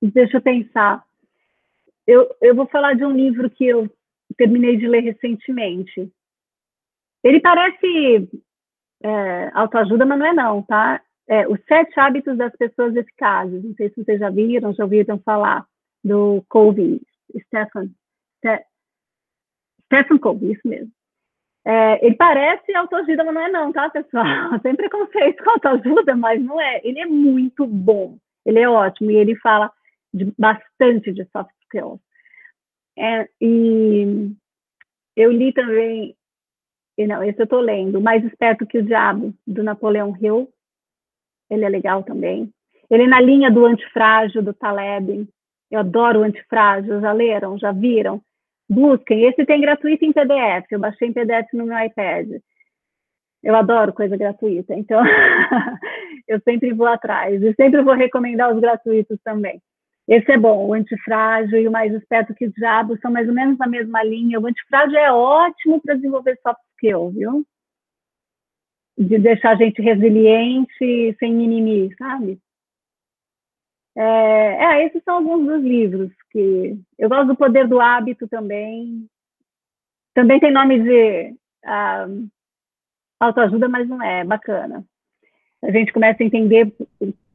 Deixa 0.00 0.38
eu 0.38 0.42
pensar. 0.42 1.04
Eu, 2.06 2.34
eu 2.40 2.54
vou 2.54 2.66
falar 2.66 2.94
de 2.94 3.04
um 3.04 3.12
livro 3.12 3.50
que 3.50 3.66
eu 3.66 3.90
terminei 4.38 4.78
de 4.78 4.88
ler 4.88 5.02
recentemente. 5.02 6.10
Ele 7.22 7.40
parece 7.40 8.28
é, 9.02 9.50
autoajuda, 9.54 10.04
mas 10.06 10.18
não 10.18 10.26
é 10.26 10.32
não, 10.32 10.62
tá? 10.62 11.00
É, 11.28 11.46
Os 11.48 11.60
Sete 11.66 11.98
Hábitos 11.98 12.36
das 12.36 12.54
Pessoas 12.56 12.94
Eficazes. 12.96 13.62
Não 13.62 13.74
sei 13.74 13.90
se 13.90 14.02
vocês 14.02 14.18
já 14.18 14.30
viram, 14.30 14.72
já 14.74 14.84
ouviram 14.84 15.18
falar 15.20 15.66
do 16.02 16.44
Covey, 16.48 17.00
Stephen, 17.46 17.94
Ste 18.38 18.64
Stephen 19.86 20.18
Covey, 20.18 20.52
isso 20.52 20.66
mesmo. 20.66 20.92
É, 21.66 22.04
ele 22.04 22.16
parece 22.16 22.74
autoajuda, 22.74 23.22
mas 23.24 23.34
não 23.34 23.42
é 23.42 23.50
não, 23.50 23.72
tá, 23.72 23.90
pessoal? 23.90 24.24
Tem 24.62 24.74
preconceito 24.74 25.44
com 25.44 25.50
autoajuda, 25.50 26.16
mas 26.16 26.42
não 26.42 26.60
é. 26.60 26.80
Ele 26.82 27.00
é 27.00 27.06
muito 27.06 27.66
bom, 27.66 28.16
ele 28.46 28.58
é 28.60 28.68
ótimo, 28.68 29.10
e 29.10 29.16
ele 29.16 29.36
fala 29.36 29.70
de, 30.12 30.32
bastante 30.38 31.12
de 31.12 31.24
soft 31.26 31.50
skills. 31.64 32.00
É, 32.98 33.28
e 33.40 34.32
eu 35.16 35.30
li 35.30 35.52
também 35.52 36.16
e 37.00 37.06
não, 37.06 37.24
esse 37.24 37.40
eu 37.40 37.44
estou 37.44 37.60
lendo. 37.60 37.98
Mais 37.98 38.22
Esperto 38.22 38.66
que 38.66 38.76
o 38.76 38.82
Diabo, 38.82 39.32
do 39.46 39.62
Napoleão 39.62 40.14
Hill. 40.20 40.50
Ele 41.48 41.64
é 41.64 41.68
legal 41.68 42.02
também. 42.02 42.52
Ele 42.90 43.04
é 43.04 43.06
na 43.06 43.18
linha 43.18 43.50
do 43.50 43.64
Antifrágil, 43.64 44.42
do 44.42 44.52
Taleb. 44.52 45.26
Eu 45.70 45.80
adoro 45.80 46.20
o 46.20 46.22
Antifrágil. 46.24 47.00
Já 47.00 47.10
leram? 47.12 47.58
Já 47.58 47.72
viram? 47.72 48.20
Busquem. 48.68 49.24
Esse 49.24 49.46
tem 49.46 49.62
gratuito 49.62 50.04
em 50.04 50.12
PDF. 50.12 50.70
Eu 50.70 50.78
baixei 50.78 51.08
em 51.08 51.12
PDF 51.14 51.50
no 51.54 51.64
meu 51.64 51.78
iPad. 51.82 52.38
Eu 53.42 53.56
adoro 53.56 53.94
coisa 53.94 54.14
gratuita. 54.14 54.74
Então, 54.74 55.02
eu 56.28 56.38
sempre 56.40 56.74
vou 56.74 56.86
atrás. 56.86 57.42
E 57.42 57.54
sempre 57.54 57.82
vou 57.82 57.94
recomendar 57.94 58.54
os 58.54 58.60
gratuitos 58.60 59.18
também. 59.24 59.58
Esse 60.10 60.32
é 60.32 60.36
bom. 60.36 60.66
O 60.66 60.74
Antifrágil 60.74 61.60
e 61.60 61.68
o 61.68 61.70
Mais 61.70 61.94
Esperto 61.94 62.34
que 62.34 62.44
o 62.44 62.52
Diabo 62.52 62.98
são 62.98 63.12
mais 63.12 63.28
ou 63.28 63.34
menos 63.34 63.56
na 63.56 63.68
mesma 63.68 64.02
linha. 64.02 64.40
O 64.40 64.46
Antifrágil 64.46 64.98
é 64.98 65.12
ótimo 65.12 65.80
para 65.80 65.94
desenvolver 65.94 66.36
soft 66.42 66.60
skill, 66.72 67.10
viu? 67.10 67.46
De 68.98 69.18
deixar 69.20 69.52
a 69.52 69.54
gente 69.54 69.80
resiliente, 69.80 71.16
sem 71.16 71.32
mimimi, 71.32 71.94
sabe? 71.96 72.40
É, 73.96 74.02
é, 74.02 74.86
esses 74.86 75.00
são 75.04 75.18
alguns 75.18 75.46
dos 75.46 75.62
livros 75.62 76.10
que 76.32 76.76
eu 76.98 77.08
gosto 77.08 77.28
do 77.28 77.36
Poder 77.36 77.68
do 77.68 77.80
Hábito 77.80 78.26
também. 78.26 79.06
Também 80.12 80.40
tem 80.40 80.52
nome 80.52 80.82
de 80.82 81.36
uh, 81.64 82.28
autoajuda, 83.20 83.68
mas 83.68 83.88
não 83.88 84.02
é 84.02 84.24
bacana. 84.24 84.84
A 85.62 85.70
gente 85.70 85.92
começa 85.92 86.20
a 86.20 86.26
entender 86.26 86.74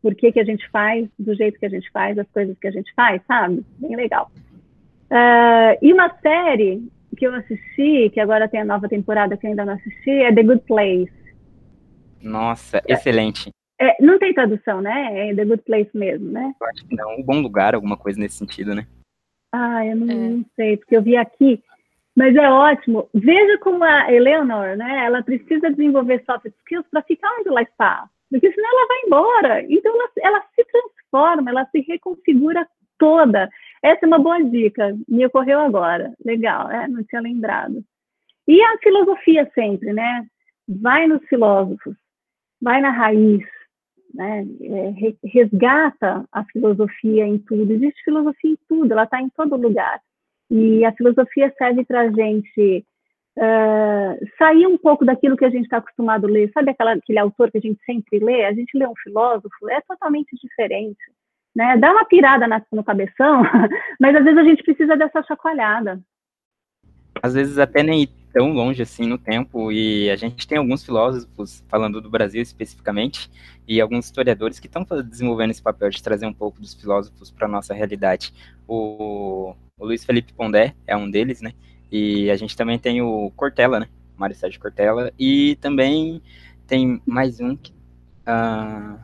por 0.06 0.14
que, 0.14 0.32
que 0.32 0.40
a 0.40 0.44
gente 0.44 0.70
faz 0.70 1.10
do 1.18 1.34
jeito 1.34 1.58
que 1.58 1.66
a 1.66 1.70
gente 1.70 1.90
faz, 1.90 2.16
as 2.20 2.28
coisas 2.28 2.56
que 2.60 2.68
a 2.68 2.72
gente 2.72 2.94
faz, 2.94 3.20
sabe? 3.28 3.66
Bem 3.80 3.96
legal. 3.96 4.30
Uh, 5.10 5.74
e 5.82 5.92
uma 5.92 6.16
série 6.20 6.88
que 7.18 7.26
eu 7.26 7.34
assisti, 7.34 8.12
que 8.14 8.20
agora 8.20 8.48
tem 8.48 8.62
a 8.62 8.66
nova 8.66 8.88
temporada 8.88 9.36
que 9.36 9.48
eu 9.48 9.50
ainda 9.50 9.66
não 9.66 9.74
assisti, 9.74 10.12
é 10.12 10.32
The 10.32 10.44
Good 10.44 10.62
Place. 10.68 11.12
Nossa, 12.22 12.84
excelente. 12.88 13.50
É, 13.82 13.96
não 14.00 14.20
tem 14.20 14.32
tradução, 14.32 14.80
né? 14.80 15.32
É 15.32 15.34
The 15.34 15.44
Good 15.44 15.64
Place 15.64 15.90
mesmo, 15.96 16.30
né? 16.30 16.54
Eu 16.62 16.68
acho 16.68 16.86
que 16.86 16.96
não. 16.96 17.18
Um 17.18 17.24
bom 17.24 17.42
lugar, 17.42 17.74
alguma 17.74 17.98
coisa 17.98 18.20
nesse 18.20 18.38
sentido, 18.38 18.76
né? 18.76 18.86
Ah, 19.52 19.84
eu 19.88 19.96
não, 19.96 20.08
é. 20.08 20.30
não 20.30 20.46
sei, 20.56 20.78
porque 20.78 20.96
eu 20.96 21.02
vi 21.02 21.18
aqui. 21.18 21.64
Mas 22.16 22.36
é 22.36 22.48
ótimo. 22.48 23.10
Veja 23.12 23.58
como 23.58 23.84
a 23.84 24.14
Eleanor, 24.14 24.78
né? 24.78 25.06
Ela 25.08 25.24
precisa 25.24 25.72
desenvolver 25.72 26.24
soft 26.28 26.46
skills 26.46 26.86
para 26.92 27.02
ficar 27.02 27.28
onde 27.40 27.50
ela 27.50 27.64
está. 27.64 28.08
Porque 28.36 28.52
senão 28.52 28.70
ela 28.70 28.88
vai 28.88 28.98
embora. 29.06 29.66
Então 29.70 29.96
ela, 29.96 30.10
ela 30.20 30.46
se 30.54 30.66
transforma, 30.66 31.50
ela 31.50 31.66
se 31.68 31.80
reconfigura 31.80 32.68
toda. 33.00 33.50
Essa 33.82 34.06
é 34.06 34.08
uma 34.08 34.20
boa 34.20 34.44
dica. 34.44 34.94
Me 35.08 35.26
ocorreu 35.26 35.62
agora. 35.62 36.14
Legal, 36.24 36.70
é, 36.70 36.86
não 36.88 37.02
tinha 37.06 37.22
lembrado. 37.22 37.82
E 38.46 38.62
a 38.62 38.78
filosofia 38.80 39.50
sempre, 39.56 39.94
né? 39.94 40.26
Vai 40.68 41.08
nos 41.08 41.24
filósofos, 41.28 41.96
vai 42.62 42.82
na 42.82 42.90
raiz, 42.90 43.44
né? 44.14 44.46
É, 44.62 45.28
resgata 45.28 46.26
a 46.32 46.44
filosofia 46.46 47.26
em 47.26 47.38
tudo. 47.38 47.72
Existe 47.72 48.04
filosofia 48.04 48.52
em 48.52 48.58
tudo, 48.68 48.92
ela 48.92 49.04
está 49.04 49.22
em 49.22 49.30
todo 49.30 49.56
lugar. 49.56 50.02
E 50.52 50.84
a 50.84 50.92
filosofia 50.92 51.54
serve 51.58 51.86
para 51.86 52.02
a 52.02 52.12
gente 52.12 52.86
uh, 53.38 54.28
sair 54.38 54.68
um 54.68 54.78
pouco 54.78 55.06
daquilo 55.06 55.38
que 55.38 55.46
a 55.46 55.50
gente 55.50 55.64
está 55.64 55.78
acostumado 55.78 56.28
a 56.28 56.30
ler. 56.30 56.52
Sabe 56.54 56.72
aquela, 56.72 56.94
aquele 56.94 57.20
autor 57.20 57.52
que 57.52 57.58
a 57.58 57.62
gente 57.62 57.80
sempre 57.86 58.20
lê? 58.20 58.46
A 58.46 58.54
gente 58.54 58.78
lê 58.78 58.88
um 58.88 58.96
filósofo, 59.04 59.70
é 59.70 59.82
totalmente 59.82 60.36
diferente. 60.42 61.00
Né? 61.56 61.78
Dá 61.78 61.92
uma 61.92 62.06
pirada 62.06 62.48
na, 62.48 62.62
no 62.72 62.84
cabeção, 62.84 63.44
mas 64.00 64.16
às 64.16 64.24
vezes 64.24 64.38
a 64.38 64.44
gente 64.44 64.64
precisa 64.64 64.98
dessa 64.98 65.24
chacoalhada. 65.24 66.02
Às 67.24 67.34
vezes 67.34 67.58
até 67.58 67.82
nem 67.82 68.08
tão 68.36 68.52
longe 68.52 68.82
assim 68.82 69.08
no 69.08 69.18
tempo, 69.18 69.72
e 69.72 70.10
a 70.12 70.18
gente 70.18 70.46
tem 70.46 70.58
alguns 70.58 70.84
filósofos, 70.84 71.64
falando 71.70 72.02
do 72.02 72.10
Brasil 72.10 72.42
especificamente, 72.42 73.32
e 73.66 73.80
alguns 73.80 74.08
historiadores 74.08 74.60
que 74.60 74.68
estão 74.68 74.86
desenvolvendo 75.02 75.52
esse 75.52 75.62
papel 75.62 75.90
de 75.90 76.04
trazer 76.04 76.26
um 76.26 76.34
pouco 76.34 76.60
dos 76.60 76.74
filósofos 76.74 77.32
para 77.32 77.48
a 77.48 77.50
nossa 77.50 77.74
realidade. 77.74 78.34
O, 78.68 79.56
o, 79.80 79.86
Luiz 79.86 80.04
Felipe 80.04 80.34
Pondé 80.34 80.76
é 80.86 80.98
um 80.98 81.10
deles, 81.10 81.42
né? 81.42 81.54
E 81.98 82.30
a 82.30 82.36
gente 82.36 82.58
também 82.58 82.78
tem 82.78 83.02
o 83.02 83.32
Cortella, 83.38 83.80
né? 83.80 83.88
Mário 84.18 84.36
Sérgio 84.36 84.60
Cortella, 84.60 85.14
e 85.18 85.56
também 85.62 86.22
tem 86.68 87.02
mais 87.06 87.40
um 87.40 87.56
que. 87.56 87.72
Uh... 87.72 89.00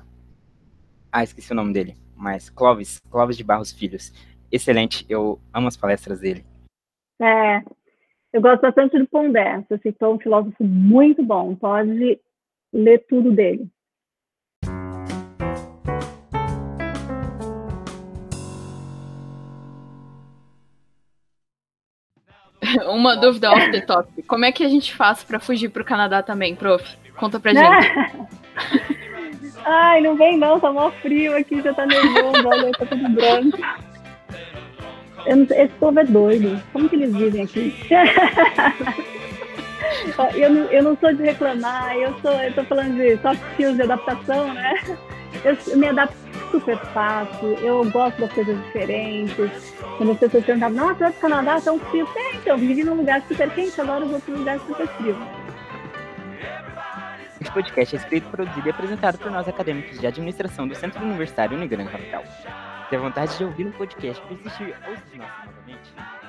Ah, 1.10 1.24
esqueci 1.24 1.54
o 1.54 1.56
nome 1.56 1.72
dele, 1.72 1.96
mas 2.18 2.50
Clóvis, 2.50 3.00
Clóvis 3.10 3.38
de 3.38 3.46
Barros 3.46 3.72
Filhos. 3.72 4.12
Excelente, 4.52 5.06
eu 5.08 5.39
amo 5.54 5.70
as 5.70 5.78
palestras 5.78 6.20
dele. 6.20 6.44
É, 7.22 7.64
eu 8.34 8.42
gosto 8.42 8.62
bastante 8.62 9.00
do 9.00 9.08
Pondé. 9.08 9.64
Você 9.70 9.78
citou 9.78 10.16
um 10.16 10.20
filósofo 10.20 10.62
muito 10.62 11.24
bom. 11.24 11.56
Pode 11.56 12.20
ler 12.74 13.06
tudo 13.08 13.32
dele. 13.32 13.70
Uma 22.90 23.16
dúvida 23.16 23.52
off 23.52 23.72
the 23.72 23.82
top. 23.82 24.24
Como 24.24 24.46
é 24.46 24.52
que 24.52 24.64
a 24.64 24.70
gente 24.70 24.94
faz 24.94 25.24
para 25.24 25.40
fugir 25.40 25.70
para 25.70 25.82
o 25.82 25.86
Canadá 25.86 26.22
também, 26.22 26.56
prof? 26.56 26.84
Conta 27.16 27.40
pra 27.40 27.54
gente. 27.54 27.64
Ai, 29.64 30.02
não 30.02 30.16
vem 30.16 30.38
não, 30.38 30.60
tá 30.60 30.72
mó 30.72 30.92
frio 31.02 31.38
aqui, 31.38 31.62
já 31.62 31.74
tá 31.74 31.86
nervoso, 31.86 32.48
olha, 32.48 32.72
tá 32.72 32.86
tudo 32.86 33.10
branco. 33.10 33.60
Não, 35.28 35.44
esse 35.44 35.74
povo 35.80 36.00
é 36.00 36.04
doido. 36.04 36.62
Como 36.74 36.90
que 36.90 36.96
eles 36.96 37.16
vivem 37.16 37.44
aqui? 37.44 37.76
eu, 40.36 40.50
não, 40.50 40.64
eu 40.72 40.84
não 40.84 40.98
sou 40.98 41.14
de 41.14 41.24
reclamar, 41.24 41.96
eu 41.96 42.14
sou, 42.22 42.32
eu 42.32 42.54
tô 42.54 42.64
falando 42.64 42.96
de 42.96 43.18
soft 43.18 43.42
skills 43.52 43.76
de 43.76 43.84
adaptação, 43.84 44.52
né? 44.54 44.74
Eu, 45.44 45.56
eu 45.68 45.78
me 45.78 45.88
adapto 45.88 46.21
super 46.52 46.78
fácil, 46.93 47.54
eu 47.60 47.89
gosto 47.89 48.20
das 48.20 48.34
coisas 48.34 48.58
diferentes. 48.66 49.74
Quando 49.97 50.12
as 50.12 50.20
pessoas 50.20 50.45
perguntavam, 50.45 50.78
nossa, 50.78 50.93
vai 50.95 51.12
pro 51.12 51.22
Canadá, 51.22 51.62
tão 51.62 51.80
frio. 51.80 52.08
É, 52.16 52.36
então, 52.36 52.58
vivi 52.58 52.84
num 52.84 52.95
lugar 52.95 53.22
super 53.28 53.49
quente, 53.52 53.80
agora 53.80 54.04
eu 54.04 54.10
vou 54.10 54.20
para 54.20 54.34
um 54.34 54.38
lugar 54.38 54.60
super 54.60 54.88
frio. 54.88 55.18
Este 57.39 57.52
podcast 57.52 57.95
é 57.95 57.99
escrito, 57.99 58.30
produzido 58.30 58.68
e 58.68 58.70
apresentado 58.70 59.18
por 59.18 59.32
nós 59.32 59.47
acadêmicos 59.47 59.99
de 59.99 60.06
administração 60.06 60.68
do 60.68 60.76
Centro 60.76 61.04
Universitário 61.04 61.58
Unigran 61.58 61.86
Capital 61.86 62.24
ter 62.91 62.97
vontade 62.97 63.38
de 63.38 63.45
ouvir 63.45 63.66
um 63.66 63.72
podcast, 63.72 64.22
para 64.22 64.36
assistir 64.36 64.76
outros 64.86 65.16
nossos 65.16 66.21